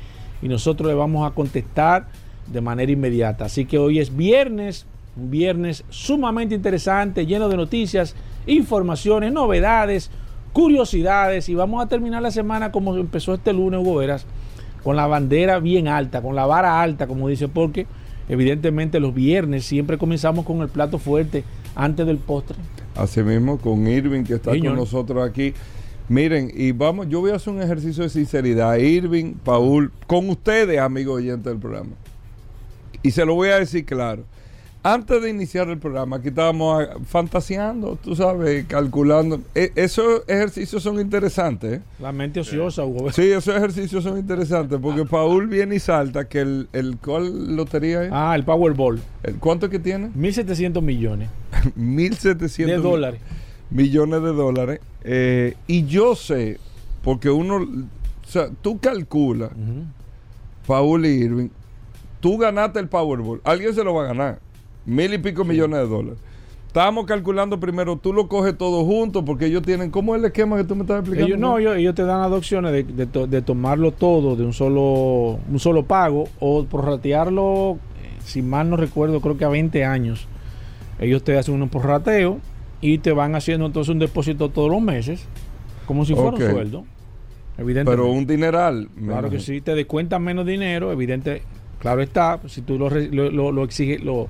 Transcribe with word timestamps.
y 0.41 0.47
nosotros 0.47 0.87
le 0.87 0.95
vamos 0.95 1.29
a 1.29 1.33
contestar 1.33 2.07
de 2.47 2.61
manera 2.61 2.91
inmediata. 2.91 3.45
Así 3.45 3.65
que 3.65 3.77
hoy 3.77 3.99
es 3.99 4.15
viernes, 4.15 4.85
un 5.15 5.29
viernes 5.29 5.83
sumamente 5.89 6.55
interesante, 6.55 7.25
lleno 7.25 7.49
de 7.49 7.57
noticias, 7.57 8.15
informaciones, 8.45 9.31
novedades, 9.31 10.09
curiosidades 10.53 11.49
y 11.49 11.55
vamos 11.55 11.83
a 11.83 11.87
terminar 11.87 12.21
la 12.21 12.31
semana 12.31 12.71
como 12.71 12.95
empezó 12.97 13.33
este 13.33 13.53
lunes, 13.53 13.79
Hugo 13.79 13.95
Veras, 13.95 14.25
con 14.83 14.95
la 14.95 15.07
bandera 15.07 15.59
bien 15.59 15.87
alta, 15.87 16.21
con 16.21 16.35
la 16.35 16.45
vara 16.45 16.81
alta, 16.81 17.07
como 17.07 17.27
dice, 17.27 17.47
porque 17.47 17.87
evidentemente 18.27 18.99
los 18.99 19.13
viernes 19.13 19.65
siempre 19.65 19.97
comenzamos 19.97 20.45
con 20.45 20.61
el 20.61 20.69
plato 20.69 20.97
fuerte 20.97 21.43
antes 21.75 22.05
del 22.05 22.17
postre. 22.17 22.57
Así 22.95 23.21
mismo, 23.23 23.57
con 23.57 23.87
Irving 23.87 24.23
que 24.23 24.35
está 24.35 24.51
con 24.51 24.75
nosotros 24.75 25.27
aquí. 25.27 25.53
Miren, 26.09 26.51
y 26.53 26.73
vamos, 26.73 27.07
yo 27.07 27.21
voy 27.21 27.31
a 27.31 27.35
hacer 27.35 27.53
un 27.53 27.61
ejercicio 27.61 28.03
de 28.03 28.09
sinceridad. 28.09 28.75
Irving, 28.77 29.35
Paul, 29.43 29.91
con 30.07 30.29
ustedes, 30.29 30.79
amigos 30.79 31.17
oyentes 31.17 31.45
del 31.45 31.57
programa. 31.57 31.91
Y 33.01 33.11
se 33.11 33.25
lo 33.25 33.35
voy 33.35 33.49
a 33.49 33.59
decir 33.59 33.85
claro. 33.85 34.23
Antes 34.83 35.21
de 35.21 35.29
iniciar 35.29 35.69
el 35.69 35.77
programa, 35.77 36.15
aquí 36.17 36.29
estábamos 36.29 36.83
ah, 36.83 36.97
fantaseando, 37.05 37.99
tú 38.01 38.15
sabes, 38.15 38.65
calculando. 38.65 39.39
E, 39.53 39.71
esos 39.75 40.23
ejercicios 40.27 40.81
son 40.81 40.99
interesantes. 40.99 41.79
¿eh? 41.79 41.81
La 41.99 42.11
mente 42.11 42.39
ociosa, 42.39 42.83
Hugo. 42.83 43.11
Sí, 43.11 43.31
esos 43.31 43.55
ejercicios 43.55 44.03
son 44.03 44.17
interesantes 44.17 44.79
porque 44.81 45.05
Paul 45.05 45.45
viene 45.45 45.75
y 45.75 45.79
salta 45.79 46.27
que 46.27 46.39
el, 46.39 46.67
el 46.73 46.97
¿cuál 46.97 47.55
lotería 47.55 48.05
es? 48.05 48.09
Ah, 48.11 48.33
el 48.35 48.43
Powerball. 48.43 48.99
¿El, 49.21 49.35
¿Cuánto 49.35 49.69
que 49.69 49.77
tiene? 49.77 50.09
1.700 50.17 50.81
millones. 50.81 51.29
1.700 51.77 52.65
de 52.65 52.77
dólares. 52.77 53.21
Millones 53.69 54.21
de 54.21 54.33
dólares. 54.33 54.79
Eh, 55.03 55.55
y 55.67 55.85
yo 55.85 56.15
sé, 56.15 56.59
porque 57.03 57.29
uno, 57.29 57.57
o 57.57 58.27
sea, 58.27 58.49
tú 58.61 58.79
calculas, 58.79 59.51
Paul 60.67 61.05
y 61.05 61.09
Irving, 61.09 61.49
tú 62.19 62.37
ganaste 62.37 62.79
el 62.79 62.87
Powerball, 62.87 63.41
alguien 63.43 63.73
se 63.73 63.83
lo 63.83 63.93
va 63.93 64.03
a 64.03 64.07
ganar 64.07 64.39
mil 64.85 65.13
y 65.13 65.17
pico 65.17 65.43
millones 65.43 65.79
de 65.79 65.87
dólares. 65.87 66.19
Estábamos 66.67 67.05
calculando 67.05 67.59
primero, 67.59 67.97
tú 67.97 68.13
lo 68.13 68.29
coges 68.29 68.57
todo 68.57 68.85
junto 68.85 69.25
porque 69.25 69.47
ellos 69.47 69.61
tienen, 69.61 69.91
¿cómo 69.91 70.15
es 70.15 70.21
el 70.21 70.25
esquema 70.27 70.55
que 70.55 70.63
tú 70.63 70.73
me 70.75 70.83
estás 70.83 70.99
explicando? 70.99 71.27
Ellos 71.27 71.39
no, 71.39 71.57
ellos, 71.57 71.93
te 71.95 72.05
dan 72.05 72.21
adopciones 72.21 72.71
de, 72.71 73.05
de, 73.05 73.41
tomarlo 73.41 73.91
todo 73.91 74.37
de 74.37 74.45
un 74.45 74.53
solo, 74.53 75.37
un 75.51 75.59
solo 75.59 75.83
pago 75.83 76.29
o 76.39 76.63
prorratearlo, 76.63 77.73
eh, 77.73 78.19
si 78.23 78.41
mal 78.41 78.69
no 78.69 78.77
recuerdo, 78.77 79.19
creo 79.19 79.37
que 79.37 79.43
a 79.43 79.49
20 79.49 79.83
años. 79.83 80.29
Ellos 81.01 81.23
te 81.23 81.37
hacen 81.37 81.61
un 81.61 81.67
prorrateo 81.67 82.39
y 82.79 82.99
te 82.99 83.11
van 83.11 83.35
haciendo 83.35 83.65
entonces 83.65 83.91
un 83.91 83.99
depósito 83.99 84.49
todos 84.49 84.71
los 84.71 84.81
meses, 84.81 85.25
como 85.85 86.05
si 86.05 86.15
fuera 86.15 86.31
un 86.31 86.37
sueldo. 86.37 86.85
Pero 87.57 88.09
un 88.09 88.25
dineral. 88.25 88.87
Claro 89.03 89.29
que 89.29 89.39
sí, 89.39 89.61
te 89.61 89.75
descuentan 89.75 90.23
menos 90.23 90.45
dinero, 90.45 90.91
evidente, 90.91 91.41
claro 91.79 92.01
está, 92.01 92.39
si 92.47 92.61
tú 92.61 92.77
lo, 92.77 92.89
lo, 92.89 93.51
lo 93.51 93.63
exiges, 93.63 94.01
lo 94.01 94.29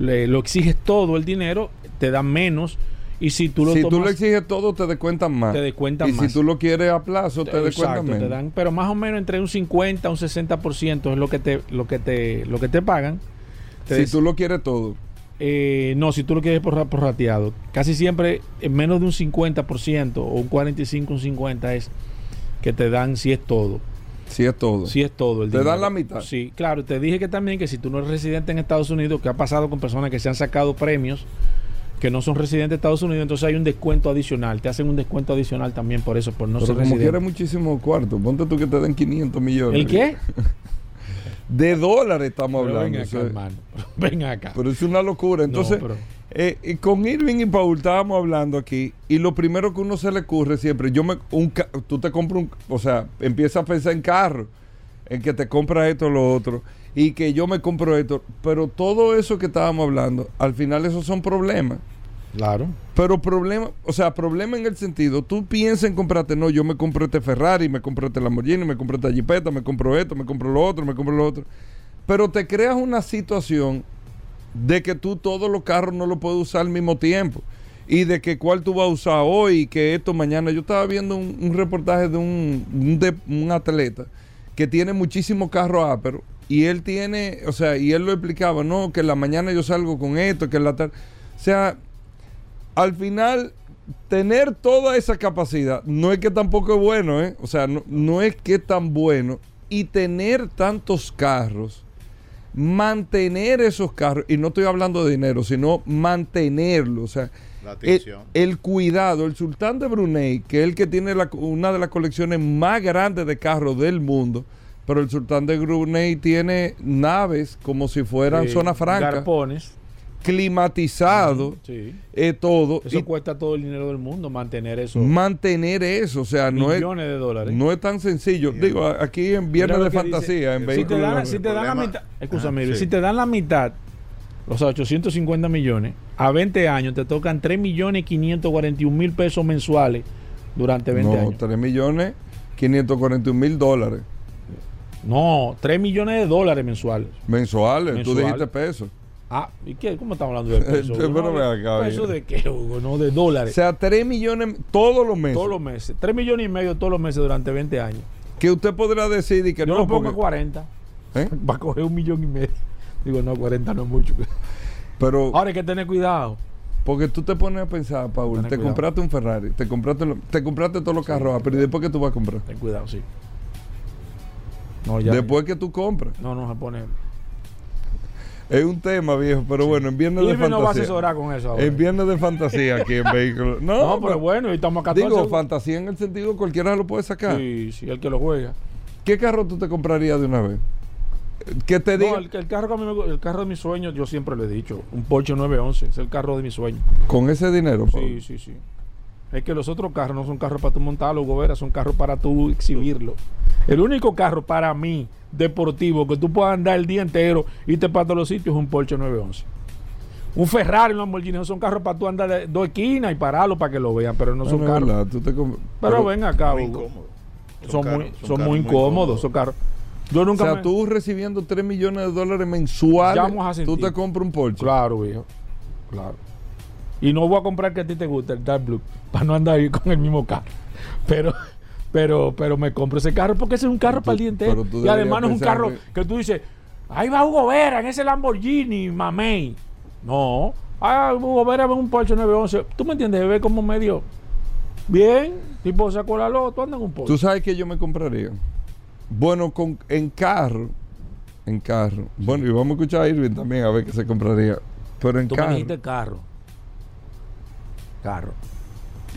lo 0.00 0.38
exiges 0.38 0.76
todo 0.76 1.16
el 1.16 1.24
dinero, 1.24 1.70
te 1.98 2.10
dan 2.10 2.26
menos. 2.26 2.78
Y 3.18 3.30
si 3.30 3.50
tú 3.50 3.66
lo 3.66 3.74
Si 3.74 3.82
tú 3.82 4.00
lo 4.00 4.08
exiges 4.08 4.46
todo, 4.46 4.72
te 4.72 4.86
descuentan 4.86 5.32
más. 5.32 5.52
Te 5.52 5.60
descuentan 5.60 6.08
y 6.08 6.12
más. 6.12 6.26
si 6.26 6.32
tú 6.32 6.42
lo 6.42 6.58
quieres 6.58 6.90
a 6.90 7.02
plazo, 7.02 7.44
te 7.44 7.60
descuentan 7.60 8.06
menos. 8.06 8.20
Te 8.20 8.28
dan, 8.28 8.52
pero 8.54 8.72
más 8.72 8.88
o 8.88 8.94
menos 8.94 9.18
entre 9.18 9.38
un 9.40 9.48
50 9.48 10.08
a 10.08 10.10
un 10.10 10.16
60% 10.16 11.12
es 11.12 11.18
lo 11.18 11.28
que 11.28 11.38
te, 11.38 11.60
lo 11.70 11.86
que 11.86 11.98
te, 11.98 12.46
lo 12.46 12.58
que 12.58 12.68
te 12.68 12.80
pagan. 12.80 13.20
si 13.86 14.06
tú 14.06 14.22
lo 14.22 14.34
quieres 14.34 14.62
todo. 14.62 14.96
Eh, 15.42 15.94
no, 15.96 16.12
si 16.12 16.22
tú 16.22 16.34
lo 16.34 16.42
quieres 16.42 16.60
por, 16.60 16.74
rateado. 16.74 17.54
Casi 17.72 17.94
siempre 17.94 18.42
en 18.60 18.74
menos 18.74 19.00
de 19.00 19.06
un 19.06 19.12
50% 19.12 20.18
o 20.18 20.24
un 20.24 20.48
45, 20.48 21.14
un 21.14 21.18
50 21.18 21.74
es 21.74 21.90
que 22.60 22.74
te 22.74 22.90
dan 22.90 23.16
si 23.16 23.32
es 23.32 23.40
todo. 23.40 23.80
Si 24.28 24.44
es 24.44 24.54
todo. 24.54 24.86
Si 24.86 25.02
es 25.02 25.10
todo. 25.10 25.42
El 25.42 25.50
te 25.50 25.64
dan 25.64 25.80
la 25.80 25.90
mitad. 25.90 26.20
Sí, 26.20 26.52
claro. 26.54 26.84
Te 26.84 27.00
dije 27.00 27.18
que 27.18 27.26
también 27.26 27.58
que 27.58 27.66
si 27.66 27.78
tú 27.78 27.90
no 27.90 27.98
eres 27.98 28.10
residente 28.10 28.52
en 28.52 28.58
Estados 28.58 28.90
Unidos, 28.90 29.20
que 29.20 29.28
ha 29.30 29.34
pasado 29.34 29.70
con 29.70 29.80
personas 29.80 30.10
que 30.10 30.18
se 30.20 30.28
han 30.28 30.34
sacado 30.34 30.76
premios 30.76 31.26
que 32.00 32.10
no 32.10 32.22
son 32.22 32.34
residentes 32.34 32.70
de 32.70 32.74
Estados 32.76 33.02
Unidos, 33.02 33.22
entonces 33.22 33.46
hay 33.46 33.54
un 33.54 33.64
descuento 33.64 34.08
adicional. 34.08 34.62
Te 34.62 34.70
hacen 34.70 34.88
un 34.88 34.96
descuento 34.96 35.34
adicional 35.34 35.74
también 35.74 36.00
por 36.00 36.16
eso, 36.16 36.32
por 36.32 36.48
no 36.48 36.54
Pero 36.54 36.66
ser 36.66 36.74
como 36.74 36.80
residente. 36.80 37.04
quiera 37.04 37.20
muchísimo 37.20 37.78
cuarto. 37.78 38.18
Ponte 38.18 38.46
tú 38.46 38.56
que 38.56 38.66
te 38.66 38.80
den 38.80 38.94
500 38.94 39.42
millones. 39.42 39.80
¿El 39.80 39.86
qué? 39.86 40.16
De 41.50 41.76
dólares 41.76 42.30
estamos 42.30 42.64
Pero 42.66 42.78
hablando. 42.78 42.98
ven 42.98 43.00
o 43.00 43.02
acá, 43.02 43.10
sea, 43.10 43.20
hermano. 43.20 43.56
Ven 43.96 44.22
acá. 44.24 44.52
pero 44.54 44.70
es 44.70 44.82
una 44.82 45.02
locura. 45.02 45.44
Entonces, 45.44 45.78
pero- 45.80 45.96
eh, 46.32 46.58
y 46.62 46.76
con 46.76 47.06
Irving 47.06 47.40
y 47.40 47.46
Paul 47.46 47.76
estábamos 47.78 48.16
hablando 48.18 48.56
aquí 48.56 48.92
y 49.08 49.18
lo 49.18 49.34
primero 49.34 49.74
que 49.74 49.80
uno 49.80 49.96
se 49.96 50.12
le 50.12 50.20
ocurre 50.20 50.56
siempre, 50.58 50.92
yo 50.92 51.02
me, 51.02 51.18
un, 51.32 51.52
tú 51.88 51.98
te 51.98 52.12
compras 52.12 52.44
un, 52.44 52.50
o 52.68 52.78
sea, 52.78 53.08
empiezas 53.18 53.62
a 53.62 53.64
pensar 53.64 53.92
en 53.94 54.00
carro, 54.00 54.46
en 55.06 55.20
que 55.22 55.32
te 55.34 55.48
compras 55.48 55.88
esto 55.88 56.06
o 56.06 56.10
lo 56.10 56.32
otro 56.32 56.62
y 56.94 57.12
que 57.12 57.32
yo 57.32 57.48
me 57.48 57.60
compro 57.60 57.96
esto, 57.96 58.22
pero 58.42 58.68
todo 58.68 59.16
eso 59.16 59.38
que 59.38 59.46
estábamos 59.46 59.88
hablando, 59.88 60.28
al 60.38 60.54
final 60.54 60.86
esos 60.86 61.04
son 61.04 61.20
problemas. 61.20 61.78
Claro. 62.32 62.68
Pero 62.94 63.20
problema, 63.20 63.70
o 63.84 63.92
sea, 63.92 64.14
problema 64.14 64.56
en 64.56 64.66
el 64.66 64.76
sentido, 64.76 65.22
tú 65.22 65.46
piensas 65.46 65.84
en 65.90 65.96
comprarte, 65.96 66.36
no, 66.36 66.48
yo 66.48 66.62
me 66.62 66.76
compro 66.76 67.04
este 67.06 67.20
Ferrari, 67.20 67.68
me 67.68 67.80
compro 67.80 68.06
este 68.06 68.20
Lamborghini, 68.20 68.64
me 68.64 68.76
compro 68.76 68.96
esta 68.96 69.10
Jeepeta, 69.10 69.50
me 69.50 69.62
compro 69.62 69.98
esto, 69.98 70.14
me 70.14 70.24
compro 70.24 70.50
lo 70.52 70.64
otro, 70.64 70.84
me 70.84 70.94
compro 70.94 71.14
lo 71.16 71.26
otro. 71.26 71.44
Pero 72.06 72.30
te 72.30 72.46
creas 72.46 72.76
una 72.76 73.02
situación 73.02 73.84
de 74.54 74.82
que 74.82 74.94
tú 74.94 75.16
todos 75.16 75.50
los 75.50 75.62
carros 75.62 75.94
no 75.94 76.06
los 76.06 76.18
puedes 76.18 76.38
usar 76.38 76.62
al 76.62 76.70
mismo 76.70 76.96
tiempo. 76.96 77.42
Y 77.88 78.04
de 78.04 78.20
que 78.20 78.38
cuál 78.38 78.62
tú 78.62 78.74
vas 78.74 78.84
a 78.84 78.92
usar 78.92 79.22
hoy 79.24 79.60
y 79.62 79.66
que 79.66 79.94
esto 79.96 80.14
mañana. 80.14 80.52
Yo 80.52 80.60
estaba 80.60 80.86
viendo 80.86 81.16
un, 81.16 81.52
reportaje 81.54 82.08
de 82.08 82.16
un, 82.16 82.64
un 82.72 82.98
de- 83.00 83.16
un 83.28 83.50
atleta 83.50 84.06
que 84.54 84.68
tiene 84.68 84.92
muchísimos 84.92 85.50
carros 85.50 85.88
áperos 85.90 86.22
y 86.48 86.64
él 86.64 86.82
tiene, 86.82 87.40
o 87.46 87.52
sea, 87.52 87.76
y 87.76 87.92
él 87.92 88.04
lo 88.04 88.12
explicaba, 88.12 88.62
no, 88.62 88.92
que 88.92 89.00
en 89.00 89.08
la 89.08 89.14
mañana 89.16 89.52
yo 89.52 89.62
salgo 89.64 89.98
con 89.98 90.18
esto, 90.18 90.48
que 90.48 90.58
en 90.58 90.64
la 90.64 90.76
tarde. 90.76 90.92
O 91.36 91.42
sea, 91.42 91.76
al 92.74 92.94
final, 92.94 93.52
tener 94.08 94.54
toda 94.54 94.96
esa 94.96 95.16
capacidad 95.16 95.82
no 95.84 96.12
es 96.12 96.18
que 96.18 96.30
tampoco 96.30 96.74
es 96.74 96.80
bueno, 96.80 97.22
¿eh? 97.22 97.36
O 97.40 97.46
sea, 97.46 97.66
no, 97.66 97.82
no 97.86 98.22
es 98.22 98.36
que 98.36 98.54
es 98.56 98.66
tan 98.66 98.92
bueno. 98.94 99.38
Y 99.68 99.84
tener 99.84 100.48
tantos 100.48 101.12
carros, 101.12 101.84
mantener 102.54 103.60
esos 103.60 103.92
carros, 103.92 104.24
y 104.28 104.36
no 104.36 104.48
estoy 104.48 104.64
hablando 104.64 105.04
de 105.04 105.12
dinero, 105.12 105.44
sino 105.44 105.82
mantenerlos, 105.86 107.04
o 107.04 107.08
sea, 107.12 107.30
La 107.64 107.70
el, 107.72 107.76
atención. 107.76 108.22
el 108.34 108.58
cuidado, 108.58 109.26
el 109.26 109.36
sultán 109.36 109.78
de 109.78 109.86
Brunei, 109.86 110.40
que 110.40 110.58
es 110.62 110.64
el 110.64 110.74
que 110.74 110.86
tiene 110.86 111.14
la- 111.14 111.30
una 111.32 111.72
de 111.72 111.78
las 111.78 111.88
colecciones 111.88 112.40
más 112.40 112.82
grandes 112.82 113.26
de 113.26 113.38
carros 113.38 113.78
del 113.78 114.00
mundo, 114.00 114.44
pero 114.86 115.00
el 115.00 115.08
sultán 115.10 115.46
de 115.46 115.58
Brunei 115.58 116.16
tiene 116.16 116.74
naves 116.80 117.58
como 117.62 117.86
si 117.86 118.02
fueran 118.02 118.46
Sí, 118.46 118.52
zona 118.54 118.74
franca, 118.74 119.10
Garpones. 119.12 119.72
Climatizado, 120.22 121.56
Sí. 121.62 121.94
eh, 122.12 122.32
todo, 122.32 122.82
Eso 122.84 122.98
y 122.98 123.02
cuesta 123.02 123.38
todo 123.38 123.54
el 123.54 123.62
dinero 123.62 123.88
del 123.88 123.98
mundo 123.98 124.30
mantener 124.30 124.78
eso. 124.78 124.98
mantener 125.00 125.82
eso, 125.82 126.22
o 126.22 126.24
sea, 126.24 126.50
no 126.50 126.70
es, 126.72 126.78
millones 126.80 127.06
de 127.06 127.16
dólares. 127.18 127.54
no 127.54 127.72
es 127.72 127.80
tan 127.80 128.00
sencillo. 128.00 128.52
Digo, 128.52 128.86
aquí 128.86 129.34
en 129.34 129.50
Viernes 129.52 129.78
de 129.78 129.84
dice. 129.84 129.96
Fantasía, 129.96 130.54
en 130.54 130.60
Si 130.60 130.66
si 130.66 130.66
te 130.66 130.76
vehículos 130.76 131.00
dan, 131.02 131.20
de- 131.24 131.26
si 131.26 131.38
te 131.38 131.52
dan 131.52 131.66
la 131.66 131.74
mitad, 131.74 132.02
escúchame, 132.20 132.64
Ajá, 132.64 132.74
si 132.74 132.86
te 132.86 133.00
dan 133.00 133.16
la 133.16 133.26
mitad, 133.26 133.72
o 134.48 134.58
sea, 134.58 134.68
850 134.68 135.48
millones, 135.48 135.94
a 136.16 136.30
20 136.32 136.68
años 136.68 136.94
te 136.94 137.04
tocan 137.04 137.40
3 137.40 137.58
millones 137.58 138.04
541 138.04 138.96
mil 138.96 139.12
pesos 139.12 139.44
mensuales 139.44 140.04
durante 140.56 140.92
20 140.92 141.14
no, 141.16 141.20
años. 141.22 141.34
3 141.38 141.56
millones 141.58 142.12
541 142.56 143.38
mil 143.38 143.58
dólares 143.58 144.00
No, 145.02 145.56
3 145.60 145.80
millones 145.80 146.20
de 146.20 146.26
dólares 146.26 146.62
mensuales. 146.64 147.08
mensuales. 147.26 148.02
Tú 148.02 148.14
dijiste 148.14 148.46
pesos. 148.46 148.90
Ah, 149.32 149.48
¿y 149.64 149.76
qué? 149.76 149.96
¿Cómo 149.96 150.14
estamos 150.14 150.36
hablando 150.36 150.52
de 150.58 150.60
pesos? 150.62 150.96
Pero 150.98 151.12
bien. 152.08 152.08
de 152.08 152.22
qué, 152.24 152.48
Hugo? 152.48 152.80
No, 152.80 152.98
de 152.98 153.08
O 153.08 153.12
dólares. 153.12 153.54
sea, 153.54 153.72
3 153.72 154.04
millones 154.04 154.56
todos 154.72 155.06
los 155.06 155.16
meses. 155.16 155.36
todos 155.36 155.48
los 155.48 155.60
meses. 155.60 155.94
3 156.00 156.14
millones 156.14 156.46
y 156.46 156.48
medio 156.48 156.76
todos 156.76 156.90
los 156.90 156.98
meses 157.00 157.22
durante 157.22 157.52
20 157.52 157.80
años. 157.80 158.00
Que 158.40 158.50
usted 158.50 158.74
podrá 158.74 159.08
decir 159.08 159.46
y 159.46 159.54
que 159.54 159.60
Yo 159.66 159.74
no, 159.74 159.78
lo 159.80 159.86
pongo 159.86 160.02
porque- 160.04 160.16
40. 160.16 160.64
¿Eh? 161.14 161.28
Va 161.48 161.54
a 161.54 161.58
coger 161.58 161.84
un 161.84 161.94
millón 161.94 162.22
y 162.24 162.26
medio. 162.26 162.48
Digo, 163.04 163.22
no, 163.22 163.36
40 163.36 163.72
no 163.72 163.82
es 163.84 163.88
mucho. 163.88 164.14
Pero 164.98 165.30
Ahora 165.34 165.48
hay 165.48 165.54
que 165.54 165.62
tener 165.62 165.86
cuidado. 165.86 166.36
porque 166.84 167.06
tú 167.08 167.22
te 167.22 167.36
pones 167.36 167.62
a 167.62 167.66
pensar, 167.66 168.10
Paul, 168.10 168.42
te 168.42 168.48
cuidado. 168.48 168.64
compraste 168.64 169.00
un 169.00 169.10
Ferrari, 169.10 169.50
te 169.50 169.68
compraste, 169.68 170.06
lo- 170.06 170.16
te 170.30 170.42
compraste 170.42 170.80
todos 170.80 170.94
los 170.94 171.06
carros, 171.06 171.34
ah, 171.36 171.40
pero 171.42 171.56
¿y 171.56 171.60
después 171.60 171.80
que 171.80 171.88
tú 171.88 172.00
vas 172.00 172.10
a 172.10 172.14
comprar? 172.14 172.40
Ten 172.40 172.58
cuidado, 172.58 172.86
sí. 172.88 173.00
No, 174.86 175.00
ya. 175.00 175.12
Después 175.12 175.44
que 175.44 175.54
tú 175.56 175.70
compras. 175.70 176.18
No, 176.20 176.34
no 176.34 176.48
se 176.48 176.54
pone. 176.58 176.80
Es 178.50 178.64
un 178.64 178.80
tema, 178.80 179.14
viejo, 179.16 179.44
pero 179.48 179.66
bueno, 179.66 179.88
en 179.88 179.96
Viernes 179.96 180.24
de 180.24 180.30
Irving 180.32 180.48
no 180.50 180.56
va 180.58 180.64
a 180.64 180.66
Fantasía. 180.66 180.82
asesorar 180.82 181.14
con 181.14 181.32
eso 181.32 181.50
ahora. 181.50 181.62
En 181.64 181.76
Viernes 181.76 182.06
de 182.08 182.18
Fantasía 182.18 182.76
aquí 182.76 182.94
en 182.94 183.04
Vehículos. 183.12 183.62
No, 183.62 183.96
No, 183.96 184.00
pero 184.00 184.18
bueno, 184.18 184.50
y 184.50 184.56
estamos 184.56 184.80
acá 184.82 184.92
Digo, 184.92 185.28
fantasía 185.28 185.78
en 185.78 185.86
el 185.88 185.96
sentido 185.96 186.36
cualquiera 186.36 186.74
lo 186.74 186.84
puede 186.86 187.04
sacar. 187.04 187.36
Sí, 187.36 187.70
sí, 187.72 187.88
el 187.88 188.00
que 188.00 188.10
lo 188.10 188.18
juega. 188.18 188.52
¿Qué 189.04 189.16
carro 189.18 189.46
tú 189.46 189.56
te 189.56 189.68
comprarías 189.68 190.18
de 190.20 190.26
una 190.26 190.40
vez? 190.42 190.58
Que 191.64 191.80
te 191.80 191.96
diga 191.96 192.10
No, 192.12 192.18
el, 192.18 192.28
el 192.32 192.46
carro 192.48 192.68
que 192.68 192.74
a 192.74 192.76
mí 192.76 192.84
me 192.84 193.04
el 193.12 193.18
carro 193.20 193.40
de 193.40 193.46
mis 193.46 193.60
sueños, 193.60 193.94
yo 193.94 194.04
siempre 194.04 194.36
lo 194.36 194.44
he 194.44 194.48
dicho, 194.48 194.82
un 194.92 195.04
Porsche 195.04 195.34
911, 195.34 195.86
es 195.86 195.98
el 195.98 196.08
carro 196.08 196.36
de 196.36 196.42
mis 196.42 196.52
sueños. 196.54 196.82
con 197.06 197.30
ese 197.30 197.50
dinero. 197.50 197.86
Sí, 197.92 198.20
sí, 198.20 198.36
sí. 198.38 198.52
Es 199.32 199.44
que 199.44 199.54
los 199.54 199.68
otros 199.68 199.92
carros 199.92 200.16
no 200.16 200.26
son 200.26 200.38
carros 200.38 200.60
para 200.60 200.74
tú 200.74 200.80
montarlo, 200.80 201.22
Gobera, 201.22 201.54
son 201.54 201.70
carros 201.70 201.94
para 201.94 202.16
tú 202.16 202.50
exhibirlo. 202.50 203.14
El 203.68 203.80
único 203.80 204.14
carro 204.16 204.42
para 204.42 204.74
mí 204.74 205.06
deportivo 205.32 206.06
que 206.06 206.16
tú 206.16 206.30
puedas 206.30 206.54
andar 206.54 206.76
el 206.78 206.86
día 206.86 207.02
entero 207.02 207.46
y 207.66 207.76
te 207.76 207.88
para 207.88 208.04
todos 208.06 208.16
los 208.18 208.28
sitios 208.28 208.54
es 208.54 208.58
un 208.58 208.66
Porsche 208.66 208.96
911. 208.96 209.44
Un 210.36 210.46
Ferrari, 210.46 210.92
un 210.92 210.98
Lamborghini, 210.98 211.38
no 211.38 211.44
son 211.44 211.58
carros 211.58 211.82
para 211.82 211.98
tú 211.98 212.06
andar 212.06 212.28
de 212.28 212.46
dos 212.46 212.66
esquinas 212.68 213.10
y 213.12 213.14
pararlo 213.16 213.56
para 213.58 213.72
que 213.72 213.80
lo 213.80 213.92
vean, 213.94 214.14
pero 214.16 214.34
no 214.36 214.44
son 214.44 214.60
no 214.60 214.66
carros. 214.66 214.88
verdad, 214.88 215.06
tú 215.10 215.20
te 215.20 215.34
com- 215.34 215.56
Pero, 215.80 216.04
ven 216.04 216.22
acá, 216.24 216.52
Muy 216.52 216.64
Hugo. 216.66 216.82
incómodo. 216.82 217.06
Son, 217.68 217.84
muy, 217.94 218.12
son 218.26 218.42
muy 218.44 218.58
incómodos, 218.60 219.20
son 219.20 219.32
carros. 219.32 219.54
Yo 220.12 220.22
O 220.22 220.24
nunca 220.24 220.44
sea, 220.44 220.54
me- 220.56 220.62
tú 220.62 220.86
recibiendo 220.86 221.42
3 221.42 221.64
millones 221.64 222.06
de 222.06 222.12
dólares 222.12 222.46
mensuales, 222.46 223.64
tú 223.64 223.76
te 223.76 223.92
compras 223.92 224.24
un 224.26 224.32
Porsche. 224.32 224.62
Claro, 224.64 225.00
viejo. 225.00 225.24
Claro. 225.90 226.14
Y 227.00 227.12
no 227.12 227.26
voy 227.26 227.38
a 227.40 227.42
comprar 227.42 227.72
que 227.74 227.80
a 227.80 227.86
ti 227.86 227.96
te 227.96 228.06
guste 228.06 228.32
el 228.34 228.44
Dark 228.44 228.64
Blue 228.64 228.80
para 229.12 229.24
no 229.24 229.34
andar 229.34 229.56
ahí 229.56 229.68
con 229.68 229.90
el 229.90 229.98
mismo 229.98 230.24
carro. 230.26 230.44
Pero, 231.06 231.34
pero, 231.92 232.34
pero 232.36 232.56
me 232.56 232.72
compro 232.72 232.98
ese 232.98 233.12
carro 233.12 233.34
porque 233.34 233.56
ese 233.56 233.66
es 233.66 233.72
un 233.72 233.78
carro 233.78 234.00
para 234.02 234.16
el 234.22 234.34
pero 234.36 234.64
tú 234.64 234.84
Y 234.84 234.88
además 234.88 235.20
no 235.22 235.26
es 235.28 235.32
un 235.34 235.38
carro 235.40 235.70
que- 235.70 235.78
que 235.94 236.04
tú 236.04 236.18
dices, 236.18 236.40
ahí 236.88 237.08
va 237.08 237.24
Hugo 237.24 237.46
Vera 237.48 237.80
en 237.80 237.86
ese 237.86 238.04
Lamborghini, 238.04 238.90
mamey. 238.90 239.56
No. 240.02 240.54
Ah, 240.80 241.12
Hugo 241.14 241.44
Vera 241.44 241.66
ve 241.66 241.74
un 241.74 241.90
Porsche 241.90 242.14
911. 242.16 242.64
¿Tú 242.76 242.84
me 242.84 242.92
entiendes? 242.92 243.26
Ve 243.28 243.40
como 243.40 243.60
medio 243.60 244.02
bien. 244.88 245.34
Tipo 245.62 245.90
sacó 245.90 246.16
la 246.16 246.28
loto, 246.28 246.62
anda 246.62 246.76
en 246.76 246.82
un 246.84 246.92
Porsche. 246.92 247.12
¿Tú 247.12 247.18
sabes 247.18 247.42
que 247.42 247.54
yo 247.54 247.66
me 247.66 247.76
compraría? 247.76 248.30
Bueno, 249.10 249.50
con, 249.50 249.78
en 249.88 250.08
carro. 250.10 250.70
En 251.44 251.58
carro. 251.60 252.04
Bueno, 252.16 252.46
y 252.46 252.50
vamos 252.50 252.68
a 252.68 252.72
escuchar 252.74 253.02
a 253.02 253.08
Irving 253.08 253.34
también 253.34 253.64
a 253.64 253.70
ver 253.70 253.84
qué 253.84 253.92
se 253.92 254.06
compraría. 254.06 254.56
Pero 255.00 255.18
en 255.20 255.26
Tú 255.28 255.34
me 255.34 255.38
carro. 255.40 255.50
dijiste 255.52 255.80
carro. 255.80 256.18
Carro. 258.02 258.32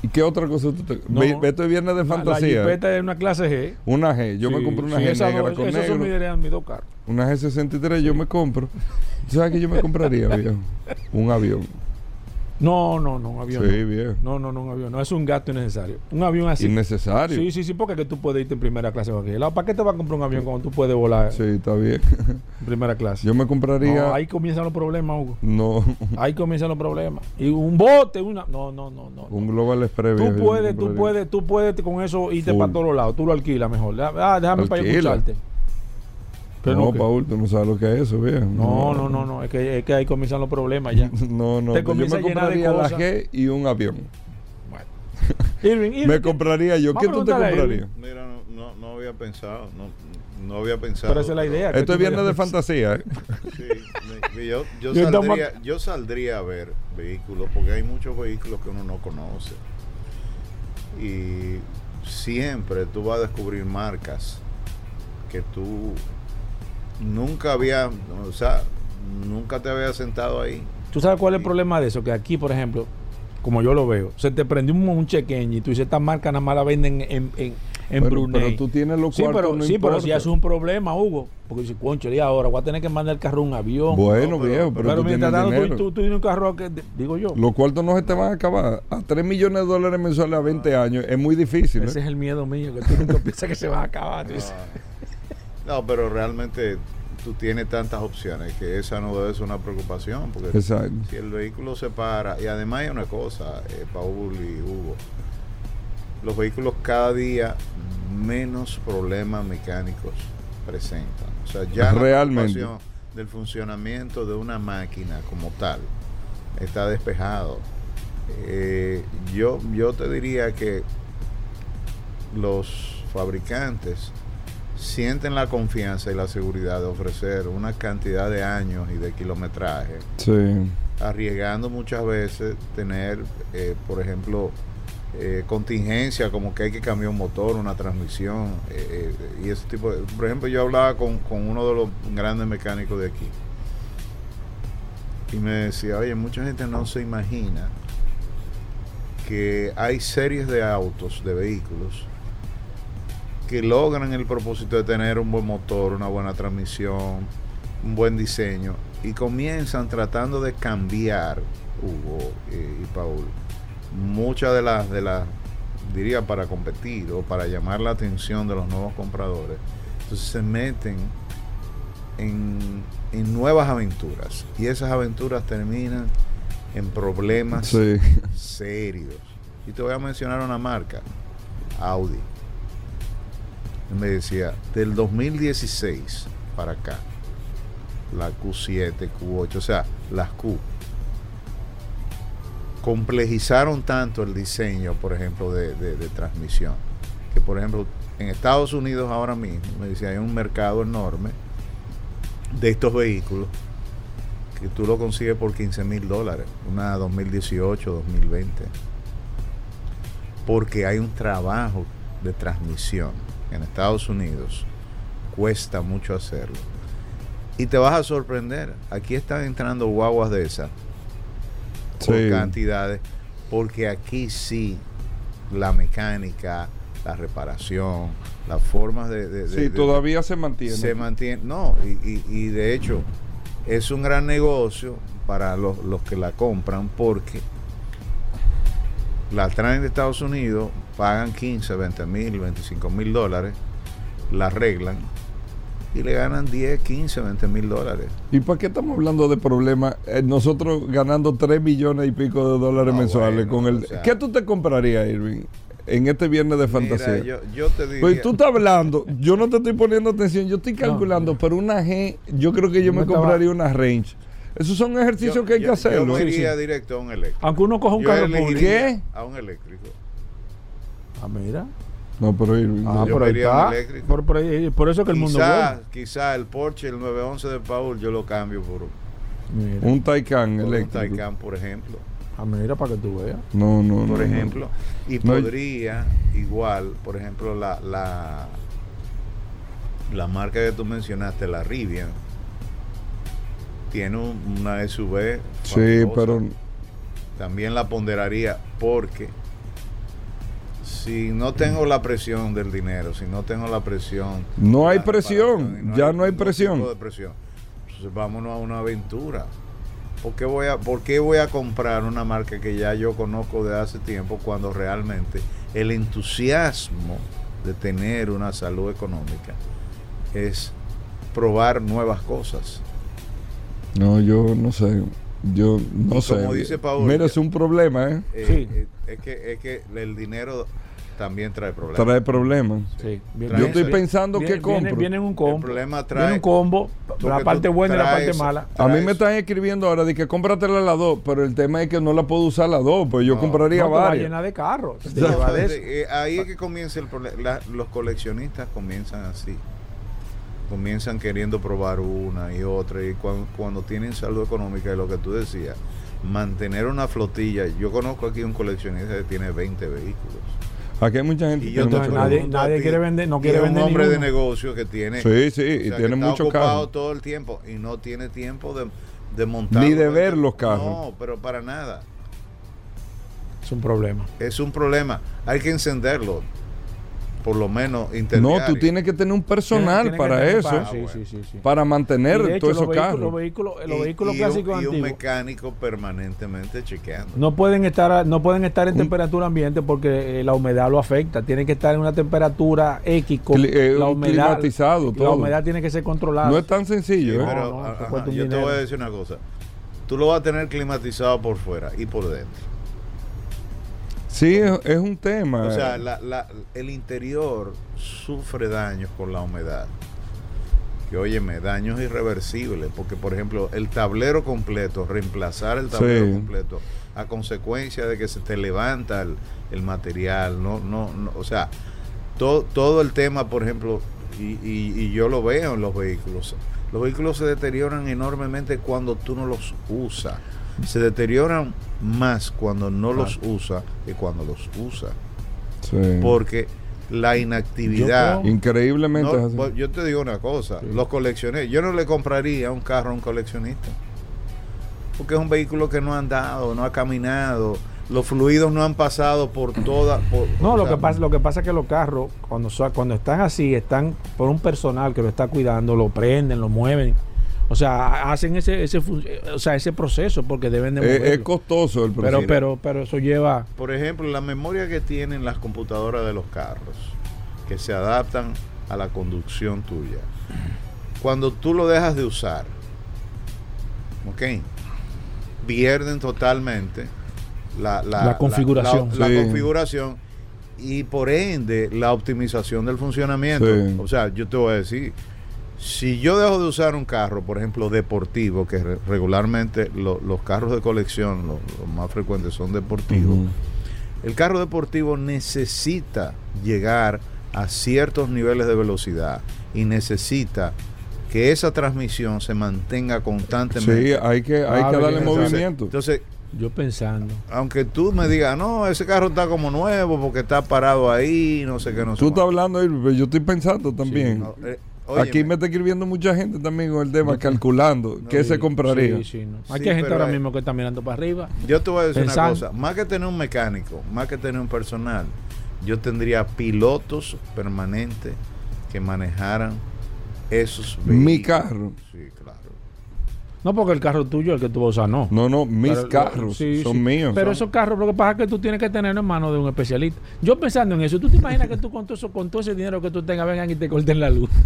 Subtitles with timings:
[0.04, 1.24] ¿Y qué otra cosa tú te No.
[1.24, 1.32] Es
[1.68, 2.64] viernes de La- La fantasía.
[2.64, 3.74] Jeepeta es una clase G.
[3.86, 4.38] una G.
[4.38, 6.38] Yo me Sí, compré una sí, G esas negra dos- con esos son mis, negro.
[6.38, 6.86] mis dos carros.
[7.08, 8.68] Una G63 yo me compro.
[9.30, 10.58] ¿Tú sabes que yo me compraría, viejo?
[11.14, 11.62] Un avión.
[12.60, 13.64] No, no, no, un avión.
[13.64, 13.88] Sí, no.
[13.88, 14.14] viejo.
[14.22, 14.92] No, no, no, un avión.
[14.92, 15.98] No es un gasto innecesario.
[16.12, 16.66] Un avión así.
[16.68, 17.36] Innecesario.
[17.38, 19.54] Sí, sí, sí, porque que tú puedes irte en primera clase a cualquier lado.
[19.54, 22.02] ¿Para qué te vas a comprar un avión cuando tú puedes volar Sí, está bien.
[22.28, 23.26] en primera clase?
[23.28, 23.94] Yo me compraría.
[23.94, 25.38] No, ahí comienzan los problemas, Hugo.
[25.42, 25.84] No,
[26.18, 27.24] Ahí comienzan los problemas.
[27.38, 28.46] Y un bote, una.
[28.50, 29.24] No, no, no, no.
[29.30, 30.18] un Global Express.
[30.18, 32.60] Tú puedes, tú puedes, tú puedes con eso irte Full.
[32.60, 33.16] para todos lados.
[33.16, 34.00] Tú lo alquilas mejor.
[34.00, 35.36] Ah, déjame para yo escucharte.
[36.64, 36.94] Pero no.
[36.94, 38.46] Paul, tú no sabes lo que es eso, viejo.
[38.46, 39.44] No, no, no, no.
[39.44, 41.10] Es que, es que ahí comienzan los problemas ya.
[41.30, 41.74] No, no.
[41.74, 42.90] Te yo me compraría la.
[42.90, 43.98] G y un avión.
[44.70, 44.86] Bueno.
[45.62, 46.94] Irving, Irving, Me ¿qué- compraría yo.
[46.94, 47.88] ¿Qué tú te comprarías?
[47.98, 49.68] Mira, no, no, no había pensado.
[49.78, 49.90] No,
[50.48, 51.12] no había pensado.
[51.14, 51.72] Pero esa es la idea.
[51.72, 52.96] Esto es viernes de fantasía.
[52.96, 53.04] ¿eh?
[53.58, 53.64] Sí,
[54.38, 54.64] me- yo,
[54.96, 59.54] saldría, yo saldría a ver vehículos, porque hay muchos vehículos que uno no conoce.
[61.02, 61.60] Y
[62.08, 64.40] siempre tú vas a descubrir marcas
[65.32, 65.94] que tú
[67.02, 67.90] nunca había,
[68.28, 68.64] o sea,
[69.28, 70.62] nunca te había sentado ahí.
[70.92, 72.04] ¿Tú sabes cuál es el problema de eso?
[72.04, 72.86] Que aquí, por ejemplo,
[73.42, 76.32] como yo lo veo, se te prendió un, un chequeño y tú dices, esta marca
[76.32, 77.54] nada más la venden en, en,
[77.90, 78.42] en Pero- Brunei.
[78.42, 81.28] pero tú tienes los sí, cuartos, pero, no sí, pero si es un problema, Hugo.
[81.50, 83.96] Porque dice, concho, y ahora voy a tener que mandar el carro a un avión.
[83.98, 85.68] Bueno, No, viejo, pero, pero tú tienes mientras tanto, dinero.
[85.76, 88.32] tú, tú, tú tienes un carro que, digo yo, Los cuartos no se te van
[88.32, 88.82] a acabar.
[88.90, 91.84] A 3 millones de dólares mensuales a 20 años es muy difícil.
[91.84, 92.02] ese ¿eh?
[92.04, 94.26] es el miedo mío, que tú nunca piensas que se va a acabar.
[95.66, 96.78] No, pero realmente
[97.24, 100.32] tú tienes tantas opciones que esa no debe ser una preocupación.
[100.32, 100.92] Porque Exacto.
[101.10, 104.96] si el vehículo se para, y además hay una cosa, eh, Paul y Hugo,
[106.24, 107.56] los vehículos cada día
[108.14, 110.14] menos problemas mecánicos
[110.66, 111.30] presentan.
[111.46, 112.54] O sea, ya la Realmente.
[112.54, 115.80] preocupación del funcionamiento de una máquina como tal
[116.60, 117.60] está despejado.
[118.46, 119.04] Eh,
[119.34, 120.84] yo, yo te diría que
[122.36, 124.12] los fabricantes
[124.84, 129.98] sienten la confianza y la seguridad de ofrecer una cantidad de años y de kilometraje
[130.18, 130.70] Sí.
[131.00, 133.20] arriesgando muchas veces tener,
[133.54, 134.52] eh, por ejemplo,
[135.16, 139.66] eh, contingencia como que hay que cambiar un motor, una transmisión eh, eh, y ese
[139.68, 140.02] tipo de...
[140.16, 143.28] Por ejemplo, yo hablaba con, con uno de los grandes mecánicos de aquí
[145.32, 147.70] y me decía, oye, mucha gente no se imagina
[149.28, 152.06] que hay series de autos, de vehículos,
[153.48, 157.28] que logran el propósito de tener un buen motor, una buena transmisión,
[157.84, 161.42] un buen diseño y comienzan tratando de cambiar
[161.82, 162.20] Hugo
[162.52, 163.26] eh, y Paul
[163.96, 165.26] muchas de las de las
[165.94, 169.58] diría para competir o para llamar la atención de los nuevos compradores
[170.04, 170.96] entonces se meten
[172.18, 176.06] en, en nuevas aventuras y esas aventuras terminan
[176.76, 177.98] en problemas Sí.
[178.36, 179.16] serios
[179.68, 181.02] y te voy a mencionar una marca
[181.80, 182.20] Audi
[184.00, 186.26] me decía del 2016
[186.56, 186.98] para acá
[188.18, 190.58] la Q7, Q8, o sea, las Q.
[192.84, 196.74] Complejizaron tanto el diseño, por ejemplo, de, de- de transmisión,
[197.34, 197.86] que por ejemplo,
[198.20, 201.32] en Estados Unidos ahora mismo, me decía, hay un mercado enorme
[202.60, 203.48] de estos vehículos
[204.60, 208.64] que tú lo consigues por 15 mil dólares, una 2018, 2020,
[210.46, 211.86] porque hay un trabajo
[212.22, 213.12] de transmisión
[213.54, 214.66] en Estados Unidos,
[215.36, 216.56] cuesta mucho hacerlo.
[217.58, 218.74] Y te vas a sorprender.
[218.90, 220.70] Aquí están entrando guaguas de esas
[222.06, 222.30] por Sí.
[222.30, 223.00] cantidades,
[223.50, 224.78] porque aquí sí
[225.52, 226.68] la mecánica,
[227.06, 228.08] la reparación,
[228.48, 230.76] las formas de, de- de- Sí, de- todavía se mantiene.
[230.76, 231.42] se mantiene.
[231.44, 233.02] No, y, y- y de hecho
[233.68, 237.40] es un gran negocio para los, los que la compran porque
[239.32, 243.54] la traen de Estados Unidos, pagan 15, 20 mil, 25 mil dólares,
[244.32, 244.98] la arreglan
[245.96, 248.08] y le ganan 10, 15, 20 mil dólares.
[248.32, 249.96] ¿Y para qué estamos hablando de problemas?
[250.08, 253.84] Eh, nosotros ganando 3 millones y pico de dólares No, mensuales bueno, con el...
[253.84, 255.42] o sea- ¿Qué tú te comprarías, Irving,
[255.86, 257.24] en este viernes de Mira, fantasía?
[257.24, 260.56] yo, yo te diría, Pues tú estás hablando, yo no te estoy poniendo atención, yo
[260.56, 264.16] estoy calculando, pero una G, yo creo que yo me estaba- compraría una range.
[264.56, 266.08] Esos son ejercicios yo- que hay yo- que hacerlo.
[266.18, 266.60] Yo Sí, iría sí.
[266.60, 267.40] directo a un eléctrico.
[267.42, 268.60] Aunque uno coja un Yo carro público.
[268.60, 269.00] ¿Qué?
[269.14, 269.82] A un eléctrico.
[271.24, 271.66] Ah, mira.
[272.20, 273.08] No, pero Ah, no.
[273.08, 273.70] Yo por ahí está.
[273.74, 274.08] eléctrico.
[274.08, 277.60] Por, por ahí- por eso que el mundo es Quizá, el Porsche, el 911 de
[277.60, 278.82] Paul, yo lo cambio por,
[279.54, 279.80] Mira.
[279.82, 281.00] un Taycan por un eléctrico.
[281.16, 281.98] Taycan, por ejemplo.
[282.38, 283.38] Ah, mira, para que tú veas.
[283.54, 284.24] No, no, Por no, no.
[284.24, 284.70] ejemplo.
[285.08, 288.48] Y No, podría, igual, por ejemplo, la, la,
[290.14, 292.10] la marca que tú mencionaste, la Rivian,
[293.92, 295.40] tiene un- una SUV.
[295.64, 296.42] Sí, pero
[297.38, 299.28] También la ponderaría porque
[300.84, 304.46] si no tengo la presión del dinero, si no tengo la presión...
[304.58, 306.84] No hay presión, reparación, y ya no hay presión.
[306.84, 307.34] de presión,
[307.88, 309.48] entonces vámonos a una aventura.
[310.22, 313.64] ¿Por qué, voy a, ¿Por qué voy a comprar una marca que ya yo conozco
[313.66, 315.42] de hace tiempo cuando realmente
[315.74, 317.18] el entusiasmo
[317.66, 319.54] de tener una salud económica
[320.34, 320.72] es
[321.34, 322.82] probar nuevas cosas?
[323.96, 325.04] no, yo no sé.
[325.54, 326.36] Yo no Y sé.
[326.36, 328.22] como dice Paul, es un problema, ¿eh?
[328.34, 328.68] Eh, Sí.
[328.74, 330.66] eh, es, que, es que el dinero
[331.18, 332.04] también trae problemas.
[332.06, 332.82] Trae problemas.
[333.02, 333.22] Sí.
[333.48, 334.82] Trae Yo estoy pensando Viene- que compro.
[334.84, 335.60] Viene, viene en un El combo.
[335.60, 336.34] problema Viene trae...
[336.34, 336.90] un combo.
[337.22, 338.68] La parte buena y la parte mala.
[338.78, 341.90] A mí me están escribiendo ahora de que cómpratela las dos, pero el tema es
[341.90, 344.10] que no la puedo usar las dos, pues yo No, compraría No te va a
[344.10, 344.24] varias.
[344.24, 344.96] llenar de carros.
[345.16, 347.60] No, de eh, ahí es que comienza el problema.
[347.72, 349.56] los coleccionistas comienzan así.
[350.78, 353.04] Comienzan queriendo probar una y otra.
[353.06, 355.78] Y cuando, cuando tienen salud económica, es lo que tú decías,
[356.24, 357.66] mantener una flotilla.
[357.80, 360.38] Yo conozco aquí un coleccionista que tiene 20 vehículos.
[361.00, 363.64] Aquí hay mucha gente Y que no nadie- nadie quiere vender- no y quiere es
[363.66, 365.22] vender un hombre de negocio que tiene.
[365.22, 366.90] Sí, sí, o y sea, tiene mucho ocupado carro.
[366.90, 368.88] todo el tiempo y no tiene tiempo de,
[369.38, 369.84] de montar.
[369.84, 370.86] Ni de ver los carros.
[370.86, 372.02] No, pero para nada.
[373.64, 374.26] Es un problema.
[374.40, 375.22] Es un problema.
[375.46, 376.42] Hay que encenderlo.
[377.44, 378.60] Por lo menos interdiario.
[378.60, 380.70] No, tú tienes que tener un personal para eso.
[380.70, 381.58] para- sí, sí, sí, sí.
[381.62, 383.20] Para Y mantener de hecho, todos esos carros.
[383.20, 387.34] los vehículos, los Y- vehículos y clásicos un, y un antiguos mecánico permanentemente chequeando.
[387.36, 391.00] no pueden estar no pueden estar en Un- temperatura ambiente porque eh, la humedad lo
[391.00, 391.42] afecta.
[391.42, 394.32] Tienen que estar en una temperatura X con Cli- eh, la humedad.
[394.56, 396.50] climatizado, La humedad tiene que ser controlada.
[396.50, 397.46] No es tan sencillo, Sí, ¿eh?
[397.46, 399.36] pero No, no, ajá, yo te voy a decir una cosa.
[400.08, 402.73] Tú lo vas a tener climatizado por fuera y por dentro.
[404.34, 405.62] Sí, es, es un tema.
[405.64, 409.86] O sea, la- la- el interior sufre daños por la humedad.
[411.10, 412.90] Que óyeme, daños irreversibles.
[412.96, 416.32] Porque, por ejemplo, el tablero completo, reemplazar el tablero Sí.
[416.34, 416.82] completo
[417.16, 419.36] a consecuencia de que se te levanta el,
[419.72, 420.64] el material.
[420.64, 421.70] No, no, no, o sea,
[422.40, 424.02] todo, todo el tema, por ejemplo,
[424.40, 426.56] y, y- y yo lo veo en los vehículos.
[426.92, 430.36] Los vehículos se deterioran enormemente cuando tú no los usas.
[430.86, 435.12] Se deterioran más cuando no los usas que cuando los usas
[435.82, 435.98] Sí.
[436.22, 436.68] porque
[437.10, 438.36] la inactividad.
[438.38, 439.56] Yo creo- Increíblemente No, es así.
[439.56, 441.70] pues, yo te digo una cosa, los coleccioné.
[441.70, 443.90] Yo no le compraría un carro a un coleccionista.
[445.18, 447.78] Porque es un vehículo que no ha andado, no ha caminado,
[448.10, 450.18] los fluidos no han pasado por toda.
[450.32, 453.14] por- No, lo sea, que pasa, lo que pasa es que los carros, cuando, cuando
[453.14, 457.14] están así, están por un personal que lo está cuidando, lo prenden, lo mueven.
[457.70, 461.44] O sea, hacen ese, ese, o sea, ese proceso porque deben de Es, es moverlo.
[461.44, 462.48] costoso el pero, proceso.
[462.48, 463.66] pero, pero eso lleva.
[463.78, 466.96] Por ejemplo, la memoria que tienen las computadoras de los carros,
[467.68, 468.54] que se adaptan
[468.90, 470.18] a la conducción tuya.
[471.22, 472.66] Cuando tú lo dejas de usar,
[474.30, 474.62] ¿ok?
[475.66, 477.08] Pierden totalmente
[477.82, 479.10] la, La configuración.
[479.18, 479.44] la- la Sí.
[479.46, 480.18] configuración
[480.78, 483.66] y por ende la optimización del funcionamiento.
[483.66, 483.96] Sí.
[484.00, 485.14] O sea, yo te voy a decir,
[485.84, 490.42] si yo dejo de usar un carro, por ejemplo, deportivo, que re- regularmente lo- los
[490.42, 493.38] carros de colección, lo- los, más frecuentes son deportivos,
[494.24, 497.20] el carro deportivo necesita llegar
[497.52, 499.42] a ciertos niveles de velocidad
[499.74, 500.72] y necesita
[501.32, 504.14] que esa transmisión se mantenga constantemente.
[504.14, 505.86] Sí, hay que, hay Ah, que bien, darle entonces- movimiento.
[505.86, 506.22] Entonces,
[506.58, 507.34] Yo pensando.
[507.52, 511.80] aunque tú me digas, no, ese carro está como nuevo porque está parado ahí, no
[511.80, 512.62] sé qué, no sé Tú estás cuánto".
[512.80, 514.40] hablando yo estoy pensando también.
[514.40, 514.80] No, eh,
[515.20, 519.18] Aquí me está escribiendo mucha gente también con el tema, calculando No, qué se compraría.
[519.18, 519.58] Sí, sí, no.
[519.66, 521.50] Sí, Aquí hay gente ahora hay- mismo que está mirando para arriba.
[521.68, 522.52] Yo te voy a decir Pensando.
[522.54, 525.26] una cosa, más que tener un mecánico, más que tener un personal,
[525.86, 528.34] yo tendría pilotos permanentes
[528.92, 529.74] que manejaran
[530.50, 531.20] esos vehículos.
[531.26, 531.92] Mi carro.
[532.12, 532.60] Sí, claro.
[533.64, 535.28] No porque el carro tuyo, el que tú vas a usar, no.
[535.32, 537.00] No, no, mis Pero- carros sí, son sí.
[537.00, 537.32] míos.
[537.34, 539.58] Pero esos carros, lo que pasa es que tú tienes que tener en mano de
[539.60, 540.20] un especialista.
[540.42, 542.76] Yo pensando en eso, ¿tú te imaginas que tú con todo, eso, con todo ese
[542.76, 544.50] dinero que tú tengas vengan y te corten la luz?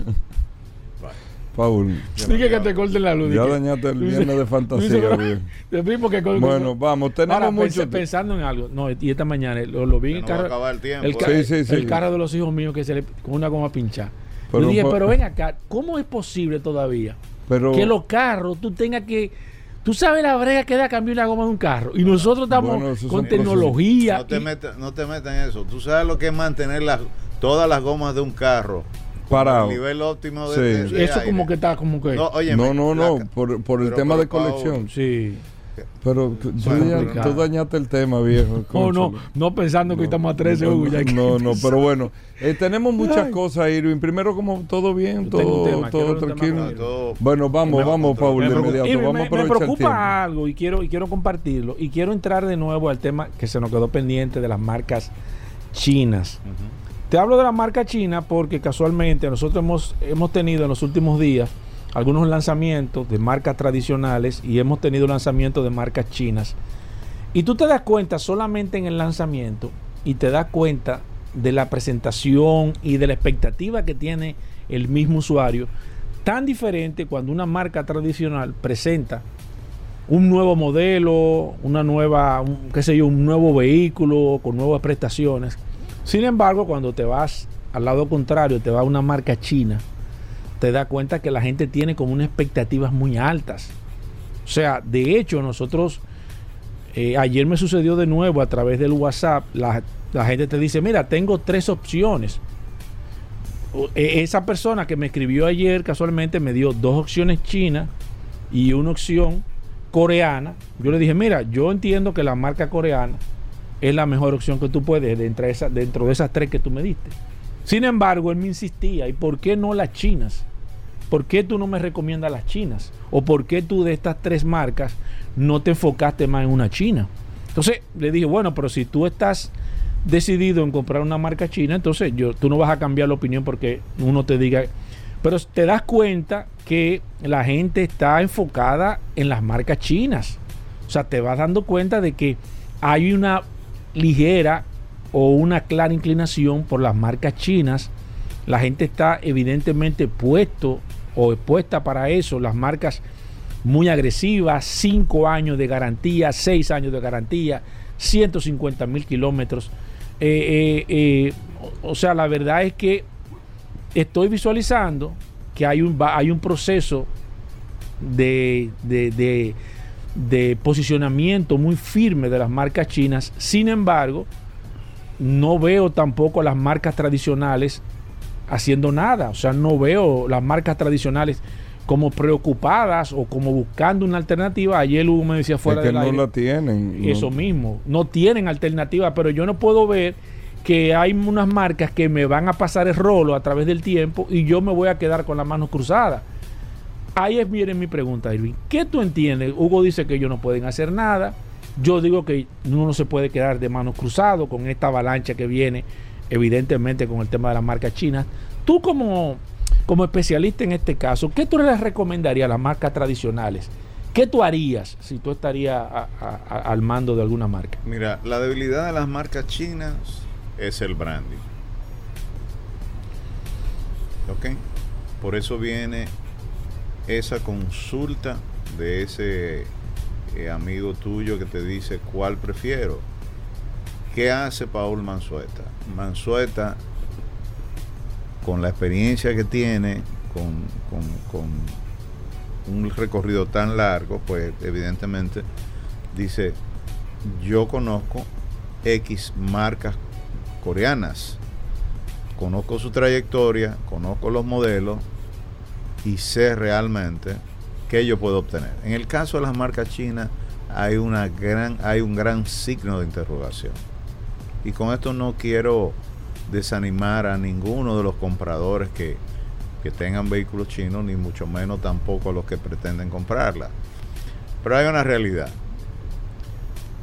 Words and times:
Paul, 1.56 2.00
Dije 2.28 2.50
que 2.50 2.60
te 2.60 2.74
corten 2.76 3.02
la 3.02 3.16
luz. 3.16 3.34
ya 3.34 3.42
dije. 3.42 3.54
dañaste 3.54 3.90
el 3.90 3.98
viernes 3.98 4.38
de 4.38 4.46
fantasía. 4.48 4.90
que 4.92 6.22
con- 6.24 6.40
Bueno, 6.40 6.76
vamos, 6.76 7.16
tenemos 7.16 7.34
Ahora, 7.36 7.50
mucho. 7.52 7.82
pensé- 7.82 7.88
pensando 7.88 8.36
en 8.36 8.42
algo. 8.42 8.70
No, 8.72 8.92
y 8.92 9.10
esta 9.10 9.26
mañana 9.26 9.60
lo, 9.66 9.86
lo 9.88 10.00
vi 10.00 10.12
en 10.12 10.18
el 10.18 10.26
carro. 10.26 10.46
acabar 10.46 10.76
el 10.76 10.82
tiempo, 10.82 11.06
el, 11.08 11.14
¿eh? 11.14 11.18
ca- 11.20 11.26
Sí, 11.26 11.44
sí, 11.46 11.66
sí. 11.66 11.74
el 11.76 11.88
carro 11.88 12.12
de 12.12 12.18
los 12.20 12.34
hijos 12.36 12.54
míos 12.54 12.76
que 12.76 12.84
se 12.84 12.94
le 12.94 13.04
con 13.24 13.34
una 13.34 13.48
goma 13.48 13.72
pinchada. 13.72 14.12
Pero 14.52 14.64
Yo 14.66 14.70
dije, 14.70 14.84
pero 14.92 15.08
ven 15.08 15.24
acá, 15.24 15.58
¿cómo 15.68 15.98
es 15.98 16.06
posible 16.06 16.60
todavía 16.60 17.16
Pero, 17.48 17.72
que 17.72 17.86
los 17.86 18.06
carros 18.06 18.60
tú 18.60 18.72
tengas 18.72 19.04
que. 19.04 19.32
Tú 19.84 19.94
sabes 19.94 20.22
la 20.22 20.36
brega 20.36 20.66
que 20.66 20.76
da 20.76 20.90
cambiar 20.90 21.16
una 21.18 21.26
goma 21.28 21.44
de 21.46 21.50
un 21.52 21.58
carro. 21.58 21.92
Y 21.96 22.04
nosotros 22.04 22.48
estamos 22.48 22.72
Bueno, 22.72 22.88
con 22.88 23.10
son 23.10 23.28
tecnología. 23.30 24.18
No 24.18 24.26
te, 24.26 24.36
y- 24.36 24.40
metas, 24.42 24.78
no 24.78 24.94
te 24.94 25.06
metas 25.06 25.34
en 25.34 25.50
eso. 25.50 25.64
Tú 25.64 25.80
sabes 25.80 26.06
lo 26.06 26.18
que 26.18 26.28
es 26.28 26.34
mantener 26.34 26.84
las, 26.84 27.00
todas 27.40 27.70
las 27.70 27.82
gomas 27.82 28.14
de 28.14 28.20
un 28.20 28.32
carro 28.32 28.84
Parado. 29.30 29.64
al 29.64 29.70
nivel 29.70 30.02
óptimo 30.02 30.50
de, 30.52 30.56
Sí. 30.56 30.62
de- 30.92 30.98
de 30.98 31.04
eso 31.06 31.14
aire. 31.20 31.26
como 31.32 31.48
que 31.48 31.54
está 31.54 31.78
como 31.78 32.02
que. 32.02 32.16
No, 32.16 32.28
óyeme, 32.28 32.58
no, 32.58 32.74
no, 32.74 32.94
no, 32.96 33.26
por, 33.34 33.64
por 33.64 33.82
el 33.82 33.94
tema 33.94 34.18
de 34.18 34.28
colección. 34.28 34.90
Sí. 34.90 35.38
Pero 36.04 36.36
tú, 36.42 36.52
Bueno, 36.66 36.86
ya- 36.86 36.96
complicado. 36.98 37.32
tú 37.34 37.40
dañaste 37.42 37.78
el 37.78 37.88
tema, 37.88 38.22
viejo. 38.22 38.64
No, 38.74 38.92
no, 38.92 39.12
cónchale. 39.12 39.30
no 39.36 39.56
pensando 39.56 39.98
que 39.98 40.04
estamos 40.06 40.34
a 40.34 40.36
13, 40.36 40.66
no, 40.66 40.72
Hugo, 40.76 40.88
ya 40.88 41.00
hay 41.00 41.06
que 41.06 41.14
no, 41.14 41.38
no, 41.40 41.52
pensar. 41.52 41.70
pero 41.72 41.82
bueno, 41.84 42.12
eh, 42.42 42.56
tenemos 42.58 42.94
muchas 42.94 43.26
Ay. 43.26 43.32
cosas, 43.32 43.70
Irving. 43.70 43.98
Primero, 44.00 44.36
como 44.36 44.62
todo 44.68 44.94
bien, 44.94 45.26
Yo 45.26 45.30
todo, 45.30 45.64
tema, 45.70 45.90
todo 45.90 46.18
tranquilo. 46.18 46.72
todo- 46.74 47.14
Bueno, 47.20 47.50
vamos, 47.50 47.80
Me- 47.84 47.90
vamos, 47.90 48.18
Paul, 48.18 48.48
de 48.48 48.56
inmediato. 48.56 48.86
Me, 48.88 48.96
vamos 48.98 49.16
a 49.28 49.30
me- 49.36 49.42
el 49.42 49.48
preocupa 49.48 50.24
algo 50.24 50.48
y 50.48 50.54
quiero, 50.54 50.82
y 50.84 50.90
quiero 50.90 51.08
compartirlo. 51.08 51.76
Y 51.78 51.90
quiero 51.90 52.14
entrar 52.14 52.46
de 52.46 52.58
nuevo 52.58 52.90
al 52.90 53.00
tema 53.00 53.28
que 53.38 53.48
se 53.48 53.60
nos 53.60 53.70
quedó 53.70 53.88
pendiente 53.90 54.42
de 54.42 54.48
las 54.48 54.60
marcas 54.60 55.12
chinas. 55.74 56.40
Te 57.10 57.18
hablo 57.18 57.38
de 57.38 57.44
la 57.44 57.52
marca 57.52 57.86
china 57.86 58.22
porque 58.22 58.60
casualmente 58.60 59.30
nosotros 59.30 59.64
hemos, 59.64 59.96
hemos 60.02 60.32
tenido 60.32 60.64
en 60.64 60.70
los 60.70 60.84
últimos 60.84 61.20
días 61.20 61.50
algunos 61.98 62.28
lanzamientos 62.28 63.10
de 63.10 63.18
marcas 63.18 63.58
tradicionales 63.58 64.44
y 64.44 64.60
hemos 64.60 64.80
tenido 64.80 65.08
lanzamientos 65.08 65.64
de 65.64 65.72
marcas 65.72 66.08
chinas. 66.12 66.54
Y 67.34 67.42
tú 67.42 67.56
te 67.56 67.66
das 67.66 67.82
cuenta 67.82 68.20
solamente 68.20 68.78
en 68.78 68.86
el 68.86 69.00
lanzamiento 69.00 69.72
y 70.06 70.14
te 70.14 70.30
das 70.30 70.46
cuenta 70.52 71.00
de 71.34 71.52
la 71.52 71.72
presentación 71.72 72.74
y 72.84 72.98
de 72.98 73.08
la 73.08 73.14
expectativa 73.14 73.84
que 73.84 73.96
tiene 73.96 74.36
el 74.70 74.90
mismo 74.90 75.18
usuario, 75.18 75.68
tan 76.24 76.46
diferente 76.46 77.08
cuando 77.08 77.32
una 77.32 77.48
marca 77.48 77.84
tradicional 77.84 78.54
presenta 78.54 79.24
un 80.08 80.30
nuevo 80.30 80.56
modelo, 80.56 81.56
una 81.64 81.82
nueva, 81.82 82.46
qué 82.76 82.84
sé 82.84 82.96
yo, 82.96 83.08
un 83.08 83.26
nuevo 83.26 83.56
vehículo 83.56 84.40
con 84.44 84.56
nuevas 84.56 84.82
prestaciones. 84.82 85.58
Sin 86.04 86.26
embargo, 86.26 86.68
cuando 86.68 86.94
te 86.94 87.06
vas 87.06 87.48
al 87.74 87.86
lado 87.86 88.08
contrario, 88.08 88.60
te 88.60 88.70
va 88.70 88.84
una 88.84 89.02
marca 89.02 89.36
china, 89.40 89.80
te 90.60 90.72
das 90.72 90.88
cuenta 90.88 91.20
que 91.22 91.32
la 91.32 91.42
gente 91.42 91.68
tiene 91.68 91.96
como 91.96 92.14
unas 92.14 92.28
expectativas 92.28 92.92
muy 92.92 93.18
altas. 93.18 93.70
O 94.46 94.48
sea, 94.48 94.82
de 94.84 95.18
hecho, 95.20 95.42
nosotros, 95.42 96.00
eh, 96.96 97.18
ayer 97.18 97.46
me 97.46 97.58
sucedió 97.58 97.96
de 97.96 98.08
nuevo 98.08 98.42
a 98.42 98.48
través 98.48 98.80
del 98.80 98.92
WhatsApp, 98.94 99.44
la, 99.54 99.84
gente 100.26 100.48
te 100.48 100.58
dice, 100.58 100.82
mira, 100.82 101.08
tengo 101.10 101.38
tres 101.40 101.70
opciones. 101.70 102.40
E- 103.96 104.22
Esa 104.24 104.46
persona 104.46 104.88
que 104.88 104.96
me 104.96 105.08
escribió 105.08 105.46
ayer 105.46 105.84
casualmente 105.84 106.40
me 106.40 106.54
dio 106.54 106.74
dos 106.74 106.98
opciones 106.98 107.44
chinas 107.44 107.90
y 108.52 108.74
una 108.74 108.92
opción 108.92 109.44
coreana. 109.92 110.54
Yo 110.80 110.92
le 110.92 111.00
dije, 111.00 111.14
mira, 111.14 111.42
yo 111.44 111.72
entiendo 111.72 112.14
que 112.14 112.24
la 112.24 112.36
marca 112.36 112.70
coreana 112.70 113.18
es 113.82 113.94
la 113.94 114.06
mejor 114.06 114.34
opción 114.34 114.60
que 114.60 114.70
tú 114.70 114.82
puedes 114.84 115.18
dentro 115.18 115.46
de, 115.46 115.52
esa- 115.52 115.70
dentro 115.70 116.06
de 116.06 116.14
esas 116.14 116.32
tres 116.32 116.50
que 116.50 116.60
tú 116.60 116.72
me 116.72 116.82
diste. 116.82 117.10
Sin 117.68 117.84
embargo, 117.84 118.32
él 118.32 118.38
me 118.38 118.48
insistía, 118.48 119.08
¿y 119.08 119.14
por 119.14 119.38
qué 119.38 119.56
no 119.56 119.76
las 119.76 119.94
chinas? 119.94 120.48
¿por 121.10 121.26
qué 121.26 121.44
tú 121.44 121.58
no 121.58 121.68
me 121.68 121.80
recomiendas 121.80 122.32
las 122.32 122.46
chinas? 122.46 122.92
¿O 123.12 123.22
por 123.22 123.46
qué 123.46 123.62
tú 123.62 123.84
de 123.84 123.94
estas 123.94 124.18
tres 124.22 124.44
marcas 124.44 124.96
no 125.36 125.62
te 125.62 125.72
enfocaste 125.72 126.28
más 126.28 126.44
en 126.44 126.50
una 126.50 126.70
china? 126.70 127.08
Entonces 127.48 127.82
le 127.98 128.12
dije, 128.12 128.26
bueno, 128.26 128.54
pero 128.54 128.70
si 128.70 128.86
tú 128.86 129.06
estás 129.06 129.52
decidido 130.06 130.64
en 130.64 130.72
comprar 130.72 131.02
una 131.02 131.18
marca 131.18 131.50
china, 131.50 131.76
entonces 131.76 132.14
yo, 132.16 132.34
tú 132.34 132.50
no 132.50 132.58
vas 132.58 132.70
a 132.70 132.80
cambiar 132.80 133.08
la 133.08 133.16
opinión 133.16 133.44
porque 133.44 133.82
uno 134.00 134.26
te 134.26 134.38
diga... 134.38 134.64
Pero 135.24 135.40
te 135.40 135.66
das 135.66 135.82
cuenta 135.82 136.46
que 136.64 137.02
la 137.24 137.44
gente 137.44 137.84
está 137.84 138.22
enfocada 138.22 139.00
en 139.16 139.30
las 139.30 139.42
marcas 139.42 139.80
chinas. 139.80 140.38
O 140.88 140.92
sea, 140.92 141.06
te 141.06 141.22
vas 141.22 141.40
dando 141.40 141.64
cuenta 141.64 142.02
de 142.02 142.12
que 142.12 142.38
hay 142.82 143.14
una 143.14 143.42
ligera 143.96 144.64
o 145.12 145.32
una 145.32 145.62
clara 145.62 145.94
inclinación 145.94 146.64
por 146.64 146.82
las 146.82 146.96
marcas 146.96 147.36
chinas. 147.36 147.90
La 148.46 148.60
gente 148.60 148.86
está 148.86 149.20
evidentemente 149.22 150.08
puesto 150.08 150.80
o 151.16 151.34
expuesta 151.34 151.84
para 151.84 152.10
eso. 152.10 152.40
Las 152.40 152.56
marcas 152.56 153.02
muy 153.64 153.90
agresivas, 153.90 154.66
5 154.66 155.28
años 155.28 155.58
de 155.58 155.68
garantía, 155.68 156.32
6 156.32 156.72
años 156.72 156.94
de 156.94 157.00
garantía, 157.00 157.62
150 157.98 158.88
mil 158.88 159.06
kilómetros. 159.06 159.70
Eh, 160.20 160.86
eh, 160.86 160.86
eh, 160.88 161.34
o 161.82 161.96
sea, 161.96 162.14
la 162.14 162.28
verdad 162.28 162.64
es 162.64 162.74
que 162.74 163.04
estoy 163.94 164.30
visualizando 164.30 165.14
que 165.56 165.66
hay 165.66 165.82
un, 165.82 165.98
hay 166.00 166.32
un 166.32 166.40
proceso 166.40 167.08
de, 168.00 168.70
de, 168.84 169.54
de 170.16 170.58
posicionamiento 170.62 171.58
muy 171.58 171.76
firme 171.76 172.30
de 172.30 172.40
las 172.40 172.50
marcas 172.50 172.88
chinas. 172.88 173.34
Sin 173.38 173.68
embargo, 173.68 174.26
no 175.20 175.60
veo 175.60 175.92
tampoco 175.92 176.44
las 176.44 176.56
marcas 176.56 176.96
tradicionales 176.96 177.82
haciendo 178.50 178.92
nada. 178.92 179.30
O 179.30 179.34
sea, 179.34 179.54
no 179.54 179.78
veo 179.78 180.28
las 180.28 180.42
marcas 180.44 180.78
tradicionales 180.78 181.42
como 181.86 182.12
preocupadas 182.12 183.14
o 183.14 183.26
como 183.26 183.52
buscando 183.52 184.06
una 184.06 184.18
alternativa. 184.18 184.80
Ayer 184.80 185.08
Hugo 185.10 185.24
me 185.24 185.38
decía 185.38 185.58
fuera 185.58 185.82
es 185.82 185.84
que 185.84 185.88
del 185.88 185.96
no 185.96 186.02
aire, 186.02 186.18
la 186.18 186.28
tienen. 186.28 187.02
no. 187.02 187.10
Eso 187.10 187.32
mismo, 187.32 187.80
no 187.86 188.06
tienen 188.06 188.48
alternativa, 188.48 189.14
pero 189.14 189.30
yo 189.30 189.46
no 189.46 189.58
puedo 189.58 189.88
ver 189.88 190.16
que 190.64 190.94
hay 190.94 191.14
unas 191.14 191.48
marcas 191.48 191.92
que 191.92 192.10
me 192.10 192.26
van 192.26 192.50
a 192.50 192.54
pasar 192.54 192.90
el 192.90 192.96
rolo 192.96 193.36
a 193.36 193.42
través 193.42 193.66
del 193.66 193.82
tiempo 193.82 194.28
y 194.30 194.44
yo 194.44 194.60
me 194.60 194.74
voy 194.74 194.90
a 194.90 194.98
quedar 194.98 195.24
con 195.24 195.38
las 195.38 195.48
manos 195.48 195.70
cruzadas. 195.70 196.22
Ahí 197.16 197.40
es, 197.40 197.50
miren 197.50 197.80
mi 197.80 197.88
pregunta, 197.88 198.36
Irving. 198.36 198.54
¿Qué 198.68 198.86
tú 198.86 199.02
entiendes? 199.02 199.54
Hugo 199.56 199.82
dice 199.82 200.06
que 200.06 200.16
ellos 200.16 200.30
no 200.30 200.40
pueden 200.40 200.66
hacer 200.66 200.92
nada. 200.92 201.34
Yo 201.82 202.02
digo 202.02 202.26
que 202.26 202.48
uno 202.66 202.88
no 202.88 202.94
se 202.94 203.06
puede 203.06 203.30
quedar 203.30 203.60
de 203.60 203.70
manos 203.70 203.96
cruzadas 203.96 204.48
con 204.50 204.68
esta 204.68 204.88
avalancha 204.88 205.36
que 205.36 205.48
viene, 205.48 205.84
evidentemente, 206.30 207.08
con 207.08 207.22
el 207.22 207.28
tema 207.28 207.50
de 207.50 207.56
las 207.56 207.64
marcas 207.64 207.94
chinas. 207.94 208.26
Tú 208.66 208.82
como, 208.82 209.38
como 209.86 210.04
especialista 210.04 210.64
en 210.64 210.72
este 210.72 210.96
caso, 210.96 211.30
¿qué 211.30 211.46
tú 211.46 211.58
les 211.58 211.80
recomendarías 211.80 212.46
a 212.46 212.50
las 212.50 212.60
marcas 212.60 212.94
tradicionales? 212.94 213.70
¿Qué 214.14 214.26
tú 214.26 214.42
harías 214.42 214.98
si 215.00 215.20
tú 215.20 215.30
estarías 215.30 215.86
al 216.50 216.82
mando 216.82 217.16
de 217.16 217.22
alguna 217.22 217.48
marca? 217.48 217.78
Mira, 217.86 218.20
la 218.24 218.40
debilidad 218.40 218.88
de 218.88 218.94
las 218.94 219.08
marcas 219.08 219.46
chinas 219.46 219.94
es 220.58 220.82
el 220.82 220.96
branding. 220.96 221.38
¿Ok? 224.32 224.58
Por 225.22 225.36
eso 225.36 225.60
viene 225.60 226.06
esa 227.08 227.40
consulta 227.40 228.38
de 228.78 229.04
ese 229.04 229.66
eh, 230.36 230.50
amigo 230.50 230.94
tuyo 230.94 231.40
que 231.40 231.46
te 231.46 231.64
dice 231.64 232.00
cuál 232.12 232.38
prefiero. 232.38 233.00
¿Qué 234.14 234.32
hace 234.32 234.68
Paul 234.68 235.04
Mansueta? 235.04 235.64
Mansueta, 235.96 236.76
con 238.46 238.62
la 238.62 238.70
experiencia 238.70 239.36
que 239.36 239.44
tiene, 239.44 240.02
con, 240.34 240.64
con- 240.90 241.18
con 241.32 241.50
un 242.76 242.90
recorrido 242.90 243.46
tan 243.46 243.78
largo, 243.78 244.20
pues 244.26 244.54
evidentemente 244.62 245.44
dice, 246.16 246.54
yo 247.44 247.68
conozco 247.68 248.26
X 248.84 249.34
marcas 249.38 249.96
coreanas, 250.64 251.38
conozco 252.38 252.80
su 252.80 252.90
trayectoria, 252.92 253.78
conozco 253.90 254.30
los 254.30 254.46
modelos 254.46 254.98
y 256.06 256.18
sé 256.18 256.56
realmente 256.56 257.36
qué 257.90 258.06
yo 258.06 258.18
puedo 258.18 258.40
obtener. 258.40 258.74
En 258.84 258.94
el 258.94 259.08
caso 259.08 259.38
de 259.38 259.46
las 259.46 259.56
marcas 259.56 259.90
chinas 259.90 260.30
hay, 260.74 260.98
una 260.98 261.28
gran, 261.28 261.78
hay 261.84 262.02
un 262.02 262.16
gran 262.16 262.46
signo 262.46 263.00
de 263.00 263.06
interrogación. 263.06 263.74
Y 264.64 264.72
con 264.72 264.94
esto 264.94 265.14
no 265.14 265.36
quiero 265.38 265.94
desanimar 266.52 267.26
a 267.26 267.38
ninguno 267.38 267.98
de 267.98 268.04
los 268.04 268.16
compradores 268.16 268.90
que, 268.90 269.18
que 269.84 269.92
tengan 269.92 270.30
vehículos 270.30 270.68
chinos, 270.68 271.04
ni 271.04 271.16
mucho 271.16 271.48
menos 271.48 271.82
tampoco 271.82 272.30
a 272.30 272.34
los 272.34 272.46
que 272.46 272.58
pretenden 272.58 273.10
comprarla. 273.10 273.70
Pero 274.64 274.78
hay 274.78 274.88
una 274.88 275.04
realidad. 275.04 275.50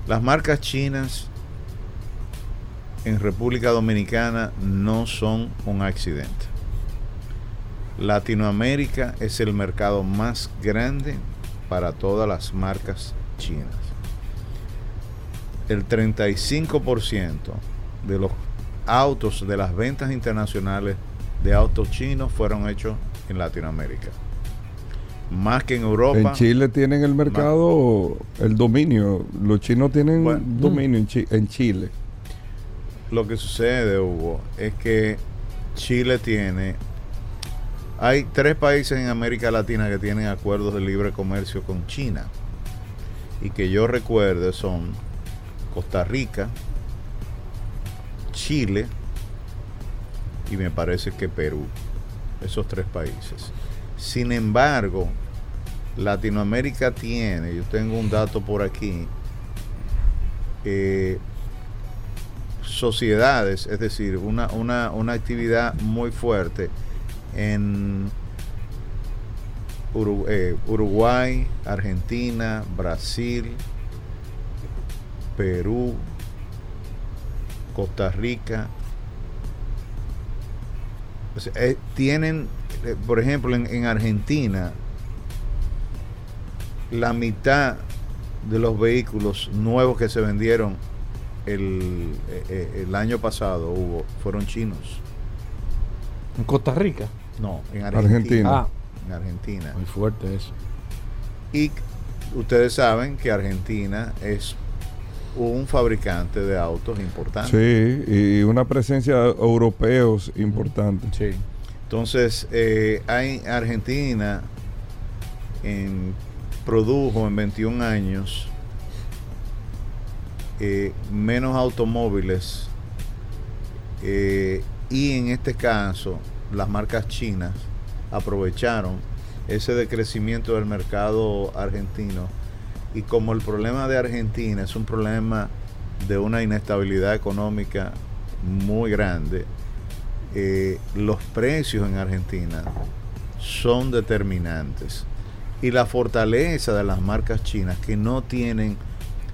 Las 0.07 0.23
marcas 0.23 0.61
chinas 0.61 1.29
en 3.05 3.21
República 3.21 3.71
Dominicana 3.71 4.53
no 4.61 5.07
son 5.07 5.51
un 5.67 5.83
accidente. 5.83 6.54
Latinoamérica 7.99 9.15
es 9.21 9.41
el 9.41 9.53
mercado 9.53 10.03
más 10.03 10.51
grande 10.63 11.15
para 11.69 11.93
todas 11.93 12.29
las 12.29 12.53
marcas 12.55 13.15
chinas. 13.39 13.67
El 15.69 15.87
35% 15.89 17.37
de 18.07 18.19
los 18.19 18.31
autos 18.87 19.47
de 19.47 19.57
las 19.57 19.75
ventas 19.75 20.11
internacionales 20.13 20.97
de 21.43 21.55
autos 21.55 21.91
chinos 21.91 22.33
fueron 22.33 22.69
hechos 22.69 22.97
en 23.29 23.39
Latinoamérica. 23.39 24.09
Más 25.31 25.65
que 25.65 25.77
en 25.77 25.83
Europa. 25.83 26.19
En 26.19 26.33
Chile 26.33 26.69
tienen 26.69 27.03
el 27.03 27.15
mercado, 27.15 28.19
el 28.41 28.57
dominio. 28.57 29.25
Los 29.43 29.61
chinos 29.61 29.91
tienen 29.91 30.23
Bueno. 30.23 30.43
dominio 30.45 30.99
en, 30.99 31.07
Chi- 31.07 31.27
en 31.31 31.49
Chile. 31.49 31.89
Lo 33.11 33.27
que 33.27 33.37
sucede, 33.37 33.99
Hugo, 33.99 34.41
es 34.59 34.75
que 34.75 35.17
Chile 35.77 36.19
tiene. 36.19 36.75
Hay 38.05 38.25
tres 38.25 38.55
países 38.55 38.99
en 38.99 39.09
América 39.09 39.51
Latina 39.51 39.89
que 39.89 39.97
tienen 39.97 40.27
acuerdos 40.27 40.75
de 40.75 40.81
libre 40.81 41.13
comercio 41.13 41.63
con 41.63 41.87
China. 41.87 42.27
Y 43.41 43.49
que 43.49 43.71
yo 43.71 43.87
recuerde 43.87 44.53
son 44.53 44.93
Costa 45.73 46.05
Rica, 46.05 46.51
Chile 48.31 48.87
y 50.51 50.59
me 50.59 50.69
parece 50.69 51.13
que 51.13 51.31
Perú. 51.31 51.65
Esos 52.45 52.69
tres 52.69 52.85
países. 52.85 53.51
Sin 53.97 54.33
embargo, 54.33 55.09
Latinoamérica 55.97 56.91
tiene, 56.91 57.55
yo 57.55 57.63
tengo 57.63 57.99
un 57.99 58.11
dato 58.11 58.43
por 58.43 58.61
aquí, 58.61 59.09
eh, 60.67 61.19
sociedades, 62.61 63.67
es 63.67 63.81
decir, 63.81 64.19
una, 64.19 64.49
una, 64.49 64.91
una 64.91 65.15
actividad 65.15 65.73
muy 65.81 66.11
fuerte 66.11 66.69
en 67.37 68.11
eh, 70.29 70.57
Uruguay, 70.67 71.47
Argentina, 71.65 72.65
Brasil, 72.77 73.53
Perú, 75.37 75.95
Costa 77.77 78.11
Rica. 78.11 78.67
Eh, 81.55 81.77
tienen, 81.95 82.49
eh, 82.85 82.97
por 83.07 83.21
ejemplo, 83.21 83.55
en, 83.55 83.69
en 83.69 83.87
Argentina, 83.87 84.73
la 86.91 87.13
mitad 87.13 87.77
de 88.51 88.59
los 88.59 88.79
vehículos 88.79 89.49
nuevos 89.53 89.97
que 89.97 90.09
se 90.09 90.21
vendieron 90.21 90.77
el, 91.47 92.15
el 92.49 92.95
año 92.97 93.19
pasado 93.19 93.71
hubo, 93.71 94.05
fueron 94.23 94.45
chinos. 94.47 95.01
En 96.37 96.45
Costa 96.45 96.75
Rica. 96.75 97.09
No, 97.41 97.61
en 97.73 97.85
Argentina. 97.85 97.99
Argentina. 98.15 98.51
Ah, 98.53 98.69
En 99.07 99.13
Argentina. 99.13 99.73
muy 99.77 99.85
fuerte 99.87 100.35
eso. 100.35 100.53
Y 101.53 101.71
ustedes 102.35 102.73
saben 102.75 103.17
que 103.17 103.31
Argentina 103.31 104.13
es 104.23 104.57
un 105.37 105.67
fabricante 105.67 106.41
de 106.41 106.59
autos 106.59 106.99
importante. 107.01 107.51
Sí, 107.51 108.13
y 108.13 108.43
una 108.45 108.65
presencia 108.65 109.17
de 109.17 109.29
europeos 109.31 110.31
importante. 110.37 111.07
Sí. 111.17 111.37
Entonces, 111.83 112.47
eh, 112.53 113.03
hay 113.07 113.41
Argentina 113.47 114.43
en- 115.63 116.15
produjo 116.65 117.27
en 117.27 117.37
21 117.37 117.83
años 117.85 118.49
eh, 120.61 120.93
menos 121.13 121.57
automóviles 121.57 122.69
eh, 124.03 124.63
y 124.89 125.13
en 125.19 125.29
este 125.29 125.53
caso 125.55 126.19
las 126.55 126.69
marcas 126.69 127.09
chinas 127.09 127.53
aprovecharon 128.11 128.97
ese 129.49 129.75
decrecimiento 129.75 130.55
del 130.55 130.67
mercado 130.67 131.53
argentino 131.57 132.29
y 132.95 133.03
como 133.03 133.33
el 133.33 133.41
problema 133.41 133.89
de 133.89 133.99
Argentina 133.99 134.63
es 134.63 134.77
un 134.77 134.85
problema 134.85 135.49
de 136.09 136.19
una 136.19 136.43
inestabilidad 136.43 137.15
económica 137.15 137.93
muy 138.45 138.91
grande, 138.91 139.45
eh, 140.35 140.79
los 140.95 141.23
precios 141.23 141.89
en 141.89 141.97
Argentina 141.97 142.63
son 143.39 143.91
determinantes. 143.91 145.05
Y 145.63 145.71
la 145.71 145.87
fortaleza 145.87 146.75
de 146.75 146.85
las 146.85 147.01
marcas 147.01 147.43
chinas 147.43 147.79
que 147.79 147.97
no 147.97 148.23
tienen, 148.23 148.77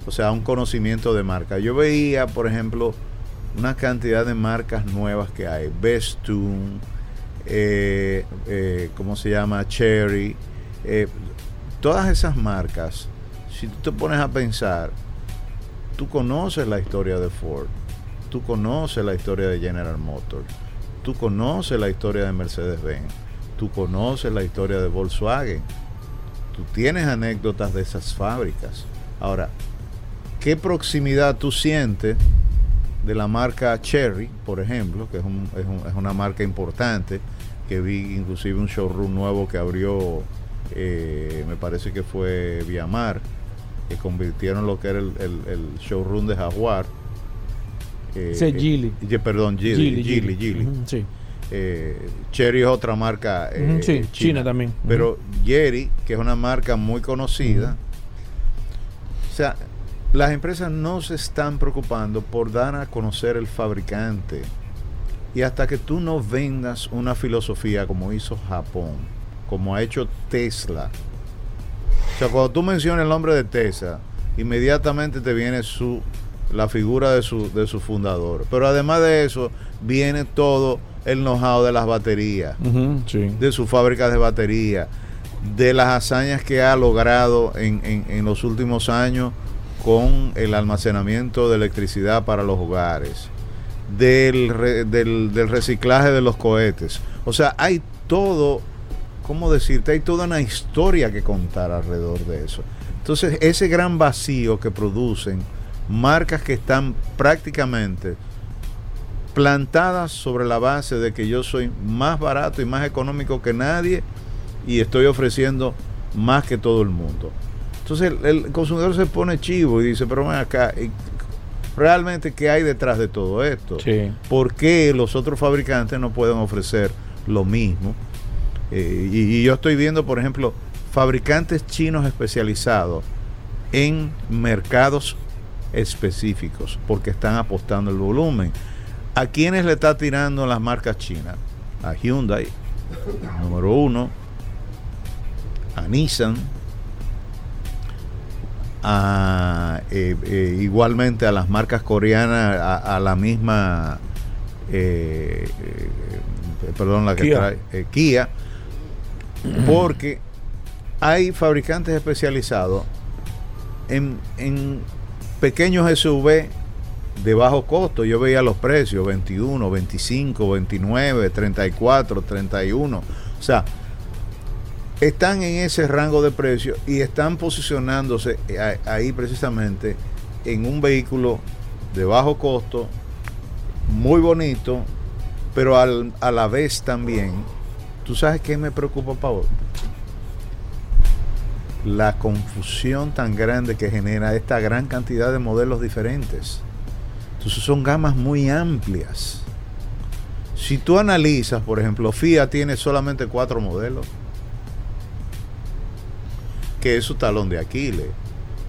o 0.05 0.11
sea, 0.11 0.31
un 0.31 0.41
conocimiento 0.41 1.13
de 1.13 1.23
marca. 1.23 1.59
Yo 1.59 1.75
veía, 1.75 2.27
por 2.27 2.47
ejemplo, 2.47 2.93
una 3.57 3.75
cantidad 3.75 4.25
de 4.25 4.33
marcas 4.33 4.85
nuevas 4.85 5.29
que 5.31 5.47
hay. 5.47 5.71
Bestune, 5.81 6.79
eh, 7.45 8.25
eh, 8.47 8.89
¿cómo 8.95 9.15
se 9.15 9.29
llama? 9.29 9.67
Cherry. 9.67 10.35
eh, 10.83 11.07
todas 11.79 12.09
esas 12.09 12.37
marcas, 12.37 13.07
si 13.49 13.67
tú 13.67 13.75
te 13.81 13.91
pones 13.91 14.19
a 14.19 14.27
pensar, 14.27 14.91
tú 15.97 16.07
conoces 16.07 16.67
la 16.67 16.79
historia 16.79 17.19
de 17.19 17.29
Ford, 17.29 17.67
tú 18.29 18.41
conoces 18.43 19.03
la 19.03 19.15
historia 19.15 19.47
de 19.47 19.59
General 19.59 19.97
Motors, 19.97 20.45
tú 21.03 21.13
conoces 21.15 21.79
la 21.79 21.89
historia 21.89 22.25
de 22.25 22.31
Mercedes-Benz, 22.33 23.11
tú 23.57 23.69
conoces 23.71 24.31
la 24.31 24.43
historia 24.43 24.79
de 24.79 24.87
Volkswagen, 24.87 25.61
tú 26.55 26.63
tienes 26.73 27.07
anécdotas 27.07 27.73
de 27.73 27.81
esas 27.81 28.13
fábricas. 28.13 28.85
Ahora, 29.19 29.49
¿qué 30.39 30.55
proximidad 30.55 31.37
tú 31.37 31.51
sientes 31.51 32.17
de 33.05 33.15
la 33.15 33.27
marca 33.27 33.79
Cherry, 33.81 34.29
por 34.45 34.59
ejemplo, 34.59 35.07
que 35.11 35.17
es, 35.17 35.23
un- 35.23 35.49
es 35.57 35.65
un- 35.65 35.87
es 35.89 35.95
una 35.95 36.13
marca 36.13 36.43
importante, 36.43 37.19
que 37.67 37.81
vi 37.81 38.15
inclusive 38.15 38.59
un 38.59 38.67
showroom 38.67 39.13
nuevo 39.13 39.47
que 39.47 39.57
abrió, 39.57 40.21
eh, 40.75 41.43
me 41.47 41.55
parece 41.55 41.91
que 41.91 42.03
fue 42.03 42.63
Viamar, 42.67 43.19
que 43.89 43.95
convirtieron 43.95 44.65
lo 44.67 44.79
que 44.79 44.87
era 44.89 44.99
el, 44.99 45.11
el- 45.19 45.41
el 45.51 45.77
showroom 45.79 46.27
de 46.27 46.35
Jaguar. 46.35 46.85
Eh, 48.15 48.33
eh, 48.47 48.53
ye- 49.09 49.19
perdón. 49.19 49.57
Ujú, 50.67 50.81
sí. 50.85 51.05
Eh, 51.53 51.97
Cherry 52.31 52.61
es 52.61 52.67
otra 52.67 52.95
marca 52.95 53.49
eh, 53.53 53.79
sí, 53.81 54.01
China 54.11 54.43
también. 54.43 54.73
Pero 54.87 55.17
Jerry, 55.45 55.89
que 56.05 56.13
es 56.13 56.19
una 56.19 56.35
marca 56.35 56.75
muy 56.77 57.01
conocida, 57.01 57.75
o 59.29 59.35
sea, 59.35 59.55
las 60.13 60.31
empresas 60.31 60.69
no 60.71 61.01
se 61.01 61.15
están 61.15 61.57
preocupando 61.57 62.21
por 62.21 62.51
dar 62.51 62.75
a 62.75 62.85
conocer 62.87 63.37
el 63.37 63.47
fabricante. 63.47 64.41
Y 65.33 65.43
hasta 65.43 65.65
que 65.67 65.77
tú 65.77 65.99
no 66.01 66.21
vendas 66.21 66.87
una 66.91 67.15
filosofía 67.15 67.87
como 67.87 68.11
hizo 68.11 68.37
Japón, 68.49 68.95
como 69.49 69.73
ha 69.75 69.81
hecho 69.81 70.07
Tesla. 70.29 70.89
O 72.15 72.19
sea, 72.19 72.27
cuando 72.27 72.51
tú 72.51 72.61
mencionas 72.63 73.03
el 73.03 73.09
nombre 73.09 73.33
de 73.33 73.45
Tesla, 73.45 73.99
inmediatamente 74.37 75.21
te 75.21 75.33
viene 75.33 75.63
su 75.63 76.01
la 76.51 76.67
figura 76.67 77.11
de 77.13 77.21
su, 77.21 77.49
de 77.53 77.65
su 77.65 77.79
fundador. 77.79 78.45
Pero 78.51 78.67
además 78.67 78.99
de 78.99 79.23
eso, 79.23 79.51
viene 79.81 80.25
todo 80.25 80.79
el 81.05 81.19
know-how 81.21 81.63
de 81.63 81.71
las 81.71 81.85
baterías 81.85 82.57
sí. 83.07 83.29
de 83.39 83.51
su 83.53 83.65
fábrica 83.67 84.09
de 84.09 84.17
batería, 84.17 84.89
de 85.55 85.73
las 85.73 85.87
hazañas 85.87 86.43
que 86.43 86.61
ha 86.61 86.75
logrado 86.75 87.53
en, 87.55 87.79
en- 87.85 88.05
en 88.09 88.25
los 88.25 88.43
últimos 88.43 88.89
años 88.89 89.31
con 89.83 90.31
el 90.35 90.53
almacenamiento 90.53 91.49
de 91.49 91.55
electricidad 91.55 92.23
para 92.25 92.43
los 92.43 92.59
hogares, 92.59 93.29
del, 93.97 94.49
re- 94.49 94.85
del, 94.85 95.33
del 95.33 95.49
reciclaje 95.49 96.11
de 96.11 96.21
los 96.21 96.37
cohetes. 96.37 97.01
O 97.25 97.33
sea, 97.33 97.55
hay 97.57 97.81
todo, 98.07 98.61
¿cómo 99.25 99.51
decirte? 99.51 99.91
Hay 99.93 99.99
toda 99.99 100.25
una 100.25 100.41
historia 100.41 101.11
que 101.11 101.23
contar 101.23 101.71
alrededor 101.71 102.19
de 102.19 102.45
eso. 102.45 102.63
Entonces, 102.99 103.37
ese 103.41 103.67
gran 103.67 103.97
vacío 103.97 104.59
que 104.59 104.69
producen 104.71 105.41
marcas 105.89 106.41
que 106.43 106.53
están 106.53 106.93
prácticamente 107.17 108.15
plantadas 109.33 110.11
sobre 110.11 110.45
la 110.45 110.59
base 110.59 110.95
de 110.95 111.13
que 111.13 111.27
yo 111.27 111.41
soy 111.41 111.71
más 111.85 112.19
barato 112.19 112.61
y 112.61 112.65
más 112.65 112.85
económico 112.85 113.41
que 113.41 113.53
nadie 113.53 114.03
y 114.67 114.79
estoy 114.81 115.05
ofreciendo 115.05 115.73
más 116.13 116.45
que 116.45 116.57
todo 116.57 116.81
el 116.81 116.89
mundo. 116.89 117.31
Entonces 117.91 118.17
el, 118.23 118.45
el 118.45 118.51
consumidor 118.53 118.95
se 118.95 119.05
pone 119.05 119.37
chivo 119.37 119.81
y 119.81 119.87
dice, 119.87 120.07
pero 120.07 120.25
ven 120.25 120.37
acá, 120.37 120.73
¿y 120.79 120.89
realmente 121.75 122.31
qué 122.31 122.49
hay 122.49 122.63
detrás 122.63 122.97
de 122.97 123.09
todo 123.09 123.43
esto? 123.43 123.81
Sí. 123.81 124.13
¿Por 124.29 124.53
qué 124.53 124.93
los 124.95 125.13
otros 125.13 125.37
fabricantes 125.37 125.99
no 125.99 126.11
pueden 126.11 126.37
ofrecer 126.37 126.89
lo 127.27 127.43
mismo? 127.43 127.93
Eh, 128.71 129.09
y, 129.11 129.17
y 129.17 129.43
yo 129.43 129.55
estoy 129.55 129.75
viendo, 129.75 130.05
por 130.05 130.19
ejemplo, 130.19 130.53
fabricantes 130.93 131.65
chinos 131.65 132.05
especializados 132.05 133.03
en 133.73 134.11
mercados 134.29 135.17
específicos, 135.73 136.79
porque 136.87 137.09
están 137.09 137.35
apostando 137.35 137.91
el 137.91 137.97
volumen. 137.97 138.53
¿A 139.15 139.25
quiénes 139.25 139.65
le 139.65 139.73
está 139.73 139.97
tirando 139.97 140.47
las 140.47 140.61
marcas 140.61 140.97
chinas? 140.97 141.35
A 141.83 141.93
Hyundai, 141.93 142.47
número 143.41 143.73
uno, 143.73 144.09
a 145.75 145.81
Nissan, 145.89 146.37
a, 148.83 149.81
eh, 149.91 150.15
eh, 150.25 150.57
igualmente 150.59 151.25
a 151.25 151.31
las 151.31 151.49
marcas 151.49 151.83
coreanas, 151.83 152.57
a, 152.59 152.95
a 152.95 152.99
la 152.99 153.15
misma, 153.15 153.99
eh, 154.71 155.47
eh, 155.63 155.89
perdón, 156.77 157.05
la 157.05 157.15
que 157.15 157.23
Kia. 157.23 157.37
trae, 157.37 157.57
eh, 157.73 157.85
Kia, 157.91 158.29
porque 159.65 160.19
hay 160.99 161.31
fabricantes 161.31 161.95
especializados 161.95 162.83
en, 163.89 164.17
en 164.37 164.79
pequeños 165.39 165.89
SUV 165.99 166.45
de 167.23 167.33
bajo 167.33 167.65
costo. 167.65 168.05
Yo 168.05 168.19
veía 168.19 168.41
los 168.41 168.57
precios, 168.57 169.05
21, 169.05 169.69
25, 169.69 170.49
29, 170.51 171.29
34, 171.29 172.21
31. 172.21 172.97
O 172.97 173.43
sea, 173.43 173.65
están 175.01 175.41
en 175.43 175.65
ese 175.65 175.87
rango 175.87 176.21
de 176.21 176.31
precio 176.31 176.75
y 176.87 177.01
están 177.01 177.37
posicionándose 177.37 178.37
a- 178.85 178.91
ahí 178.93 179.11
precisamente 179.11 179.95
en 180.45 180.65
un 180.65 180.79
vehículo 180.79 181.39
de 181.95 182.05
bajo 182.05 182.37
costo, 182.37 182.87
muy 183.89 184.21
bonito, 184.21 184.81
pero 185.53 185.77
al- 185.77 186.13
a 186.21 186.31
la 186.31 186.47
vez 186.47 186.83
también, 186.83 187.33
¿tú 188.05 188.15
sabes 188.15 188.39
qué 188.41 188.57
me 188.57 188.71
preocupa, 188.71 189.13
Pablo? 189.15 189.45
La 191.83 192.13
confusión 192.19 193.11
tan 193.11 193.35
grande 193.35 193.75
que 193.75 193.89
genera 193.89 194.35
esta 194.35 194.59
gran 194.59 194.85
cantidad 194.85 195.31
de 195.31 195.39
modelos 195.39 195.81
diferentes. 195.81 196.61
Entonces 197.39 197.63
son 197.63 197.81
gamas 197.81 198.15
muy 198.15 198.49
amplias. 198.51 199.41
Si 200.55 200.77
tú 200.77 200.99
analizas, 200.99 201.63
por 201.63 201.79
ejemplo, 201.79 202.11
Fiat 202.11 202.49
tiene 202.51 202.77
solamente 202.77 203.25
cuatro 203.25 203.59
modelos 203.59 204.05
que 206.81 206.97
es 206.97 207.05
su 207.05 207.15
talón 207.15 207.47
de 207.49 207.59
Aquiles. 207.59 208.07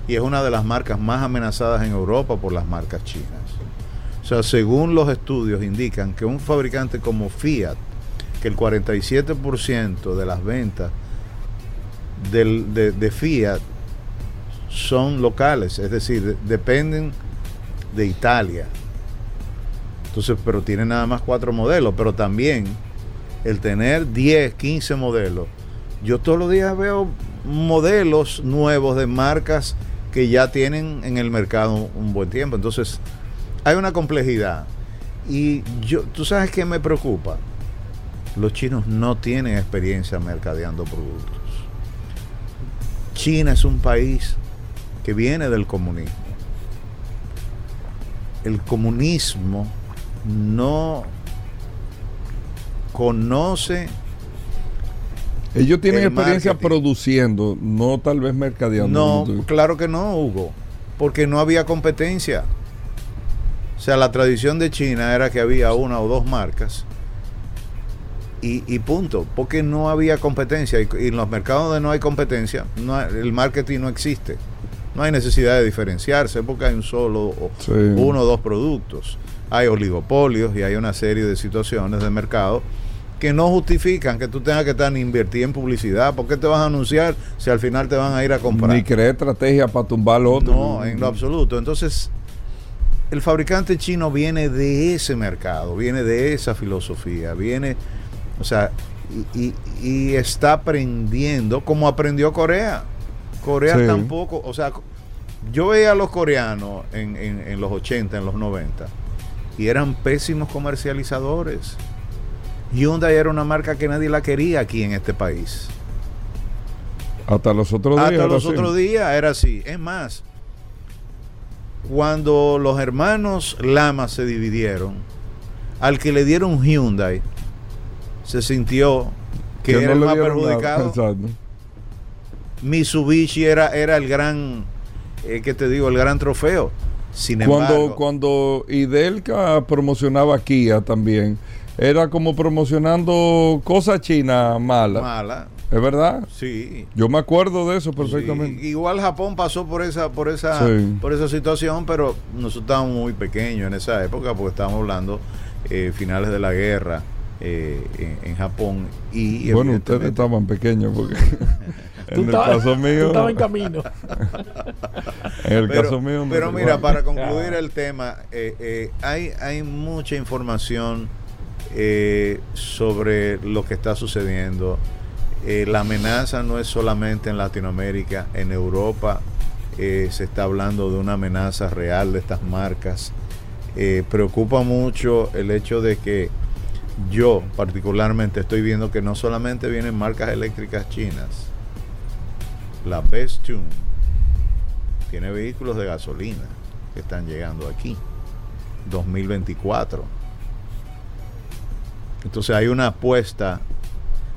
Y 0.07 0.14
es 0.14 0.20
una 0.20 0.42
de 0.42 0.51
las 0.51 0.64
marcas 0.64 0.98
más 1.01 1.22
amenazadas 1.22 1.83
en 1.83 1.92
Europa 1.92 2.37
por 2.37 2.53
las 2.53 2.66
marcas 2.66 3.03
chinas. 3.05 3.29
O 4.22 4.25
sea, 4.27 4.42
según 4.42 4.94
los 4.94 5.09
estudios 5.09 5.62
indican 5.62 6.12
que 6.14 6.25
un 6.25 6.38
fabricante 6.38 7.01
como 7.01 7.29
Fiat, 7.29 7.77
que 8.40 8.48
el 8.48 8.57
47% 8.57 10.14
de 10.16 10.27
las 10.27 10.42
ventas 10.44 10.90
del- 12.31 12.72
de, 12.75 12.92
de 12.92 13.11
Fiat 13.11 13.61
son 14.68 15.20
locales, 15.22 15.79
es 15.79 15.90
decir, 15.90 16.22
de- 16.22 16.37
dependen 16.46 17.12
de 17.94 18.07
Italia. 18.07 18.66
Entonces, 20.07 20.37
pero 20.44 20.62
tiene 20.62 20.85
nada 20.85 21.07
más 21.07 21.20
cuatro 21.22 21.53
modelos, 21.53 21.94
pero 21.96 22.14
también 22.14 22.64
el 23.44 23.61
tener 23.61 24.12
10, 24.12 24.55
15 24.55 24.94
modelos. 24.94 25.46
Yo 26.05 26.18
todos 26.18 26.38
los 26.38 26.51
días 26.51 26.77
veo 26.77 27.09
modelos 27.44 28.42
nuevos 28.44 28.96
de 28.96 29.07
marcas 29.07 29.76
que 30.12 30.28
ya 30.28 30.50
tienen 30.50 31.00
en 31.05 31.18
el 31.18 31.31
mercado 31.31 31.90
un 31.94 32.12
buen 32.12 32.31
tiempo. 32.31 32.57
Entonces, 32.57 33.00
hay 33.64 33.76
una 33.76 33.92
complejidad. 33.92 34.66
Y 35.28 35.62
yo, 35.81 36.02
¿tú 36.02 36.24
sabes 36.24 36.50
qué 36.50 36.64
me 36.64 36.81
preocupa? 36.81 37.38
Los 38.37 38.52
chinos 38.52 38.87
no 38.87 39.16
tienen 39.16 39.57
experiencia 39.57 40.18
mercadeando 40.18 40.85
productos. 40.85 41.37
China 43.14 43.52
es 43.52 43.64
un 43.64 43.78
país 43.78 44.37
que 45.05 45.14
viene 45.14 45.48
del 45.48 45.66
comunismo. 45.66 46.14
El 48.44 48.61
comunismo 48.61 49.70
no 50.24 51.05
conoce 52.92 53.88
Ellos 55.54 55.80
tienen 55.80 56.00
El 56.02 56.06
experiencia 56.08 56.52
marketing. 56.52 56.68
produciendo, 56.68 57.58
no 57.60 57.98
tal 57.98 58.20
vez 58.20 58.34
mercadeando. 58.34 59.24
No, 59.26 59.44
claro 59.44 59.76
que 59.76 59.86
no, 59.88 60.16
Hugo, 60.16 60.52
porque 60.98 61.26
no 61.26 61.40
había 61.40 61.66
competencia. 61.66 62.44
O 63.76 63.80
sea, 63.80 63.96
la 63.96 64.10
tradición 64.12 64.58
de 64.58 64.70
China 64.70 65.14
era 65.14 65.30
que 65.30 65.40
había 65.40 65.72
una 65.74 66.00
o 66.00 66.08
dos 66.08 66.24
marcas 66.24 66.84
y, 68.40 68.62
y 68.72 68.78
punto, 68.78 69.26
porque 69.36 69.62
no 69.62 69.88
había 69.90 70.18
competencia. 70.18 70.80
Y, 70.80 70.88
y 71.00 71.08
en 71.08 71.16
los 71.16 71.28
mercados 71.28 71.64
donde 71.66 71.80
no 71.80 71.90
hay 71.90 71.98
competencia, 72.00 72.64
no 72.76 72.96
hay- 72.96 73.08
el 73.14 73.32
marketing 73.32 73.80
no 73.80 73.88
existe. 73.88 74.36
No 74.94 75.02
hay 75.02 75.12
necesidad 75.12 75.54
de 75.58 75.64
diferenciarse 75.64 76.42
porque 76.42 76.66
hay 76.66 76.74
un 76.74 76.82
solo, 76.82 77.20
o 77.28 77.50
Sí. 77.58 77.70
uno 77.72 78.20
o 78.20 78.24
dos 78.24 78.40
productos. 78.40 79.18
Hay 79.50 79.66
oligopolios 79.66 80.54
y 80.56 80.62
hay 80.62 80.76
una 80.76 80.92
serie 80.92 81.24
de 81.24 81.36
situaciones 81.36 82.02
de 82.02 82.10
mercado 82.10 82.62
que 83.22 83.32
no 83.32 83.46
justifican 83.50 84.18
que 84.18 84.26
tú 84.26 84.40
tengas 84.40 84.64
que 84.64 84.70
estar 84.72 84.96
invertir 84.96 85.44
en 85.44 85.52
publicidad. 85.52 86.12
¿Por 86.12 86.26
qué 86.26 86.37
te 86.37 86.48
vas 86.48 86.58
a 86.58 86.64
anunciar 86.66 87.14
si 87.38 87.50
al 87.50 87.61
final 87.61 87.87
te 87.88 87.94
van 87.94 88.14
a 88.14 88.24
ir 88.24 88.32
a 88.32 88.40
comprar? 88.40 88.74
Ni 88.74 88.82
creer 88.82 89.11
estrategia 89.12 89.68
para 89.68 89.87
tumbar 89.87 90.20
lo 90.20 90.32
otro. 90.35 90.52
No, 90.52 90.85
en 90.85 90.98
lo 90.98 91.06
absoluto. 91.06 91.56
Entonces, 91.56 92.11
el 93.12 93.22
fabricante 93.22 93.78
chino 93.78 94.11
viene 94.11 94.48
de 94.48 94.94
ese 94.94 95.14
mercado, 95.14 95.76
viene 95.76 96.02
de 96.02 96.32
esa 96.35 96.56
filosofía, 96.56 97.32
viene, 97.35 97.76
o 98.40 98.42
sea, 98.44 98.72
y, 99.37 99.40
y- 99.40 99.54
y 99.80 100.14
está 100.16 100.54
aprendiendo 100.54 101.64
como 101.64 101.87
aprendió 101.87 102.32
Corea. 102.32 102.82
Corea 103.44 103.78
Sí. 103.78 103.87
tampoco, 103.87 104.42
o 104.44 104.52
sea, 104.52 104.72
yo 105.52 105.68
veía 105.68 105.92
a 105.92 105.94
los 105.94 106.11
coreanos 106.11 106.87
en, 106.92 107.16
en- 107.16 107.46
en 107.46 107.61
los 107.61 107.70
80, 107.70 108.18
en 108.18 108.24
los 108.24 108.35
90, 108.35 108.88
y 109.58 109.68
eran 109.68 109.94
pésimos 109.94 110.48
comercializadores. 110.48 111.76
Hyundai 112.74 113.14
era 113.14 113.30
una 113.30 113.44
marca 113.44 113.76
que 113.76 113.88
nadie 113.88 114.08
la 114.08 114.22
quería 114.22 114.61
aquí 114.61 114.82
en 114.82 114.92
este 114.92 115.12
país. 115.14 115.68
Hasta 117.26 117.52
los 117.52 117.72
otros 117.72 117.96
días. 117.96 118.04
Hasta 118.04 118.14
era 118.14 118.26
los 118.26 118.44
así. 118.44 118.52
otros 118.54 118.76
días 118.76 119.12
era 119.12 119.30
así. 119.30 119.62
Es 119.64 119.78
más, 119.78 120.22
cuando 121.88 122.58
los 122.61 122.78
hermanos 122.80 123.56
Lama 123.61 124.08
se 124.08 124.24
dividieron, 124.24 124.94
al 125.80 125.98
que 125.98 126.12
le 126.12 126.24
dieron 126.24 126.62
Hyundai, 126.62 127.22
se 128.24 128.40
sintió 128.42 129.11
que, 129.62 129.72
era 129.72 129.88
no 129.88 129.92
el 129.92 129.98
más 130.00 130.16
nada. 130.16 130.28
perjudicado. 130.28 130.88
Exacto. 130.88 131.28
Mitsubishi 132.62 133.44
era, 133.44 133.68
era 133.68 133.96
el 133.96 134.08
gran, 134.08 134.64
eh, 135.26 135.40
¿qué 135.42 135.52
te 135.54 135.68
digo? 135.68 135.88
El 135.88 135.98
gran 135.98 136.18
trofeo. 136.18 136.70
Sin 137.12 137.40
Cuando, 137.44 137.74
embargo, 137.74 137.96
cuando 137.96 138.64
Idelka 138.68 139.66
promocionaba 139.66 140.38
Kia 140.38 140.80
también, 140.80 141.38
era 141.78 142.08
como 142.08 142.35
promocionando 142.37 143.61
cosas 143.64 144.00
chinas 144.00 144.61
malas. 144.61 145.02
mala, 145.02 145.48
¿Es 145.70 145.80
verdad? 145.80 146.24
sí. 146.30 146.87
Yo 146.94 147.08
me 147.08 147.18
acuerdo 147.18 147.70
de 147.70 147.78
eso 147.78 147.92
perfectamente. 147.92 148.61
Sí, 148.61 148.68
igual 148.68 149.00
Japón 149.00 149.37
pasó 149.37 149.66
por 149.66 149.82
esa, 149.82 150.11
por 150.12 150.28
esa, 150.28 150.66
Sí. 150.66 150.96
por 151.00 151.12
esa 151.12 151.28
situación, 151.28 151.87
pero 151.87 152.14
nosotros 152.35 152.62
estábamos 152.64 152.94
muy 152.96 153.12
pequeños 153.14 153.66
en 153.68 153.74
esa 153.74 154.04
época 154.04 154.35
porque 154.35 154.50
estábamos 154.50 154.80
hablando 154.80 155.18
eh, 155.70 155.92
finales 155.94 156.30
de 156.30 156.38
la 156.38 156.52
guerra 156.52 157.02
eh, 157.40 157.82
en, 157.98 158.30
en 158.30 158.37
Japón 158.37 158.87
y 159.12 159.50
bueno, 159.52 159.72
ustedes 159.72 160.02
estaban 160.11 160.46
pequeños 160.46 160.92
porque 160.94 161.14
en 162.08 162.26
el 162.28 162.30
caso 162.32 162.76
mío, 162.76 163.06
estabas 163.08 163.30
en 163.30 163.37
camino. 163.37 163.82
en 165.44 165.52
el 165.56 165.68
pero, 165.68 165.82
caso 165.82 166.00
mío, 166.00 166.26
pero 166.28 166.52
mira, 166.52 166.78
para 166.78 167.02
concluir 167.02 167.54
el 167.54 167.70
tema, 167.70 168.16
eh, 168.30 168.54
eh, 168.61 168.90
hay, 169.02 169.30
hay 169.40 169.62
mucha 169.62 170.16
información 170.16 171.08
eh, 171.74 172.40
sobre 172.54 173.38
lo 173.38 173.64
que 173.64 173.74
está 173.74 173.94
sucediendo. 173.94 174.78
Eh, 175.46 175.64
la 175.66 175.80
amenaza 175.80 176.42
no 176.42 176.58
es 176.58 176.66
solamente 176.66 177.30
en 177.30 177.37
Latinoamérica, 177.37 178.26
en 178.35 178.52
Europa 178.52 179.20
eh, 179.78 180.08
se 180.11 180.24
está 180.24 180.44
hablando 180.44 180.90
de 180.90 180.98
una 180.98 181.14
amenaza 181.14 181.68
real 181.70 182.12
de 182.12 182.18
estas 182.18 182.42
marcas. 182.42 183.12
Preocupa 184.11 184.62
mucho 184.62 185.30
el 185.32 185.50
hecho 185.50 185.80
de 185.80 185.96
que 185.96 186.28
yo 187.11 187.42
particularmente 187.56 188.40
estoy 188.40 188.61
viendo 188.61 188.90
que 188.90 189.00
no 189.00 189.14
solamente 189.14 189.70
vienen 189.70 189.96
marcas 189.96 190.28
eléctricas 190.28 190.90
chinas, 190.90 191.46
la 192.85 193.00
Best 193.00 193.44
Tune 193.44 193.62
tiene 195.11 195.30
vehículos 195.30 195.78
de 195.78 195.87
gasolina 195.87 196.44
que 196.92 197.00
están 197.00 197.26
llegando 197.26 197.66
aquí 197.66 197.96
2024 198.90 200.21
entonces 202.24 202.54
hay 202.54 202.68
una 202.68 202.88
apuesta 202.88 203.61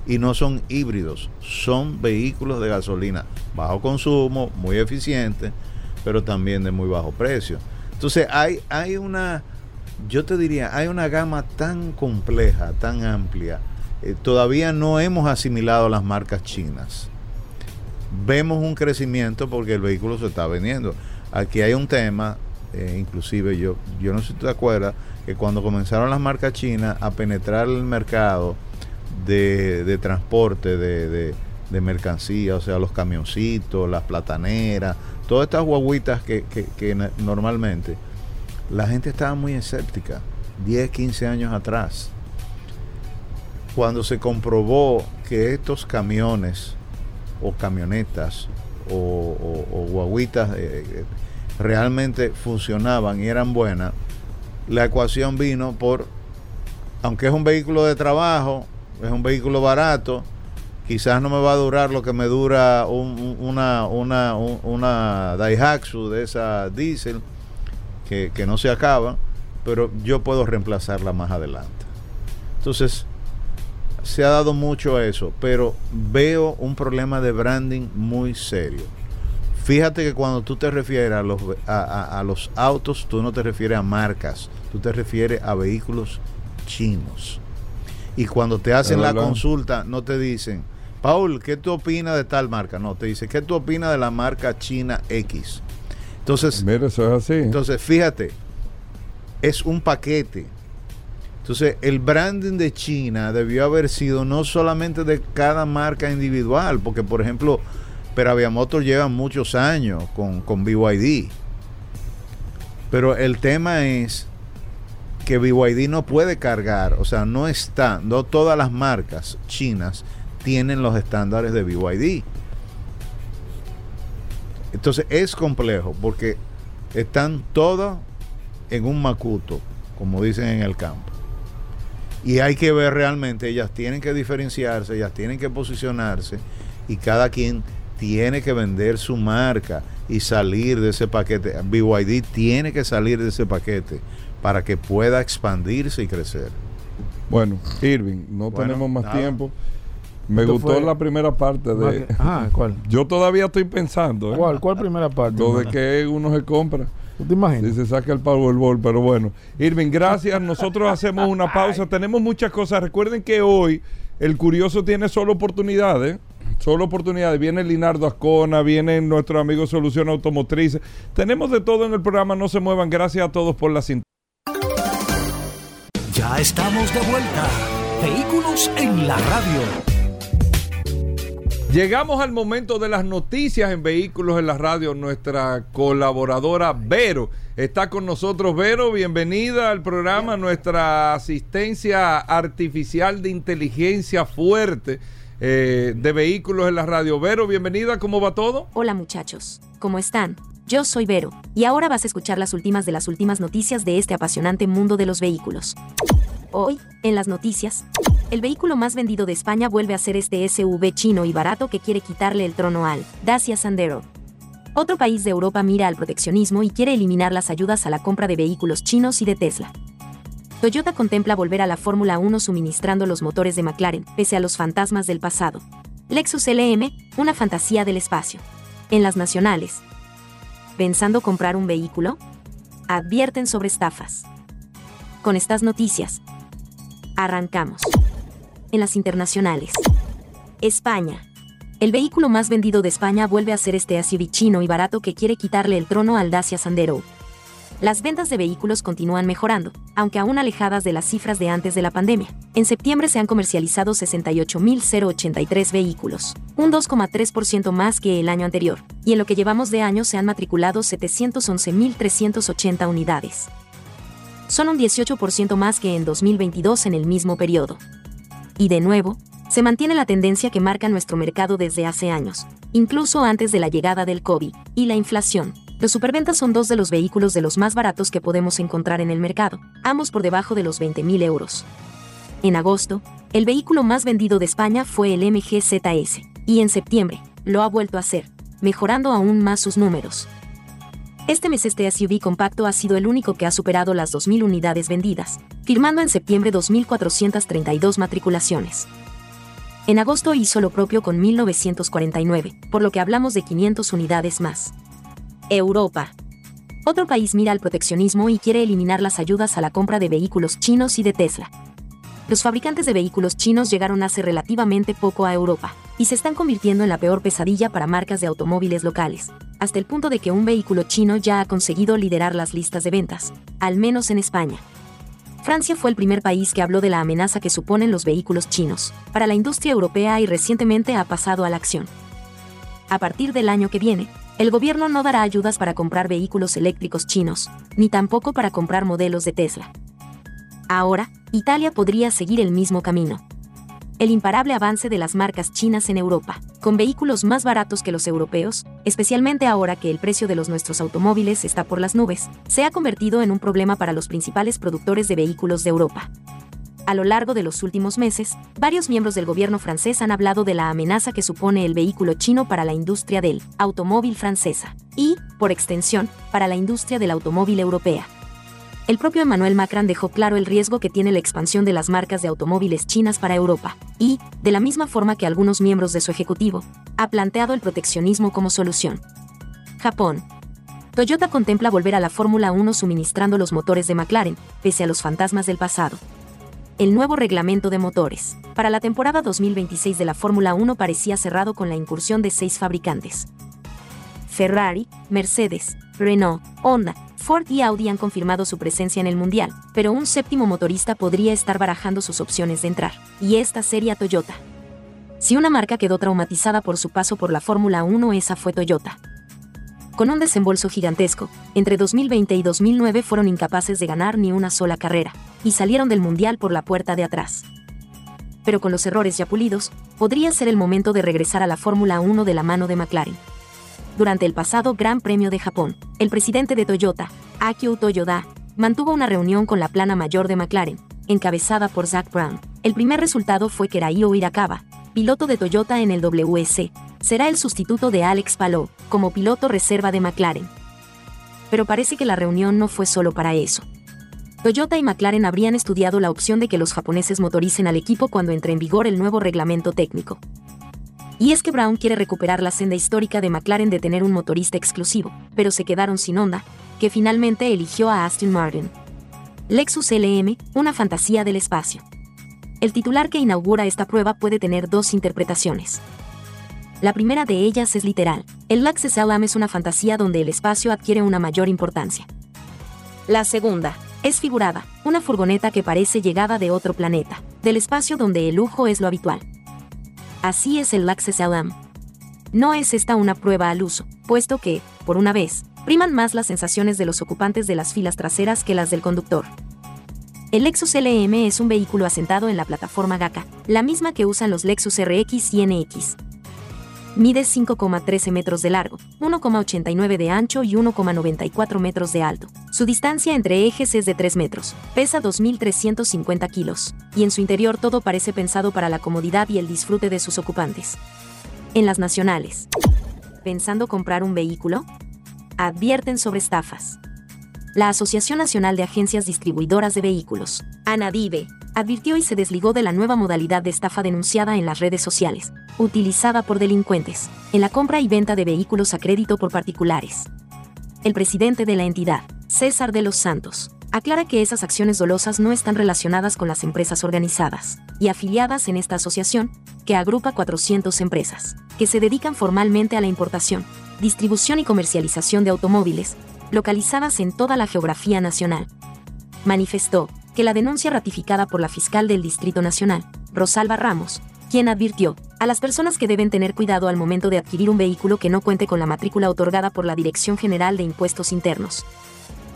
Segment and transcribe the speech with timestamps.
[0.08, 5.52] y no son híbridos son vehículos de gasolina bajo consumo muy eficientes
[6.04, 7.58] pero también de muy bajo precio
[7.94, 9.44] entonces hay hay una
[10.10, 13.60] yo te diría hay una gama tan compleja tan amplia
[14.02, 17.10] eh, todavía no hemos asimilado las marcas chinas
[18.26, 20.94] vemos un crecimiento porque el vehículo se está vendiendo.
[21.32, 22.38] Aquí hay un tema,
[22.76, 24.94] eh, inclusive yo, yo no sé si tú te acuerdas,
[25.26, 28.56] que cuando comenzaron las marcas chinas a penetrar el mercado
[29.26, 34.96] de, de transporte de, de, o sea, los camioncitos, las plataneras,
[35.28, 36.46] todas estas guaguitas que,
[36.78, 37.98] que, normalmente
[38.70, 40.22] la gente estaba muy escéptica,
[40.66, 42.10] 10, 15 años atrás.
[43.76, 46.76] Cuando se comprobó que estos camiones
[47.42, 48.48] o camionetas
[48.90, 51.06] o guaguitas eh, eh,
[51.60, 53.94] realmente funcionaban y eran buenas,
[54.68, 56.06] la ecuación vino por,
[57.02, 58.66] aunque es un vehículo de trabajo,
[59.04, 60.24] es un vehículo barato,
[60.88, 64.60] quizás no me va a durar lo que me dura un- un- una, una, un-
[64.64, 67.22] una Daihatsu de esa diésel
[68.10, 69.16] que, que no se acaba,
[69.64, 71.70] pero yo puedo reemplazarla más adelante.
[72.60, 73.06] Entonces,
[74.04, 78.84] se ha dado mucho a eso, pero veo un problema de branding muy serio.
[79.66, 83.34] Fíjate que cuando tú te refieres a los, a, a- a los autos, tú no
[83.34, 86.22] te refieres a marcas, tú te refieres a vehículos
[86.68, 87.40] chinos.
[88.16, 90.64] Y cuando te hacen la consulta, no te dicen,
[91.02, 92.78] Paul, ¿qué tú opinas de tal marca?
[92.80, 95.62] No, te dice, ¿qué tú opinas de la marca china X?
[96.20, 97.34] Entonces, Mira, eso es así.
[97.34, 98.32] entonces, fíjate,
[99.42, 100.46] es un paquete.
[101.42, 107.04] Entonces, el branding de China debió haber sido no solamente de cada marca individual, porque
[107.04, 107.60] por ejemplo,
[108.16, 111.30] Peravia Motors lleva muchos años con, con BYD.
[112.90, 114.28] Pero el tema es
[115.26, 120.06] que BYD no puede cargar, o sea, no está, no todas las marcas chinas
[120.44, 122.24] tienen los estándares de BYD.
[124.72, 126.38] Entonces es complejo porque
[126.94, 127.98] están todos
[128.70, 129.60] en un macuto,
[129.98, 131.12] como dicen en el campo.
[132.24, 136.40] Y hay que ver realmente, ellas tienen que diferenciarse, ellas tienen que posicionarse
[136.88, 137.64] y cada quien
[138.06, 141.56] tiene que vender su marca y salir de ese paquete.
[141.64, 144.00] BYD tiene que salir de ese paquete
[144.42, 146.50] para que pueda expandirse y crecer.
[147.30, 149.18] Bueno, Irving, no Bueno, tenemos más nada.
[149.18, 149.50] tiempo.
[150.28, 152.06] Me gustó fue- la primera parte de...
[152.20, 152.76] Ah, ¿cuál?
[152.90, 154.38] Yo todavía estoy pensando, ¿eh?
[154.38, 154.60] ¿Cuál?
[154.60, 155.40] ¿Cuál primera parte?
[155.40, 156.88] Lo de que uno se compra.
[157.18, 157.72] ¿Tú te imaginas?
[157.72, 159.32] Si se saca el Powerball, pero bueno.
[159.58, 160.40] Irving, gracias.
[160.42, 161.86] Nosotros hacemos una pausa.
[161.88, 162.82] Tenemos muchas cosas.
[162.84, 163.82] Recuerden que hoy
[164.20, 166.18] el Curioso tiene solo oportunidades.
[166.60, 167.40] Solo oportunidades.
[167.40, 170.80] Viene Linardo Ascona, vienen nuestros amigos Solución Automotriz.
[171.14, 172.36] Tenemos de todo en el programa.
[172.36, 172.90] No se muevan.
[172.90, 174.04] Gracias a todos por la sintonía.
[176.14, 177.48] Ya estamos de vuelta.
[178.02, 179.62] Vehículos en la radio.
[181.76, 184.94] Llegamos al momento de las noticias en Vehículos en la Radio.
[184.94, 188.56] Nuestra colaboradora Vero está con nosotros.
[188.56, 190.38] Vero, bienvenida al programa.
[190.38, 195.02] Nuestra asistencia artificial de inteligencia fuerte
[195.40, 197.20] eh, de Vehículos en la Radio.
[197.20, 198.00] Vero, bienvenida.
[198.00, 198.68] ¿Cómo va todo?
[198.74, 199.62] Hola muchachos.
[199.80, 200.36] ¿Cómo están?
[200.68, 204.00] Yo soy Vero, y ahora vas a escuchar las últimas de las últimas noticias de
[204.00, 205.76] este apasionante mundo de los vehículos.
[206.52, 207.86] Hoy, en las noticias,
[208.32, 211.80] el vehículo más vendido de España vuelve a ser este SUV chino y barato que
[211.80, 214.02] quiere quitarle el trono al Dacia Sandero.
[214.74, 218.28] Otro país de Europa mira al proteccionismo y quiere eliminar las ayudas a la compra
[218.28, 219.72] de vehículos chinos y de Tesla.
[220.62, 224.58] Toyota contempla volver a la Fórmula 1 suministrando los motores de McLaren, pese a los
[224.58, 225.62] fantasmas del pasado.
[226.10, 228.40] Lexus LM, una fantasía del espacio.
[228.90, 229.82] En las nacionales.
[230.78, 232.18] ¿Pensando comprar un vehículo?
[232.88, 234.24] Advierten sobre estafas.
[235.22, 236.22] Con estas noticias,
[237.18, 237.82] Arrancamos.
[238.74, 239.72] En las internacionales.
[240.60, 241.22] España.
[241.80, 245.14] El vehículo más vendido de España vuelve a ser este SUV chino y barato que
[245.14, 247.02] quiere quitarle el trono al Dacia Sandero.
[247.82, 251.82] Las ventas de vehículos continúan mejorando, aunque aún alejadas de las cifras de antes de
[251.82, 252.30] la pandemia.
[252.54, 259.12] En septiembre se han comercializado 68.083 vehículos, un 2,3% más que el año anterior, y
[259.12, 263.50] en lo que llevamos de año se han matriculado 711.380 unidades,
[264.48, 267.78] son un 18% más que en 2022 en el mismo periodo.
[268.58, 269.18] Y de nuevo,
[269.50, 273.70] se mantiene la tendencia que marca nuestro mercado desde hace años, incluso antes de la
[273.70, 275.54] llegada del COVID y la inflación.
[275.80, 279.12] Los superventas son dos de los vehículos de los más baratos que podemos encontrar en
[279.12, 281.66] el mercado, ambos por debajo de los 20.000 euros.
[282.44, 283.02] En agosto,
[283.34, 287.68] el vehículo más vendido de España fue el MG ZS, y en septiembre, lo ha
[287.68, 288.30] vuelto a hacer,
[288.62, 290.28] mejorando aún más sus números.
[291.28, 294.88] Este mes este SUV compacto ha sido el único que ha superado las 2.000 unidades
[294.88, 298.88] vendidas, firmando en septiembre 2.432 matriculaciones.
[299.88, 304.74] En agosto hizo lo propio con 1.949, por lo que hablamos de 500 unidades más.
[305.50, 306.12] Europa.
[306.86, 310.60] Otro país mira al proteccionismo y quiere eliminar las ayudas a la compra de vehículos
[310.60, 311.50] chinos y de Tesla.
[312.28, 316.84] Los fabricantes de vehículos chinos llegaron hace relativamente poco a Europa, y se están convirtiendo
[316.84, 320.46] en la peor pesadilla para marcas de automóviles locales, hasta el punto de que un
[320.46, 324.58] vehículo chino ya ha conseguido liderar las listas de ventas, al menos en España.
[325.44, 328.94] Francia fue el primer país que habló de la amenaza que suponen los vehículos chinos
[329.14, 331.86] para la industria europea y recientemente ha pasado a la acción.
[332.90, 334.08] A partir del año que viene,
[334.38, 339.24] el gobierno no dará ayudas para comprar vehículos eléctricos chinos, ni tampoco para comprar modelos
[339.26, 339.72] de Tesla.
[340.68, 343.26] Ahora, Italia podría seguir el mismo camino
[343.98, 348.08] el imparable avance de las marcas chinas en Europa, con vehículos más baratos que los
[348.08, 352.66] europeos, especialmente ahora que el precio de los nuestros automóviles está por las nubes, se
[352.66, 356.10] ha convertido en un problema para los principales productores de vehículos de Europa.
[356.86, 360.54] A lo largo de los últimos meses, varios miembros del gobierno francés han hablado de
[360.54, 365.52] la amenaza que supone el vehículo chino para la industria del automóvil francesa y, por
[365.52, 368.06] extensión, para la industria del automóvil europea.
[368.88, 372.22] El propio Emmanuel Macron dejó claro el riesgo que tiene la expansión de las marcas
[372.22, 376.12] de automóviles chinas para Europa, y, de la misma forma que algunos miembros de su
[376.12, 376.64] ejecutivo,
[376.98, 379.02] ha planteado el proteccionismo como solución.
[379.80, 380.24] Japón.
[380.94, 385.02] Toyota contempla volver a la Fórmula 1 suministrando los motores de McLaren, pese a los
[385.02, 385.98] fantasmas del pasado.
[386.78, 388.36] El nuevo reglamento de motores.
[388.54, 392.60] Para la temporada 2026 de la Fórmula 1 parecía cerrado con la incursión de seis
[392.60, 393.28] fabricantes.
[394.28, 399.94] Ferrari, Mercedes, Renault, Honda, Ford y Audi han confirmado su presencia en el Mundial, pero
[399.94, 404.34] un séptimo motorista podría estar barajando sus opciones de entrar, y esta sería Toyota.
[405.18, 409.00] Si una marca quedó traumatizada por su paso por la Fórmula 1, esa fue Toyota.
[409.96, 414.78] Con un desembolso gigantesco, entre 2020 y 2009 fueron incapaces de ganar ni una sola
[414.78, 417.44] carrera, y salieron del Mundial por la puerta de atrás.
[418.44, 422.00] Pero con los errores ya pulidos, podría ser el momento de regresar a la Fórmula
[422.02, 423.16] 1 de la mano de McLaren
[423.98, 428.26] durante el pasado Gran Premio de Japón, el presidente de Toyota, Akio Toyoda,
[428.58, 432.40] mantuvo una reunión con la plana mayor de McLaren, encabezada por Zach Brown.
[432.64, 436.72] El primer resultado fue que Raio Hirakawa, piloto de Toyota en el WC,
[437.06, 440.50] será el sustituto de Alex Palou, como piloto reserva de McLaren.
[441.52, 443.62] Pero parece que la reunión no fue solo para eso.
[444.42, 448.32] Toyota y McLaren habrían estudiado la opción de que los japoneses motoricen al equipo cuando
[448.32, 450.18] entre en vigor el nuevo reglamento técnico.
[451.20, 454.58] Y es que Brown quiere recuperar la senda histórica de McLaren de tener un motorista
[454.58, 456.44] exclusivo, pero se quedaron sin onda,
[456.80, 458.68] que finalmente eligió a Aston Martin.
[459.48, 461.84] Lexus LM, una fantasía del espacio.
[462.62, 465.82] El titular que inaugura esta prueba puede tener dos interpretaciones.
[466.86, 468.24] La primera de ellas es literal.
[468.48, 472.06] El Lexus LM es una fantasía donde el espacio adquiere una mayor importancia.
[473.08, 478.30] La segunda, Es figurada, una furgoneta que parece llegada de otro planeta, del espacio donde
[478.30, 479.20] el lujo es lo habitual.
[480.22, 481.56] Así es el Lexus LM.
[482.32, 486.28] No es esta una prueba al uso, puesto que, por una vez, priman más las
[486.28, 489.26] sensaciones de los ocupantes de las filas traseras que las del conductor.
[490.32, 494.30] El Lexus LM es un vehículo asentado en la plataforma GACA, la misma que usan
[494.30, 495.98] los Lexus RX y NX.
[496.98, 502.28] Mide 5,13 metros de largo, 1,89 de ancho y 1,94 metros de alto.
[502.52, 507.58] Su distancia entre ejes es de 3 metros, pesa 2.350 kilos, y en su interior
[507.58, 510.78] todo parece pensado para la comodidad y el disfrute de sus ocupantes.
[511.54, 512.48] En las nacionales.
[513.26, 514.64] ¿Pensando comprar un vehículo?
[515.36, 516.80] Advierten sobre estafas
[517.56, 522.74] la Asociación Nacional de Agencias Distribuidoras de Vehículos, ANADIVE, advirtió y se desligó de la
[522.74, 527.80] nueva modalidad de estafa denunciada en las redes sociales, utilizada por delincuentes, en la compra
[527.80, 530.04] y venta de vehículos a crédito por particulares.
[530.84, 535.32] El presidente de la entidad, César de los Santos, aclara que esas acciones dolosas no
[535.32, 539.32] están relacionadas con las empresas organizadas y afiliadas en esta asociación,
[539.66, 543.46] que agrupa 400 empresas, que se dedican formalmente a la importación,
[543.80, 545.96] distribución y comercialización de automóviles,
[546.32, 548.48] localizadas en toda la geografía nacional.
[549.26, 554.96] Manifestó que la denuncia ratificada por la fiscal del Distrito Nacional, Rosalba Ramos, quien advirtió
[555.20, 558.22] a las personas que deben tener cuidado al momento de adquirir un vehículo que no
[558.22, 561.66] cuente con la matrícula otorgada por la Dirección General de Impuestos Internos.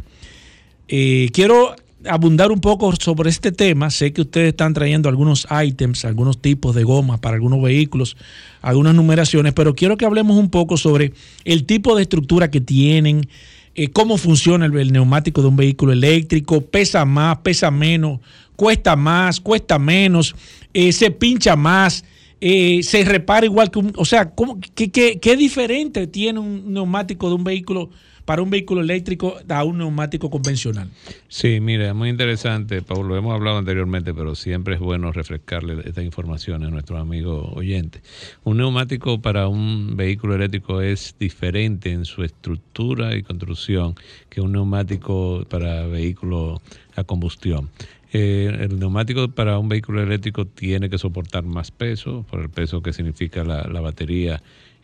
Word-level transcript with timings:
Eh, 0.87 1.31
quiero 1.33 1.75
abundar 2.07 2.53
un 2.53 2.61
poco 2.61 2.95
sobre 2.95 3.29
este 3.29 3.51
tema. 3.51 3.91
Sé 3.91 4.13
que 4.13 4.21
ustedes 4.21 4.51
están 4.51 4.73
trayendo 4.73 5.09
algunos 5.09 5.49
ítems, 5.51 6.05
algunos 6.05 6.41
tipos 6.41 6.77
de 6.77 6.85
gomas 6.85 7.19
para 7.19 7.35
algunos 7.35 7.61
vehículos, 7.61 8.17
algunas 8.63 8.95
numeraciones, 8.95 9.53
pero 9.53 9.75
quiero 9.75 9.97
que 9.97 10.05
hablemos 10.05 10.37
un 10.37 10.49
poco 10.49 10.77
sobre 10.77 11.13
el 11.45 11.67
tipo 11.67 11.97
de 11.97 12.03
estructura 12.03 12.53
que 12.53 12.61
tienen, 12.61 13.29
eh, 13.75 13.89
cómo 13.89 14.17
funciona 14.17 14.67
el, 14.67 14.93
neumático 14.93 15.43
de 15.43 15.49
un 15.49 15.57
vehículo 15.57 15.93
eléctrico, 15.93 16.61
pesa 16.61 17.05
más, 17.05 17.39
pesa 17.39 17.71
menos, 17.71 18.21
cuesta 18.57 18.97
más, 18.97 19.41
cuesta 19.41 19.79
menos, 19.79 20.35
eh, 20.75 20.93
se 20.93 21.11
pincha 21.11 21.57
más. 21.57 22.05
se 22.41 23.05
repara 23.05 23.47
igual 23.47 23.71
que 23.71 23.79
un... 23.79 23.93
O 23.97 24.05
sea, 24.05 24.33
qué, 24.75 24.91
qué 24.91 25.37
diferente 25.37 26.07
tiene 26.07 26.41
un 26.41 26.73
neumático 26.73 27.29
de 27.29 27.35
un 27.35 27.45
vehículo 27.45 27.91
para 28.31 28.43
un 28.43 28.51
vehículo 28.51 28.83
eléctrico 28.83 29.39
a 29.49 29.65
un 29.65 29.79
neumático 29.79 30.31
convencional. 30.31 30.89
Sí, 31.27 31.59
mira, 31.59 31.93
muy 31.95 32.11
interesante, 32.11 32.81
Pablo, 32.81 33.09
lo 33.09 33.17
hemos 33.17 33.35
hablado 33.35 33.59
anteriormente, 33.59 34.15
pero 34.15 34.37
siempre 34.37 34.75
es 34.75 34.81
bueno 34.81 35.11
refrescarle 35.11 35.83
esta 35.85 36.01
información 36.01 36.63
a 36.63 36.71
nuestros 36.71 37.01
amigos 37.01 37.49
oyentes. 37.57 38.03
Un 38.45 38.59
neumático 38.59 39.21
para 39.21 39.49
un 39.49 39.97
vehículo 39.97 40.37
eléctrico 40.37 40.81
es 40.81 41.17
diferente 41.19 41.91
en 41.91 42.05
su 42.05 42.23
estructura 42.23 43.17
y 43.17 43.25
construcción 43.25 43.97
que 44.29 44.41
un 44.41 44.53
neumático 44.53 45.45
para 45.51 45.89
vehículo 45.89 46.63
a 46.95 47.03
combustión. 47.03 47.69
Eh, 48.13 48.57
el 48.61 48.79
neumático 48.79 49.27
para 49.27 49.59
un 49.59 49.69
vehículo 49.69 50.05
eléctrico 50.05 50.47
tiene 50.47 50.89
que 50.89 50.99
soportar 50.99 51.43
más 51.43 51.73
peso, 51.73 52.25
por 52.31 52.43
el 52.43 52.49
peso 52.49 52.81
que 52.81 52.93
significa 52.93 53.43
la 53.43 53.81
batería 53.81 54.41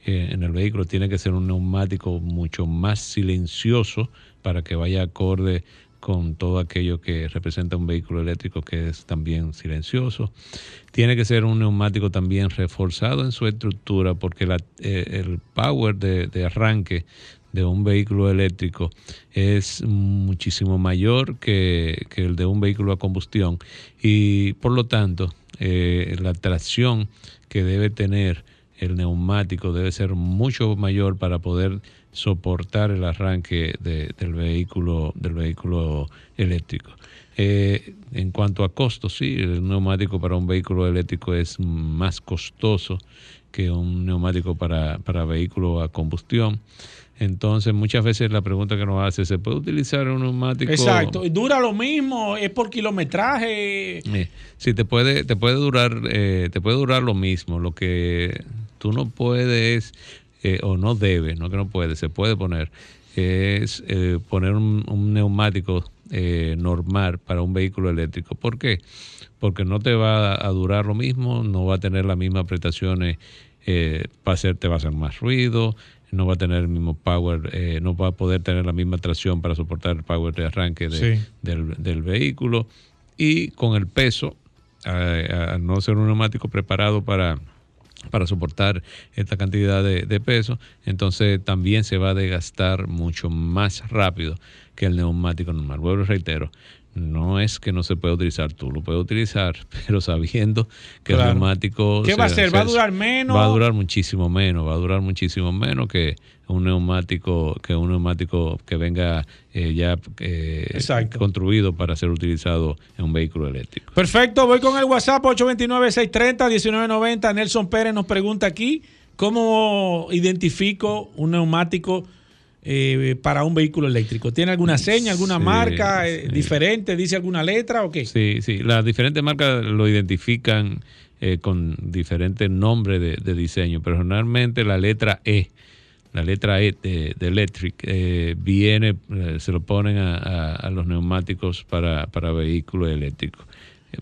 eh, 0.06 0.28
en 0.30 0.44
el 0.44 0.52
vehículo, 0.52 0.84
tiene 0.84 1.08
que 1.08 1.18
ser 1.18 1.32
un 1.32 1.48
neumático 1.48 2.20
mucho 2.20 2.64
más 2.64 3.00
silencioso 3.00 4.08
para 4.40 4.62
que 4.62 4.76
vaya 4.76 5.02
acorde 5.02 5.64
con 5.98 6.36
todo 6.36 6.60
aquello 6.60 7.00
que 7.00 7.26
representa 7.26 7.76
un 7.76 7.88
vehículo 7.88 8.20
eléctrico 8.20 8.62
que 8.62 8.88
es 8.88 9.04
también 9.04 9.52
silencioso. 9.52 10.32
Tiene 10.92 11.16
que 11.16 11.24
ser 11.24 11.44
un 11.44 11.58
neumático 11.58 12.12
también 12.12 12.50
reforzado 12.50 13.24
en 13.24 13.32
su 13.32 13.48
estructura 13.48 14.14
porque 14.14 14.44
eh, 14.78 15.04
el 15.10 15.40
power 15.54 15.96
de, 15.96 16.44
arranque 16.44 17.04
de 17.52 17.64
un 17.64 17.82
vehículo 17.82 18.30
eléctrico 18.30 18.90
es 19.32 19.82
muchísimo 19.82 20.78
mayor 20.78 21.40
que, 21.40 22.06
que, 22.10 22.24
el 22.24 22.36
de 22.36 22.46
un 22.46 22.60
vehículo 22.60 22.92
a 22.92 22.98
combustión 22.98 23.58
y 24.00 24.52
por 24.52 24.70
lo 24.70 24.86
tanto 24.86 25.34
eh, 25.58 26.16
la 26.20 26.34
tracción 26.34 27.08
que 27.48 27.64
debe 27.64 27.90
tener 27.90 28.44
el 28.78 28.96
neumático 28.96 29.72
debe 29.72 29.92
ser 29.92 30.14
mucho 30.14 30.76
mayor 30.76 31.16
para 31.16 31.38
poder 31.38 31.80
soportar 32.12 32.90
el 32.90 33.04
arranque 33.04 33.74
de, 33.80 34.10
del 34.18 34.34
vehículo 34.34 35.12
del 35.14 35.34
vehículo 35.34 36.08
eléctrico. 36.36 36.90
Eh, 37.36 37.94
en 38.12 38.30
cuanto 38.30 38.64
a 38.64 38.70
costos, 38.70 39.16
sí, 39.18 39.36
el 39.38 39.66
neumático 39.66 40.18
para 40.18 40.36
un 40.36 40.46
vehículo 40.46 40.86
eléctrico 40.86 41.34
es 41.34 41.60
más 41.60 42.20
costoso 42.20 42.98
que 43.50 43.70
un 43.70 44.06
neumático 44.06 44.54
para, 44.54 44.98
para 44.98 45.24
vehículo 45.24 45.82
a 45.82 45.88
combustión. 45.88 46.60
Entonces, 47.18 47.72
muchas 47.72 48.04
veces 48.04 48.30
la 48.30 48.42
pregunta 48.42 48.76
que 48.76 48.84
nos 48.84 49.06
hace, 49.06 49.24
¿se 49.24 49.38
puede 49.38 49.58
utilizar 49.58 50.06
un 50.08 50.22
neumático? 50.22 50.70
Exacto, 50.70 51.24
y 51.24 51.30
dura 51.30 51.60
lo 51.60 51.72
mismo, 51.72 52.36
es 52.36 52.50
por 52.50 52.68
kilometraje. 52.68 53.98
Eh, 53.98 54.28
sí, 54.58 54.74
te 54.74 54.84
puede, 54.84 55.24
te 55.24 55.36
puede 55.36 55.54
durar, 55.54 55.98
eh, 56.10 56.50
te 56.52 56.60
puede 56.60 56.76
durar 56.76 57.02
lo 57.02 57.14
mismo. 57.14 57.58
Lo 57.58 57.72
que 57.72 58.44
tú 58.78 58.92
no 58.92 59.08
puedes 59.08 59.92
eh, 60.42 60.60
o 60.62 60.76
no 60.76 60.94
debes, 60.94 61.38
no 61.38 61.50
que 61.50 61.56
no 61.56 61.66
puedes, 61.68 61.98
se 61.98 62.08
puede 62.08 62.36
poner, 62.36 62.70
es 63.16 63.82
eh, 63.88 64.18
poner 64.28 64.52
un, 64.52 64.84
un 64.88 65.12
neumático 65.14 65.84
eh, 66.10 66.54
normal 66.58 67.18
para 67.18 67.42
un 67.42 67.52
vehículo 67.52 67.90
eléctrico. 67.90 68.34
¿Por 68.34 68.58
qué? 68.58 68.78
Porque 69.38 69.64
no 69.64 69.78
te 69.80 69.94
va 69.94 70.34
a 70.34 70.48
durar 70.50 70.86
lo 70.86 70.94
mismo, 70.94 71.42
no 71.42 71.64
va 71.64 71.76
a 71.76 71.78
tener 71.78 72.04
las 72.04 72.16
mismas 72.16 72.44
prestaciones, 72.44 73.18
eh, 73.66 74.04
va 74.26 74.32
a 74.32 74.34
hacer, 74.34 74.56
te 74.56 74.68
va 74.68 74.74
a 74.74 74.76
hacer 74.76 74.92
más 74.92 75.18
ruido, 75.20 75.74
no 76.12 76.26
va 76.26 76.34
a 76.34 76.36
tener 76.36 76.58
el 76.58 76.68
mismo 76.68 76.94
power, 76.94 77.50
eh, 77.52 77.80
no 77.82 77.96
va 77.96 78.08
a 78.08 78.12
poder 78.12 78.40
tener 78.42 78.64
la 78.64 78.72
misma 78.72 78.98
tracción 78.98 79.40
para 79.42 79.54
soportar 79.54 79.96
el 79.96 80.02
power 80.04 80.34
de 80.34 80.46
arranque 80.46 80.88
de, 80.88 81.16
Sí. 81.16 81.22
del, 81.42 81.74
del 81.78 82.02
vehículo. 82.02 82.68
Y 83.18 83.48
con 83.48 83.74
el 83.76 83.86
peso, 83.86 84.36
a- 84.84 85.54
al 85.54 85.66
no 85.66 85.80
ser 85.80 85.96
un 85.96 86.06
neumático 86.06 86.48
preparado 86.48 87.02
para, 87.02 87.38
para 88.10 88.26
soportar 88.26 88.82
esta 89.14 89.36
cantidad 89.36 89.82
de, 89.82 90.20
peso, 90.20 90.58
entonces 90.84 91.44
también 91.44 91.84
se 91.84 91.98
va 91.98 92.10
a 92.10 92.14
desgastar 92.14 92.88
mucho 92.88 93.30
más 93.30 93.88
rápido 93.90 94.36
que 94.74 94.86
el 94.86 94.96
neumático 94.96 95.52
normal. 95.52 95.80
Vuelvo 95.80 96.04
reitero, 96.04 96.50
no 96.96 97.38
es 97.40 97.60
que 97.60 97.72
no 97.72 97.82
se 97.82 97.94
pueda 97.94 98.14
utilizar, 98.14 98.52
tú 98.52 98.72
lo 98.72 98.80
puedes 98.80 99.00
utilizar, 99.00 99.54
pero 99.86 100.00
sabiendo 100.00 100.66
que 101.04 101.14
Claro. 101.14 101.30
el 101.30 101.38
neumático... 101.38 102.02
¿Qué 102.02 102.14
va 102.14 102.24
a 102.24 102.26
hacer? 102.26 102.52
¿Va 102.54 102.60
a 102.60 102.64
durar 102.64 102.90
menos? 102.90 103.36
Va 103.36 103.44
a 103.44 103.48
durar 103.48 103.72
muchísimo 103.72 104.28
menos, 104.28 104.66
va 104.66 104.72
a 104.72 104.76
durar 104.76 105.00
muchísimo 105.02 105.52
menos 105.52 105.86
que 105.88 106.16
un 106.48 106.62
neumático 106.64 107.56
que 107.60 107.74
un 107.74 107.90
neumático 107.90 108.60
que 108.64 108.76
venga 108.76 109.26
eh, 109.52 109.74
ya 109.74 109.96
eh, 110.20 110.78
construido 111.18 111.72
para 111.72 111.96
ser 111.96 112.08
utilizado 112.10 112.76
en 112.96 113.06
un 113.06 113.12
vehículo 113.12 113.48
eléctrico. 113.48 113.92
Perfecto, 113.92 114.46
voy 114.46 114.60
con 114.60 114.78
el 114.78 114.84
WhatsApp 114.84 115.24
829-630-1990. 115.24 117.34
Nelson 117.34 117.68
Pérez 117.68 117.92
nos 117.94 118.06
pregunta 118.06 118.46
aquí, 118.46 118.82
¿cómo 119.16 120.06
identifico 120.12 121.10
un 121.16 121.32
neumático 121.32 122.04
eh, 122.68 123.16
para 123.22 123.44
un 123.44 123.54
vehículo 123.54 123.86
eléctrico? 123.86 124.32
¿Tiene 124.32 124.52
alguna 124.52 124.76
seña, 124.76 125.12
alguna 125.12 125.38
Sí, 125.38 125.44
marca 125.44 126.08
eh, 126.08 126.22
sí. 126.24 126.28
diferente? 126.32 126.96
¿Dice 126.96 127.16
alguna 127.16 127.42
letra 127.42 127.84
o 127.84 127.90
qué? 127.90 128.04
Sí, 128.04 128.38
sí, 128.42 128.58
las 128.58 128.84
diferentes 128.84 129.22
marcas 129.22 129.64
lo 129.64 129.88
identifican 129.88 130.80
eh, 131.20 131.38
con 131.40 131.76
diferentes 131.80 132.50
nombres 132.50 133.00
de, 133.00 133.16
de 133.16 133.34
diseño, 133.34 133.80
pero 133.82 133.96
generalmente 133.98 134.64
la 134.64 134.76
letra 134.78 135.20
E, 135.24 135.48
la 136.12 136.22
letra 136.22 136.60
E 136.60 136.74
de, 136.82 137.14
de 137.18 137.26
Electric, 137.28 137.74
eh, 137.84 138.34
viene, 138.36 138.96
eh, 139.12 139.36
se 139.38 139.52
lo 139.52 139.60
ponen 139.60 139.98
a, 139.98 140.16
a- 140.16 140.54
a 140.56 140.70
los 140.70 140.86
neumáticos 140.86 141.64
para, 141.64 142.06
para 142.08 142.32
vehículos 142.32 142.90
eléctricos. 142.90 143.46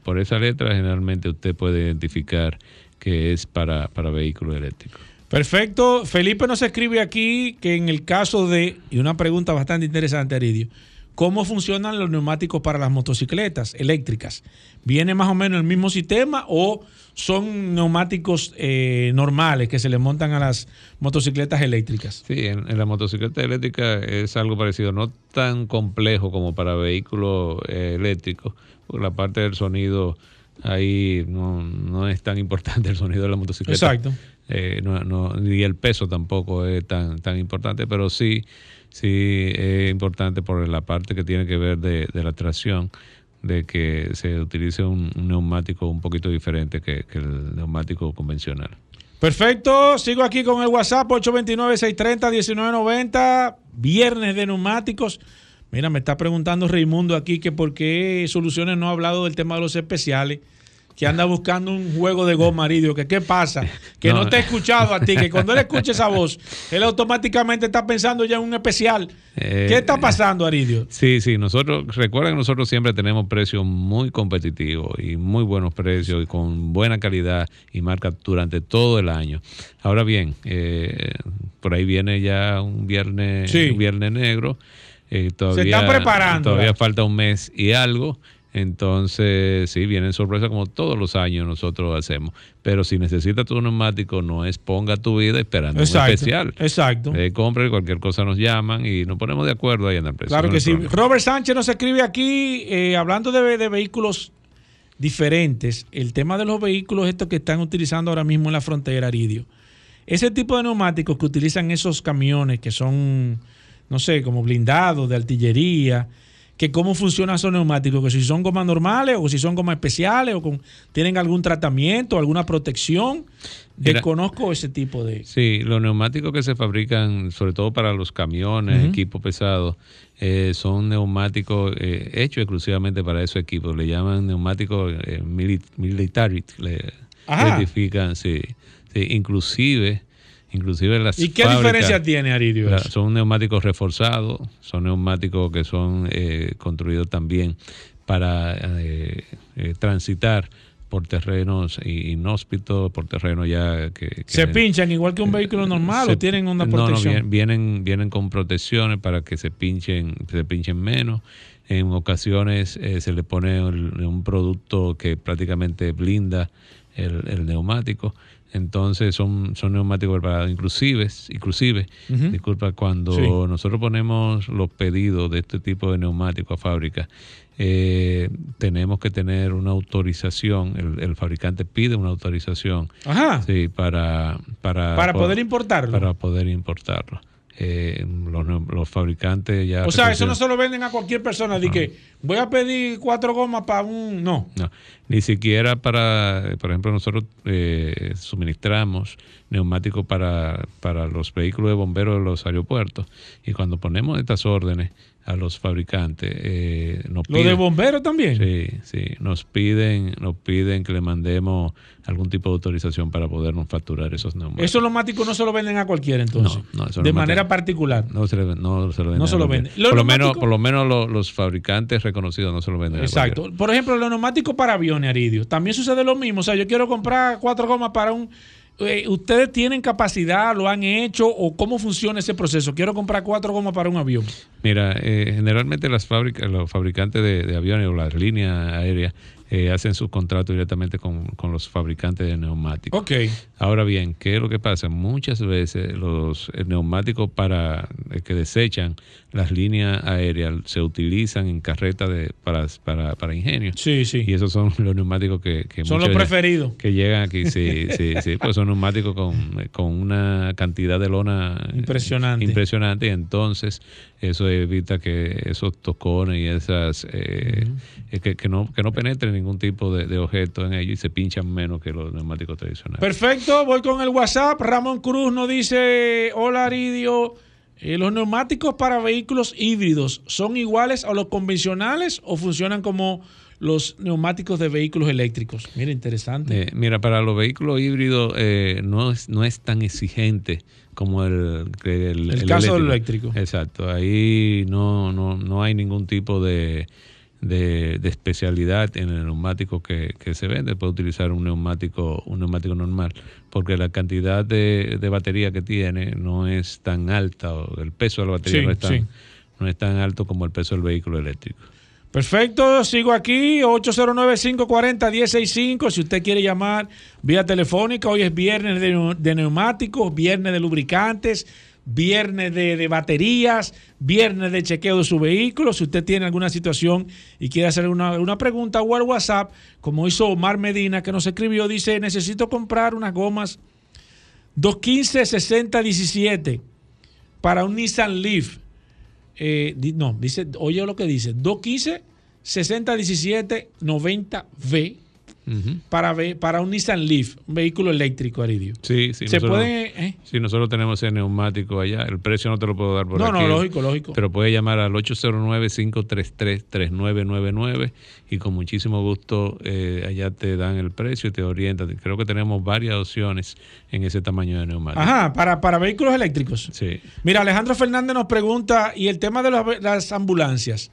Por 0.03 0.19
esa 0.19 0.39
letra 0.39 0.75
generalmente 0.75 1.29
usted 1.29 1.55
puede 1.55 1.83
identificar 1.85 2.59
que 2.99 3.33
es 3.33 3.47
para, 3.47 3.89
para 3.89 4.11
vehículos 4.11 4.57
eléctricos. 4.57 5.01
Perfecto. 5.35 6.07
Felipe 6.07 6.47
nos 6.47 6.63
escribe 6.63 7.01
aquí 7.01 7.57
que 7.61 7.75
en 7.75 7.89
el 7.89 8.05
caso 8.05 8.49
de, 8.49 8.77
y 8.91 8.99
una 8.99 9.17
pregunta 9.17 9.53
bastante 9.53 9.85
interesante, 9.85 10.37
Aridio, 10.37 10.69
¿cómo 11.15 11.45
funcionan 11.45 11.99
los 11.99 12.09
neumáticos 12.09 12.61
para 12.61 12.79
las 12.79 12.91
motocicletas 12.91 13.75
eléctricas? 13.75 14.45
¿Viene 14.85 15.15
más 15.15 15.29
o 15.29 15.35
menos 15.35 15.59
el 15.59 15.65
mismo 15.65 15.91
sistema 15.91 16.45
o 16.49 16.85
son 17.15 17.75
neumáticos 17.75 18.55
eh, 18.59 19.13
normales 19.15 19.69
que 19.69 19.79
se 19.79 19.89
le 19.89 19.99
montan 19.99 20.33
a 20.33 20.39
las 20.39 20.69
motocicletas 21.01 21.63
eléctricas? 21.63 22.23
Sí, 22.27 22.47
en, 22.47 22.71
en 22.71 22.79
la 22.79 22.85
motocicleta 22.85 23.43
eléctrica 23.43 23.95
es 23.95 24.37
algo 24.37 24.57
parecido, 24.57 24.93
no 24.93 25.11
tan 25.33 25.67
complejo 25.67 26.31
como 26.31 26.55
para 26.55 26.75
vehículos 26.75 27.59
eh, 27.69 27.97
eléctricos, 27.99 28.55
porque 28.87 29.03
la 29.03 29.11
parte 29.11 29.41
del 29.41 29.55
sonido 29.55 30.17
ahí 30.63 31.25
no, 31.27 31.63
no 31.63 32.09
es 32.09 32.23
tan 32.23 32.39
importante 32.39 32.89
el 32.89 32.97
sonido 32.97 33.25
de 33.25 33.29
la 33.29 33.37
motocicleta. 33.37 33.93
Exacto. 33.93 34.13
Eh, 34.49 34.81
no, 34.83 35.05
no, 35.05 35.33
y 35.43 35.63
el 35.63 35.75
peso 35.75 36.09
tampoco 36.09 36.67
es 36.67 36.87
tan, 36.87 37.19
tan 37.19 37.39
importante, 37.39 37.87
pero 37.87 38.11
sí, 38.11 38.45
sí 38.91 39.51
es 39.55 39.91
importante 39.91 40.43
por 40.43 40.69
la 40.69 40.83
parte 40.83 41.15
que 41.15 41.25
tiene 41.25 41.47
que 41.47 41.57
ver 41.57 41.79
de, 41.79 42.07
la 42.13 42.33
tracción, 42.33 42.91
de 43.43 43.65
que 43.65 44.11
se 44.13 44.39
utilice 44.41 44.85
un, 44.85 45.11
un 45.17 45.29
neumático 45.29 45.87
un 45.87 46.01
poquito 46.01 46.29
diferente 46.29 46.81
que, 46.81 47.05
que 47.05 47.19
el 47.19 47.55
neumático 47.57 48.13
convencional. 48.13 48.71
Perfecto, 49.19 49.97
sigo 49.97 50.23
aquí 50.23 50.45
con 50.45 50.63
el 50.63 50.69
WhatsApp 50.69 51.09
829-630-1990, 51.09 53.57
viernes 53.73 54.37
de 54.37 54.47
neumáticos. 54.47 55.21
Mira, 55.71 55.89
me 55.89 56.01
está 56.01 56.19
preguntando 56.19 56.69
Raimundo 56.69 57.17
aquí 57.17 57.41
que 57.41 57.51
por 57.51 57.73
qué 57.73 58.27
Soluciones 58.29 58.77
no 58.77 58.89
ha 58.89 58.91
hablado 58.91 59.25
del 59.25 59.35
tema 59.35 59.55
de 59.55 59.63
los 59.63 59.75
especiales, 59.77 60.41
que 60.97 61.07
anda 61.09 61.25
buscando 61.25 61.73
un 61.73 61.97
juego 61.99 62.25
de 62.25 62.35
goma, 62.35 62.67
Aridio, 62.67 62.95
que 62.95 63.07
qué 63.09 63.21
pasa, 63.21 63.67
que 63.99 64.11
no, 64.13 64.25
No. 64.25 64.29
te 64.29 64.37
ha 64.37 64.39
escuchado 64.39 64.95
a 64.95 65.01
ti, 65.01 65.17
que 65.17 65.29
cuando 65.29 65.53
él 65.53 65.59
escuche 65.59 65.91
esa 65.93 66.07
voz, 66.09 66.39
él 66.71 66.83
automáticamente 66.85 67.67
está 67.67 67.85
pensando 67.87 68.25
ya 68.25 68.37
en 68.37 68.43
un 68.43 68.55
especial. 68.55 69.09
Eh, 69.37 69.67
¿Qué 69.69 69.79
está 69.79 69.99
pasando, 69.99 70.47
Aridio? 70.47 70.87
Sí, 70.91 71.21
sí, 71.21 71.37
nosotros, 71.37 71.97
recuerden 71.97 72.35
que 72.35 72.37
nosotros 72.39 72.69
siempre 72.69 72.93
tenemos 72.93 73.27
precios 73.27 73.65
muy 73.65 74.11
competitivos 74.13 74.95
y 74.99 75.17
muy 75.17 75.43
buenos 75.43 75.75
precios 75.75 76.23
y 76.23 76.27
con 76.27 76.73
buena 76.73 76.99
calidad 76.99 77.49
y 77.73 77.81
marca 77.83 78.13
durante 78.25 78.61
todo 78.61 79.01
el 79.01 79.09
año. 79.09 79.43
Ahora 79.83 80.05
bien, 80.05 80.35
eh, 80.45 81.11
por 81.61 81.75
ahí 81.75 81.85
viene 81.85 82.21
ya 82.21 82.61
un 82.63 82.87
viernes, 82.87 83.51
Sí. 83.51 83.71
un 83.71 83.79
viernes 83.79 84.13
negro. 84.13 84.59
eh, 85.11 85.31
todavía, 85.37 85.65
están 85.77 85.87
preparando, 85.89 86.43
Todavía 86.51 86.67
¿verdad? 86.73 86.79
falta 86.79 87.05
un 87.05 87.15
mes 87.15 87.53
y 87.55 87.71
algo. 87.73 88.19
Entonces, 88.55 89.69
sí, 89.69 89.85
vienen 89.85 90.13
sorpresas 90.13 90.49
como 90.49 90.67
todos 90.67 90.97
los 90.97 91.17
años 91.17 91.45
nosotros 91.45 91.99
hacemos. 91.99 92.33
Pero 92.63 92.85
si 92.85 93.01
necesitas 93.01 93.45
tu 93.45 93.61
neumático, 93.61 94.23
no 94.23 94.45
es 94.45 94.59
ponga 94.59 94.97
tu 94.97 95.19
vida 95.19 95.41
esperando 95.41 95.81
un 95.81 95.83
especial. 95.83 96.55
Exacto. 96.59 97.13
Eh, 97.17 97.33
compre, 97.33 97.69
cualquier 97.69 97.99
cosa 97.99 98.25
nos 98.25 98.39
llaman 98.39 98.87
y 98.87 99.07
nos 99.07 99.19
ponemos 99.19 99.45
de 99.45 99.53
acuerdo 99.53 99.89
ahí 99.89 99.97
en 99.97 100.07
el 100.07 100.15
precio. 100.15 100.29
Claro 100.29 100.51
que 100.51 100.61
sí. 100.61 100.71
problema. 100.71 100.93
Robert 100.93 101.21
Sánchez 101.21 101.53
nos 101.53 101.69
escribe 101.69 102.01
aquí, 102.01 102.65
eh, 102.69 102.97
hablando 102.97 103.33
de, 103.33 103.59
de 103.59 103.69
vehículos 103.69 104.31
diferentes, 104.99 105.89
el 105.91 106.13
tema 106.13 106.39
de 106.39 106.45
los 106.45 106.61
vehículos 106.61 107.09
estos 107.09 107.27
que 107.27 107.37
están 107.37 107.59
utilizando 107.59 108.13
ahora 108.13 108.23
mismo 108.23 108.51
en 108.51 108.53
la 108.53 108.61
frontera, 108.61 109.09
Aridio. 109.09 109.47
Ese 110.07 110.31
tipo 110.31 110.57
de 110.57 110.63
neumáticos 110.63 111.19
que 111.19 111.27
utilizan 111.27 111.73
esos 111.73 112.03
camiones 112.03 112.61
que 112.61 112.71
son, 112.71 113.41
no 113.89 113.99
sé, 113.99 114.23
como 114.23 114.45
blindados, 114.45 115.09
de 115.09 115.17
artillería, 115.17 116.07
que 116.57 116.71
cómo 116.71 116.95
funcionan 116.95 117.35
esos 117.37 117.51
neumáticos, 117.53 118.03
que 118.05 118.11
si 118.11 118.23
son 118.23 118.43
gomas 118.45 118.65
normales 118.65 119.17
o 119.19 119.29
si 119.29 119.39
son 119.39 119.55
gomas 119.57 119.75
especiales 119.75 120.35
o 120.37 120.43
con, 120.43 120.63
tienen 120.93 121.19
algún 121.19 121.43
tratamiento, 121.43 122.19
alguna 122.19 122.47
protección. 122.47 123.25
Desconozco 123.77 124.53
ese 124.53 124.69
tipo 124.69 125.03
de... 125.03 125.25
Sí, 125.25 125.61
los 125.65 125.83
neumáticos 125.83 126.33
que 126.33 126.45
se 126.45 126.55
fabrican, 126.55 127.33
sobre 127.33 127.53
todo 127.53 127.73
para 127.73 127.93
los 127.93 128.13
camiones, 128.13 128.79
Ujú. 128.83 128.89
equipos 128.91 129.21
pesados, 129.21 129.77
eh, 130.21 130.53
son 130.55 130.89
neumáticos 130.91 131.75
eh, 131.81 132.11
hechos 132.15 132.43
exclusivamente 132.43 133.03
para 133.03 133.21
esos 133.21 133.37
equipos. 133.37 133.77
Le 133.77 133.89
llaman 133.89 134.29
neumáticos 134.29 134.95
eh, 135.07 135.23
mili- 135.25 135.61
military, 135.77 136.45
le 136.59 136.93
Ajá. 137.27 137.49
identifican, 137.49 138.15
sí, 138.15 138.41
sí, 138.93 139.07
inclusive, 139.11 140.03
inclusive 140.55 140.99
las 140.99 141.19
¿Y 141.19 141.29
qué 141.31 141.43
fábricas- 141.43 141.59
diferencia 141.63 142.03
tiene, 142.03 142.33
Aridio? 142.33 142.71
la- 142.71 142.79
son 142.79 143.13
neumáticos 143.13 143.63
reforzados, 143.63 144.41
son 144.61 144.85
neumáticos 144.85 145.53
que 145.53 145.65
son 145.65 146.09
eh, 146.11 146.53
construidos 146.57 147.09
también 147.11 147.57
para 148.07 148.55
eh, 148.81 149.25
eh, 149.57 149.75
transitar 149.79 150.49
por 150.89 151.07
terrenos 151.09 151.81
inhóspitos, 151.85 152.93
por 152.93 153.07
terrenos 153.07 153.49
ya 153.49 153.91
que... 153.91 154.09
que- 154.09 154.25
¿Se 154.27 154.47
pinchan 154.47 154.93
igual 154.93 155.13
que 155.15 155.23
un 155.23 155.33
vehículo 155.33 155.67
normal 155.67 156.07
se- 156.07 156.13
o 156.13 156.19
tienen 156.19 156.47
una 156.47 156.65
no, 156.67 156.71
no, 156.71 156.77
protección? 156.77 157.15
bien- 157.15 157.31
vienen, 157.31 157.85
vienen 157.85 158.11
con 158.11 158.31
protecciones 158.31 158.99
para 158.99 159.23
que 159.23 159.37
se 159.37 159.51
pinchen, 159.51 160.15
se 160.31 160.45
pinchen 160.45 160.77
menos. 160.81 161.21
En 161.69 161.91
ocasiones 161.93 162.77
eh, 162.81 163.01
se 163.01 163.13
le 163.13 163.23
pone 163.23 163.61
un 163.65 164.23
producto 164.23 164.97
que 164.99 165.17
prácticamente 165.17 165.93
blinda 165.93 166.51
el, 166.95 167.27
el 167.27 167.47
neumático. 167.47 168.15
Entonces 168.55 169.15
son, 169.15 169.57
son 169.57 169.73
neumáticos 169.73 170.21
preparados. 170.21 170.51
Inclusive, 170.51 171.09
inclusive 171.29 171.87
disculpa, 172.09 172.73
cuando 172.73 173.13
Sí. 173.13 173.21
nosotros 173.23 173.81
ponemos 173.81 174.49
los 174.49 174.71
pedidos 174.71 175.31
de 175.31 175.41
este 175.41 175.59
tipo 175.59 175.91
de 175.93 175.99
neumático 175.99 176.55
a 176.55 176.57
fábrica, 176.57 177.09
eh, 177.59 178.31
tenemos 178.59 178.99
que 179.01 179.11
tener 179.11 179.53
una 179.53 179.71
autorización. 179.73 180.75
El, 180.77 181.03
el 181.03 181.17
fabricante 181.17 181.65
pide 181.65 181.97
una 181.97 182.09
autorización 182.11 182.91
Ajá. 183.05 183.43
Sí, 183.43 183.69
para, 183.69 184.39
para, 184.61 184.95
Para 184.97 185.13
poder 185.13 185.39
importarlo. 185.41 185.93
Para 185.93 186.15
poder 186.15 186.49
importarlo. 186.49 187.21
Eh, 187.57 188.05
los, 188.31 188.47
los 188.67 188.89
fabricantes 188.89 189.69
ya... 189.69 189.87
o 189.87 189.93
sea, 189.93 190.11
eso 190.11 190.27
no 190.27 190.35
se 190.35 190.49
lo 190.49 190.57
venden 190.57 190.83
a 190.83 190.91
cualquier 190.91 191.23
persona. 191.23 191.59
De 191.61 191.71
que 191.71 191.97
voy 192.21 192.39
a 192.39 192.51
pedir 192.51 192.99
cuatro 192.99 193.33
gomas 193.33 193.63
para 193.63 193.83
un. 193.83 194.25
No. 194.25 194.49
No, 194.57 194.71
ni 195.09 195.21
siquiera 195.21 195.77
para, 195.77 196.57
por 196.59 196.71
ejemplo, 196.71 196.91
nosotros 196.91 197.25
eh, 197.45 198.13
suministramos 198.17 199.19
neumáticos 199.51 200.05
para, 200.05 200.67
para 200.81 201.07
los 201.07 201.33
vehículos 201.33 201.71
de 201.71 201.75
bomberos 201.75 202.19
de 202.19 202.25
los 202.25 202.45
aeropuertos 202.45 203.07
y 203.45 203.53
cuando 203.53 203.79
ponemos 203.79 204.19
estas 204.19 204.47
órdenes 204.47 204.91
a 205.27 205.37
los 205.37 205.59
fabricantes, 205.59 206.31
eh, 206.35 207.03
nos 207.09 207.25
Lo 207.31 207.43
de 207.43 207.55
bomberos 207.55 208.03
también. 208.03 208.37
Sí, 208.37 208.79
sí, 208.83 209.15
nos 209.21 209.45
piden, 209.45 210.15
nos 210.21 210.37
piden 210.37 210.85
que 210.85 210.93
le 210.93 211.01
mandemos 211.01 211.73
algún 212.05 212.29
tipo 212.29 212.51
de 212.51 212.55
autorización 212.55 213.11
para 213.11 213.27
podernos 213.27 213.67
facturar 213.69 214.13
esos 214.13 214.37
neumáticos. 214.37 214.65
Esos 214.67 214.83
neumáticos 214.83 215.27
no 215.27 215.33
se 215.35 215.43
lo 215.45 215.53
venden 215.55 215.79
a 215.79 215.87
cualquiera 215.87 216.23
entonces. 216.23 216.63
No, 216.75 216.85
no, 216.95 217.03
de 217.03 217.13
manera 217.15 217.49
particular. 217.49 218.05
No 218.13 218.27
se, 218.27 218.37
le, 218.37 218.45
no 218.55 218.93
se 218.93 219.03
lo 219.03 219.11
venden. 219.11 219.19
No 219.19 219.27
se 219.27 219.39
lo 219.39 219.49
venden. 219.49 219.73
Los 219.77 219.89
Por 219.91 219.99
lo, 219.99 220.05
menos, 220.05 220.37
por 220.37 220.49
lo 220.51 220.59
menos 220.59 220.87
lo- 220.87 221.09
los 221.09 221.33
fabricantes 221.33 222.03
reconocidos 222.03 222.53
no 222.53 222.61
se 222.61 222.71
lo 222.71 222.79
venden. 222.79 223.01
Exacto. 223.03 223.51
Por 223.57 223.71
ejemplo, 223.71 223.97
los 223.97 224.11
neumáticos 224.11 224.55
para 224.55 224.75
aviones, 224.75 225.09
Aridio. 225.09 225.47
También 225.47 225.73
sucede 225.73 226.05
lo 226.05 226.15
mismo. 226.17 226.41
O 226.41 226.43
sea, 226.43 226.55
yo 226.55 226.67
quiero 226.67 226.87
comprar 226.87 227.39
cuatro 227.41 227.67
gomas 227.67 227.91
para 227.95 228.13
un. 228.13 228.29
Eh, 228.79 229.05
¿Ustedes 229.09 229.53
tienen 229.53 229.81
capacidad? 229.81 230.55
¿Lo 230.57 230.69
han 230.69 230.83
hecho? 230.83 231.29
¿O 231.29 231.57
cómo 231.57 231.79
funciona 231.79 232.19
ese 232.19 232.35
proceso? 232.35 232.75
Quiero 232.75 232.93
comprar 232.95 233.23
cuatro 233.23 233.53
gomas 233.53 233.73
para 233.73 233.89
un 233.89 233.97
avión. 233.97 234.25
Mira, 234.63 234.97
eh, 235.01 235.33
generalmente 235.35 235.89
las 235.89 236.07
fábricas, 236.07 236.51
los 236.51 236.71
fabricantes 236.71 237.23
de, 237.23 237.45
de 237.45 237.57
aviones 237.57 237.87
o 237.87 237.93
las 237.93 238.15
líneas 238.15 238.73
aéreas 238.73 239.15
eh, 239.51 239.71
hacen 239.71 239.95
sus 239.95 240.09
contratos 240.09 240.55
directamente 240.55 240.99
con, 240.99 241.27
con 241.37 241.53
los 241.53 241.69
fabricantes 241.69 242.27
de 242.27 242.37
neumáticos. 242.37 243.01
Ok. 243.01 243.13
Ahora 243.59 243.85
bien, 243.85 244.15
¿qué 244.15 244.37
es 244.37 244.41
lo 244.43 244.49
que 244.49 244.59
pasa? 244.59 244.89
Muchas 244.89 245.41
veces 245.41 245.93
los 245.93 246.51
eh, 246.55 246.65
neumáticos 246.67 247.31
para 247.31 247.89
eh, 248.11 248.21
que 248.23 248.35
desechan 248.35 248.97
las 249.33 249.51
líneas 249.51 250.03
aéreas 250.05 250.55
se 250.65 250.81
utilizan 250.81 251.49
en 251.49 251.61
carretas 251.61 252.09
de, 252.09 252.31
para, 252.45 252.67
para, 252.85 253.17
para 253.17 253.35
ingenio. 253.35 253.73
Sí, 253.75 254.05
sí. 254.05 254.25
Y 254.27 254.33
esos 254.35 254.53
son 254.53 254.73
los 254.79 254.95
neumáticos 254.95 255.41
que, 255.41 255.65
que 255.69 255.85
Son 255.85 256.01
los 256.01 256.09
preferidos. 256.11 256.73
que 256.75 256.93
llegan 256.93 257.23
aquí, 257.23 257.47
sí, 257.47 257.89
sí, 257.97 258.15
sí, 258.23 258.37
pues 258.37 258.55
son 258.55 258.69
neumáticos 258.69 259.15
con, 259.15 259.69
con 259.73 259.87
una 259.87 260.53
cantidad 260.57 260.99
de 261.01 261.09
lona 261.09 261.69
Impresionante. 261.75 262.45
impresionante 262.45 263.07
y 263.07 263.11
entonces 263.11 263.83
eso 264.21 264.49
evita 264.49 264.99
que 265.01 265.43
esos 265.47 265.77
tocones 265.79 266.39
y 266.39 266.47
esas 266.47 267.05
eh, 267.13 267.67
eh, 268.13 268.21
que, 268.21 268.37
que 268.37 268.49
no 268.49 268.73
que 268.73 268.83
no 268.83 268.93
penetren 268.93 269.34
ningún 269.35 269.59
tipo 269.59 269.95
de, 269.95 270.07
de 270.07 270.19
objeto 270.19 270.65
en 270.65 270.73
ellos 270.73 270.95
y 270.95 270.97
se 270.97 271.11
pinchan 271.11 271.53
menos 271.53 271.81
que 271.81 271.93
los 271.93 272.13
neumáticos 272.13 272.57
tradicionales. 272.57 273.01
Perfecto, 273.01 273.65
voy 273.67 273.83
con 273.83 274.01
el 274.01 274.09
WhatsApp. 274.09 274.61
Ramón 274.61 275.01
Cruz 275.01 275.33
nos 275.33 275.49
dice, 275.49 276.31
hola 276.35 276.65
Aridio, 276.67 277.35
eh, 277.81 277.99
¿los 277.99 278.13
neumáticos 278.13 278.75
para 278.75 279.01
vehículos 279.01 279.55
híbridos 279.57 280.23
son 280.27 280.57
iguales 280.57 281.05
a 281.05 281.13
los 281.13 281.27
convencionales 281.27 282.21
o 282.25 282.37
funcionan 282.37 282.81
como 282.81 283.21
los 283.61 283.97
neumáticos 283.99 284.59
de 284.59 284.69
vehículos 284.69 285.09
eléctricos? 285.09 285.69
Mira, 285.75 285.91
interesante. 285.91 286.63
Eh, 286.63 286.67
mira, 286.75 287.01
para 287.01 287.23
los 287.23 287.37
vehículos 287.37 287.81
híbridos 287.81 288.33
eh, 288.37 288.81
no, 288.85 289.11
es, 289.13 289.29
no 289.29 289.45
es 289.45 289.61
tan 289.61 289.83
exigente 289.83 290.61
como 290.95 291.25
el, 291.25 291.71
que 291.83 292.11
el, 292.11 292.31
El 292.31 292.47
caso 292.47 292.75
del 292.75 292.87
eléctrico. 292.87 293.33
Exacto, 293.35 293.91
ahí 293.91 294.65
no, 294.69 295.13
no, 295.13 295.37
no 295.37 295.63
hay 295.63 295.75
ningún 295.75 296.07
tipo 296.07 296.43
de, 296.43 296.87
de, 297.45 297.99
de 297.99 298.09
especialidad 298.09 298.97
en 298.97 299.09
el 299.11 299.25
neumático 299.25 299.83
que, 299.83 300.15
que 300.19 300.35
se 300.35 300.47
vende. 300.49 300.75
Puede 300.77 300.93
utilizar 300.93 301.31
un 301.33 301.45
neumático, 301.45 302.23
un 302.27 302.39
neumático 302.41 302.75
normal, 302.75 303.13
porque 303.51 303.77
la 303.77 303.89
cantidad 303.91 304.45
de, 304.45 304.99
de 305.01 305.09
batería 305.09 305.53
que 305.53 305.63
tiene 305.63 306.13
no 306.13 306.47
es 306.49 306.81
tan 306.81 307.11
alta, 307.11 307.55
o 307.55 307.81
el 307.81 307.93
peso 307.93 308.23
de 308.23 308.27
la 308.27 308.33
batería 308.33 308.61
Sí, 308.61 308.67
no, 308.67 308.73
es 308.73 308.79
tan, 308.79 308.93
sí. 308.93 309.05
no 309.61 309.69
es 309.69 309.77
tan 309.77 309.97
alto 309.97 310.27
como 310.27 310.45
el 310.45 310.51
peso 310.51 310.75
del 310.75 310.83
vehículo 310.83 311.19
eléctrico. 311.19 311.59
Perfecto, 312.11 312.85
sigo 312.85 313.13
aquí, 313.13 313.61
809-540-165. 313.63 315.91
Si 315.91 316.01
usted 316.03 316.23
quiere 316.23 316.43
llamar 316.43 316.89
vía 317.23 317.45
telefónica, 317.45 318.09
hoy 318.09 318.23
es 318.23 318.33
viernes 318.33 318.81
de, 318.81 319.17
de 319.19 319.35
neumáticos, 319.35 320.15
viernes 320.15 320.53
de 320.53 320.61
lubricantes, 320.61 321.45
viernes 321.87 322.55
de, 322.55 322.77
de 322.77 322.89
baterías, 322.89 323.73
viernes 323.99 324.53
de 324.53 324.63
chequeo 324.63 324.99
de 324.99 325.05
su 325.05 325.19
vehículo. 325.19 325.73
Si 325.73 325.85
usted 325.85 326.05
tiene 326.05 326.27
alguna 326.27 326.51
situación 326.51 327.07
y 327.39 327.49
quiere 327.49 327.69
hacer 327.69 327.89
una, 327.89 328.19
una 328.19 328.37
pregunta 328.39 328.83
o 328.83 328.95
al 328.95 329.03
WhatsApp, 329.03 329.53
como 329.81 330.07
hizo 330.09 330.29
Omar 330.29 330.59
Medina, 330.59 331.03
que 331.03 331.13
nos 331.13 331.27
escribió, 331.27 331.69
dice, 331.69 332.01
necesito 332.01 332.49
comprar 332.49 332.95
unas 332.95 333.13
gomas 333.13 333.59
215-60-17 334.59 336.61
para 337.41 337.65
un 337.65 337.77
Nissan 337.77 338.23
Leaf. 338.23 338.59
Eh, 339.37 339.75
no, 339.95 340.17
dice, 340.19 340.47
oye 340.59 340.85
lo 340.87 340.97
que 340.97 341.07
dice, 341.07 341.35
215 341.35 342.03
60 345.45 345.45
17 345.45 345.45
90 345.45 345.47
V 345.47 345.47
Ujú. 345.47 345.79
para, 346.41 346.61
un 346.61 346.71
Nissan 346.71 347.07
Leaf, 347.07 347.37
un 347.47 347.55
vehículo 347.55 347.91
eléctrico, 347.91 348.43
Aridio. 348.43 348.75
Sí, 348.83 349.13
sí. 349.15 349.29
Se 349.29 349.37
nosotros- 349.37 349.59
puede, 349.59 350.07
eh, 350.07 350.17
Sí, 350.25 350.41
nosotros 350.41 350.69
tenemos 350.69 351.03
ese 351.03 351.13
neumático 351.13 351.81
allá. 351.81 352.03
El 352.03 352.19
precio 352.19 352.51
no 352.51 352.59
te 352.59 352.67
lo 352.67 352.75
puedo 352.75 352.95
dar 352.97 353.07
por 353.07 353.19
No, 353.19 353.27
aquí. 353.27 353.35
no, 353.41 353.49
lógico, 353.49 353.83
lógico. 353.83 354.13
Pero 354.15 354.31
puede 354.31 354.51
llamar 354.53 354.79
al 354.79 354.95
809-533-3999 354.97 357.93
y 358.31 358.39
con 358.39 358.55
muchísimo 358.55 359.03
gusto 359.03 359.59
eh, 359.65 360.05
allá 360.09 360.31
te 360.31 360.57
dan 360.57 360.77
el 360.77 360.91
precio 360.91 361.29
y 361.29 361.33
te 361.33 361.43
orientan. 361.43 361.95
Creo 362.03 362.17
que 362.17 362.25
tenemos 362.25 362.63
varias 362.65 362.95
opciones 362.97 363.57
en 363.91 364.05
ese 364.05 364.23
tamaño 364.23 364.59
de 364.61 364.67
neumático. 364.67 365.01
Ajá, 365.03 365.33
para, 365.33 365.61
para 365.61 365.79
vehículos 365.79 366.15
eléctricos. 366.15 366.71
Sí. 366.73 367.01
Mira, 367.23 367.43
Alejandro 367.43 367.75
Fernández 367.75 368.15
nos 368.15 368.27
pregunta, 368.27 368.93
¿y 368.97 369.09
el 369.09 369.19
tema 369.19 369.43
de 369.43 369.51
las, 369.51 369.65
las 369.83 370.13
ambulancias? 370.13 370.91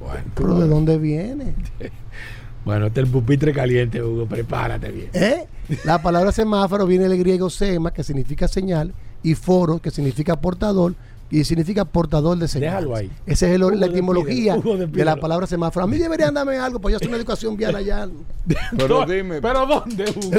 Bueno, 0.00 0.24
¿Pero 0.34 0.58
de 0.58 0.68
dónde 0.68 0.98
viene? 0.98 1.54
bueno, 2.66 2.86
este 2.88 3.00
es 3.00 3.06
el 3.06 3.12
pupitre 3.12 3.52
caliente, 3.52 4.02
Hugo. 4.02 4.26
Prepárate 4.26 4.90
bien. 4.90 5.10
¿Eh? 5.12 5.46
La 5.84 6.02
palabra 6.02 6.32
semáforo 6.32 6.84
viene 6.84 7.08
del 7.08 7.16
griego 7.16 7.48
sema, 7.48 7.92
que 7.92 8.02
significa 8.02 8.48
señal, 8.48 8.92
y 9.22 9.36
foro, 9.36 9.78
que 9.78 9.92
significa 9.92 10.40
portador, 10.40 10.96
y 11.30 11.42
significa 11.44 11.84
portador 11.84 12.38
de 12.38 12.46
señales. 12.46 12.74
Déjalo 12.80 12.96
ahí. 12.96 13.10
Esa 13.26 13.46
es 13.48 13.54
el- 13.54 13.80
la 13.80 13.86
etimología 13.86 14.56
de 14.56 15.04
la 15.04 15.16
palabra 15.16 15.46
semáforo. 15.46 15.84
A 15.84 15.88
mí 15.88 15.98
deberían 15.98 16.32
darme 16.34 16.56
algo, 16.58 16.78
pues 16.80 16.92
yo 16.92 16.98
soy 16.98 17.08
una 17.08 17.16
educación 17.16 17.56
vial 17.56 17.74
allá. 17.74 18.08
Pero 18.76 19.04
dime. 19.06 19.40
¿Pero 19.42 19.66
dónde, 19.66 20.04
Hugo? 20.04 20.30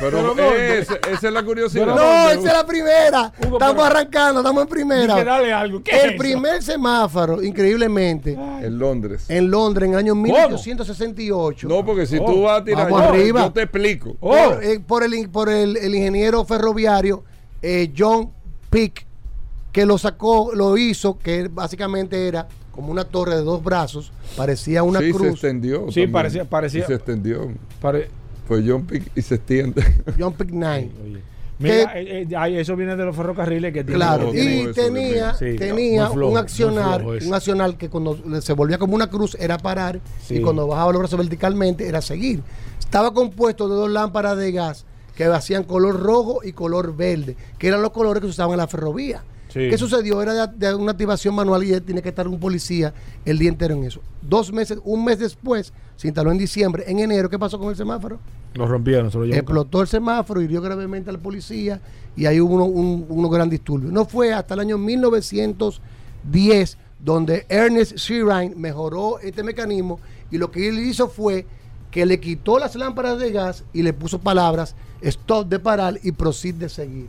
Pero, 0.00 0.22
¿dónde? 0.22 0.78
esa, 0.80 0.94
esa 1.10 1.28
es 1.28 1.32
la 1.32 1.44
curiosidad. 1.44 1.84
Pero 1.84 1.94
No, 1.94 2.02
¿dónde, 2.02 2.32
esa 2.40 2.48
es 2.48 2.52
la 2.56 2.66
primera. 2.66 3.32
Hugo, 3.38 3.56
estamos 3.56 3.74
pero- 3.74 3.84
arrancando, 3.84 4.40
estamos 4.40 4.62
en 4.64 4.68
primera. 4.68 5.14
Dije, 5.14 5.24
dale 5.24 5.52
algo. 5.52 5.82
¿Qué 5.82 5.90
es 5.96 6.02
El 6.04 6.10
eso? 6.10 6.18
primer 6.18 6.62
semáforo, 6.62 7.42
increíblemente, 7.42 8.32
En 8.32 8.78
Londres. 8.78 9.26
en 9.28 9.50
Londres, 9.50 9.86
en 9.86 9.92
el 9.94 9.98
año 10.00 10.14
1868. 10.16 11.68
No, 11.68 11.84
porque 11.84 12.06
si 12.06 12.18
Oh, 12.18 12.24
tú 12.24 12.42
vas 12.42 12.60
a 12.60 12.64
tirar, 12.64 12.90
vamos 12.90 13.00
yo, 13.00 13.08
arriba. 13.08 13.40
yo 13.42 13.52
te 13.52 13.62
explico. 13.62 14.16
Oh. 14.20 14.30
por, 14.34 14.64
eh, 14.64 14.80
por 14.80 15.02
el, 15.04 15.28
por 15.30 15.48
el, 15.48 15.76
el 15.76 15.94
ingeniero 15.94 16.44
ferroviario 16.44 17.22
eh, 17.62 17.92
John 17.96 18.30
Pick, 18.70 19.06
que 19.72 19.86
lo 19.86 19.98
sacó, 19.98 20.52
lo 20.54 20.76
hizo, 20.76 21.18
que 21.18 21.48
básicamente 21.48 22.28
era 22.28 22.46
como 22.70 22.90
una 22.92 23.04
torre 23.04 23.36
de 23.36 23.42
dos 23.42 23.62
brazos, 23.62 24.12
parecía 24.36 24.82
una 24.82 25.00
sí, 25.00 25.06
se 25.06 25.12
cruz. 25.12 25.28
extendió. 25.32 25.78
Sí, 25.80 25.86
también. 26.02 26.12
parecía- 26.12 26.44
parecía- 26.44 26.80
Y 26.84 26.86
se 26.86 26.94
extendió. 26.94 27.50
Pare- 27.80 28.08
Fue 28.46 28.62
John 28.66 28.84
Pick 28.84 29.10
y 29.16 29.22
se 29.22 29.36
extiende. 29.36 29.82
John 30.18 30.32
Pick 30.34 30.50
Nine. 30.50 30.90
Oye. 31.04 31.22
Mira, 31.58 31.92
eh, 32.00 32.26
eh, 32.28 32.60
eso 32.60 32.74
viene 32.74 32.96
de 32.96 33.04
los 33.04 33.14
ferrocarriles 33.14 33.72
que 33.72 33.84
tienen. 33.84 33.94
Claro, 33.94 34.32
No, 34.32 34.34
y 34.34 34.64
no, 34.64 34.72
tenía, 34.72 35.34
Sí, 35.34 35.54
tenía 35.56 36.08
flojo, 36.10 36.32
un 36.32 36.38
accionar, 36.38 37.04
un 37.06 37.32
accionar 37.34 37.76
que 37.76 37.88
cuando 37.88 38.18
se 38.42 38.52
volvía 38.54 38.78
como 38.78 38.96
una 38.96 39.08
cruz 39.08 39.36
era 39.38 39.58
parar 39.58 40.00
Sí. 40.26 40.36
y 40.36 40.40
cuando 40.40 40.66
bajaba 40.66 40.90
los 40.92 40.98
brazos 41.00 41.18
verticalmente 41.20 41.86
era 41.86 42.02
seguir. 42.02 42.42
Estaba 42.80 43.14
compuesto 43.14 43.68
de 43.68 43.76
dos 43.76 43.90
lámparas 43.90 44.36
de 44.38 44.50
gas 44.50 44.84
que 45.14 45.24
hacían 45.26 45.62
color 45.62 46.00
rojo 46.00 46.40
y 46.42 46.52
color 46.52 46.96
verde, 46.96 47.36
que 47.58 47.68
eran 47.68 47.80
los 47.80 47.92
colores 47.92 48.20
que 48.22 48.26
se 48.26 48.30
usaban 48.30 48.54
en 48.54 48.58
la 48.58 48.66
ferrovía. 48.66 49.22
Sí. 49.52 49.68
¿Qué 49.68 49.76
sucedió? 49.76 50.22
Era 50.22 50.46
de, 50.46 50.56
de 50.68 50.74
una 50.74 50.92
activación 50.92 51.34
manual 51.34 51.62
y 51.64 51.78
tiene 51.80 52.00
que 52.02 52.08
estar 52.08 52.26
un 52.26 52.40
policía 52.40 52.92
el 53.24 53.38
día 53.38 53.50
entero 53.50 53.74
en 53.74 53.84
eso. 53.84 54.00
Dos 54.22 54.52
meses, 54.52 54.78
un 54.84 55.04
mes 55.04 55.18
después, 55.18 55.72
se 55.96 56.08
instaló 56.08 56.32
en 56.32 56.38
diciembre. 56.38 56.84
En 56.86 56.98
enero, 57.00 57.28
¿qué 57.28 57.38
pasó 57.38 57.58
con 57.58 57.68
el 57.70 57.76
semáforo? 57.76 58.18
Lo 58.54 58.66
rompieron, 58.66 59.10
se 59.10 59.18
lo 59.18 59.24
llevó. 59.24 59.36
explotó 59.36 59.82
el 59.82 59.88
semáforo, 59.88 60.40
hirió 60.40 60.60
gravemente 60.60 61.10
al 61.10 61.18
policía 61.18 61.80
y 62.16 62.26
ahí 62.26 62.40
hubo 62.40 62.54
uno- 62.54 62.64
un, 62.66 63.06
unos 63.08 63.30
gran 63.30 63.48
disturbios. 63.50 63.92
No 63.92 64.04
fue 64.04 64.32
hasta 64.32 64.54
el 64.54 64.60
año 64.60 64.78
1910 64.78 66.78
donde 67.02 67.46
Ernest 67.48 67.96
Sheeran 67.96 68.54
mejoró 68.56 69.18
este 69.20 69.42
mecanismo 69.42 69.98
y 70.30 70.38
lo 70.38 70.50
que 70.50 70.68
él 70.68 70.78
hizo 70.78 71.08
fue 71.08 71.46
que 71.90 72.06
le 72.06 72.20
quitó 72.20 72.58
las 72.58 72.74
lámparas 72.76 73.18
de 73.18 73.32
gas 73.32 73.64
y 73.72 73.82
le 73.82 73.92
puso 73.92 74.18
palabras 74.18 74.74
stop 75.02 75.48
de 75.48 75.58
parar 75.58 75.98
y 76.02 76.12
proceed 76.12 76.54
de 76.54 76.68
seguir. 76.68 77.08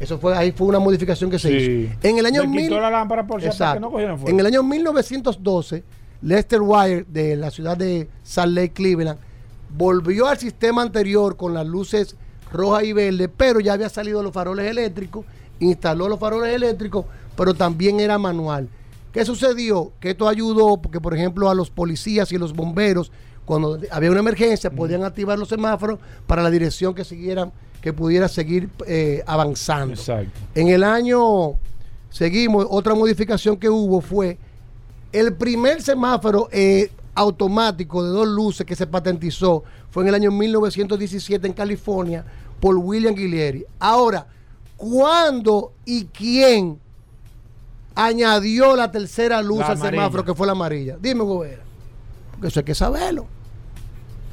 Eso 0.00 0.18
fue 0.18 0.34
ahí 0.36 0.50
fue 0.52 0.66
una 0.66 0.78
modificación 0.78 1.30
que 1.30 1.38
se 1.38 1.48
Sí. 1.50 1.56
hizo. 1.92 1.94
En 2.02 2.18
el 2.18 2.26
año 2.26 2.40
quitó 2.42 2.52
mil- 2.54 2.70
la 2.70 2.90
lámpara 2.90 3.26
por 3.26 3.44
Exacto. 3.44 3.90
que 3.94 4.06
no. 4.06 4.26
En 4.26 4.40
el 4.40 4.46
año 4.46 4.62
1912, 4.62 5.84
Lester 6.22 6.60
Wire 6.62 7.04
de 7.08 7.36
la 7.36 7.50
ciudad 7.50 7.76
de 7.76 8.08
Salt 8.22 8.54
Lake, 8.54 8.72
Cleveland, 8.72 9.18
volvió 9.76 10.26
al 10.26 10.38
sistema 10.38 10.82
anterior 10.82 11.36
con 11.36 11.54
las 11.54 11.66
luces 11.66 12.16
rojas 12.52 12.84
y 12.84 12.92
verdes, 12.92 13.28
pero 13.36 13.60
ya 13.60 13.74
había 13.74 13.88
salido 13.88 14.22
los 14.22 14.32
faroles 14.32 14.66
eléctricos, 14.70 15.24
instaló 15.60 16.08
los 16.08 16.18
faroles 16.18 16.54
eléctricos, 16.54 17.04
pero 17.36 17.54
también 17.54 18.00
era 18.00 18.18
manual. 18.18 18.68
¿Qué 19.12 19.24
sucedió? 19.24 19.92
Que 20.00 20.10
esto 20.10 20.28
ayudó 20.28 20.76
porque, 20.78 21.00
por 21.00 21.14
ejemplo, 21.14 21.48
a 21.50 21.54
los 21.54 21.70
policías 21.70 22.32
y 22.32 22.38
los 22.38 22.54
bomberos, 22.54 23.12
cuando 23.44 23.78
había 23.90 24.10
una 24.10 24.20
emergencia, 24.20 24.70
podían 24.70 25.04
activar 25.04 25.38
los 25.38 25.48
semáforos 25.48 25.98
para 26.26 26.42
la 26.42 26.50
dirección 26.50 26.94
que 26.94 27.04
siguieran, 27.04 27.52
que 27.80 27.92
pudiera 27.92 28.28
seguir 28.28 28.68
eh, 28.86 29.22
avanzando. 29.26 29.94
Exacto. 29.94 30.38
En 30.54 30.68
el 30.68 30.84
año, 30.84 31.54
seguimos, 32.10 32.66
otra 32.68 32.94
modificación 32.94 33.56
que 33.56 33.68
hubo 33.68 34.00
fue 34.00 34.38
el 35.12 35.34
primer 35.34 35.82
semáforo 35.82 36.48
eh, 36.52 36.90
automático 37.14 38.04
de 38.04 38.10
dos 38.10 38.28
luces 38.28 38.66
que 38.66 38.76
se 38.76 38.86
patentizó 38.86 39.64
fue 39.90 40.04
en 40.04 40.08
el 40.10 40.14
año 40.14 40.30
1917 40.30 41.46
en 41.46 41.52
California 41.52 42.24
por 42.60 42.76
William 42.76 43.14
Guillieri. 43.14 43.64
Ahora, 43.78 44.26
¿cuándo 44.76 45.72
y 45.84 46.04
quién 46.04 46.78
añadió 47.94 48.76
la 48.76 48.90
tercera 48.90 49.42
luz 49.42 49.58
La 49.58 49.66
al 49.66 49.72
amarilla. 49.72 49.90
semáforo 50.02 50.24
que 50.24 50.34
fue 50.34 50.46
la 50.46 50.52
amarilla? 50.52 50.96
Dime, 51.00 51.24
Gobera. 51.24 51.62
Porque 52.30 52.48
eso 52.48 52.60
hay 52.60 52.64
que 52.64 52.74
saberlo. 52.74 53.26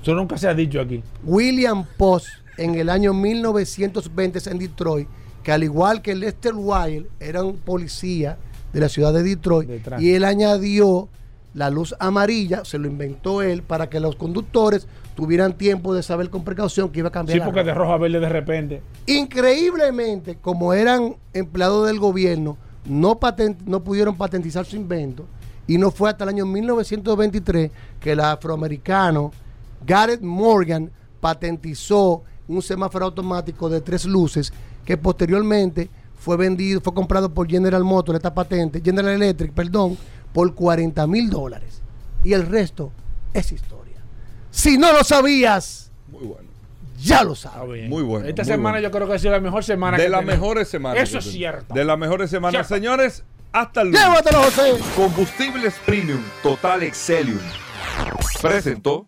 Eso 0.02 0.14
nunca 0.14 0.38
se 0.38 0.48
ha 0.48 0.53
dicho 0.53 0.80
aquí. 0.80 1.02
William 1.24 1.86
Post 1.98 2.28
en 2.58 2.76
el 2.76 2.90
año 2.90 3.14
1920 3.14 4.50
en 4.50 4.60
Detroit, 4.60 5.08
que 5.44 5.52
al 5.52 5.64
igual 5.64 6.02
que 6.02 6.16
Lester 6.16 6.54
Wilde 6.56 7.08
era 7.20 7.44
un 7.44 7.58
policía 7.58 8.38
de 8.74 8.80
la 8.80 8.90
ciudad 8.90 9.14
de 9.14 9.24
Detroit, 9.24 9.70
Detrás. 9.70 10.02
y 10.02 10.14
él 10.14 10.24
añadió 10.26 11.08
la 11.54 11.70
luz 11.70 11.96
amarilla, 12.00 12.64
se 12.66 12.78
lo 12.78 12.88
inventó 12.88 13.42
él 13.42 13.64
para 13.64 13.90
que 13.90 14.00
los 14.00 14.16
conductores 14.16 14.88
tuvieran 15.16 15.58
tiempo 15.58 15.96
de 15.96 16.04
saber 16.04 16.30
con 16.30 16.44
precaución 16.44 16.90
que 16.90 17.00
iba 17.00 17.08
a 17.10 17.12
cambiar. 17.12 17.36
Sí, 17.36 17.40
la 17.40 17.46
porque 17.46 17.64
de 17.64 17.74
rojo 17.74 17.94
a 17.94 17.98
verde 17.98 18.20
de 18.20 18.30
repente. 18.30 18.82
Increíblemente, 19.08 20.36
como 20.42 20.74
eran 20.74 21.16
empleados 21.34 21.88
del 21.88 22.00
gobierno, 22.00 22.58
no, 22.86 23.20
patent- 23.20 23.62
no 23.66 23.84
pudieron 23.84 24.18
patentizar 24.18 24.66
su 24.66 24.76
invento 24.76 25.26
y 25.68 25.78
no 25.78 25.92
fue 25.92 26.10
hasta 26.10 26.24
el 26.24 26.30
año 26.32 26.46
1923 26.46 27.72
que 28.00 28.12
el 28.12 28.20
afroamericano 28.20 29.32
Garrett 29.86 30.22
Morgan 30.22 30.92
patentizó 31.20 32.24
un 32.48 32.61
semáforo 32.61 33.06
automático 33.06 33.69
de 33.69 33.82
tres 33.82 34.06
luces 34.06 34.53
que 34.86 34.98
posteriormente 34.98 35.90
fue 36.19 36.38
vendido, 36.38 36.82
fue 36.82 36.94
comprado 36.94 37.34
por 37.34 37.48
General 37.48 37.84
Motors, 37.84 38.18
esta 38.18 38.34
patente, 38.34 38.82
General 38.82 39.14
Electric, 39.14 39.52
perdón, 39.52 39.98
por 40.34 40.53
40 40.56 41.06
mil 41.07 41.30
dólares. 41.30 41.82
Y 42.24 42.34
el 42.34 42.45
resto 42.48 42.91
es 43.34 43.52
historia. 43.52 43.95
Si 44.52 44.78
no 44.78 44.91
lo 44.94 45.03
sabías, 45.03 45.91
Muy 46.07 46.26
bueno. 46.26 46.49
ya 46.99 47.24
lo 47.24 47.36
sabes. 47.36 47.88
Muy 47.90 48.03
bueno, 48.03 48.28
Esta 48.28 48.41
muy 48.44 48.52
semana 48.52 48.76
bueno. 48.78 48.88
yo 48.88 48.91
creo 48.91 49.07
que 49.07 49.14
ha 49.14 49.19
sido 49.19 49.32
la 49.34 49.40
mejor 49.40 49.64
semana. 49.64 49.98
De 49.98 50.10
las 50.10 50.26
mejores 50.26 50.68
semanas. 50.68 51.03
Eso 51.03 51.19
es 51.19 51.26
cierto. 51.26 51.74
De 51.74 51.86
las 51.86 51.98
mejores 51.98 52.30
semanas. 52.30 52.68
Señores, 52.68 53.24
hasta 53.52 53.82
el 53.82 53.88
lunes. 53.90 54.02
Llévatelo, 54.02 54.44
José. 54.44 54.74
Combustibles 54.95 55.76
Premium 55.86 56.22
Total 56.41 56.82
Excelium 56.84 57.40
presentó 58.41 59.07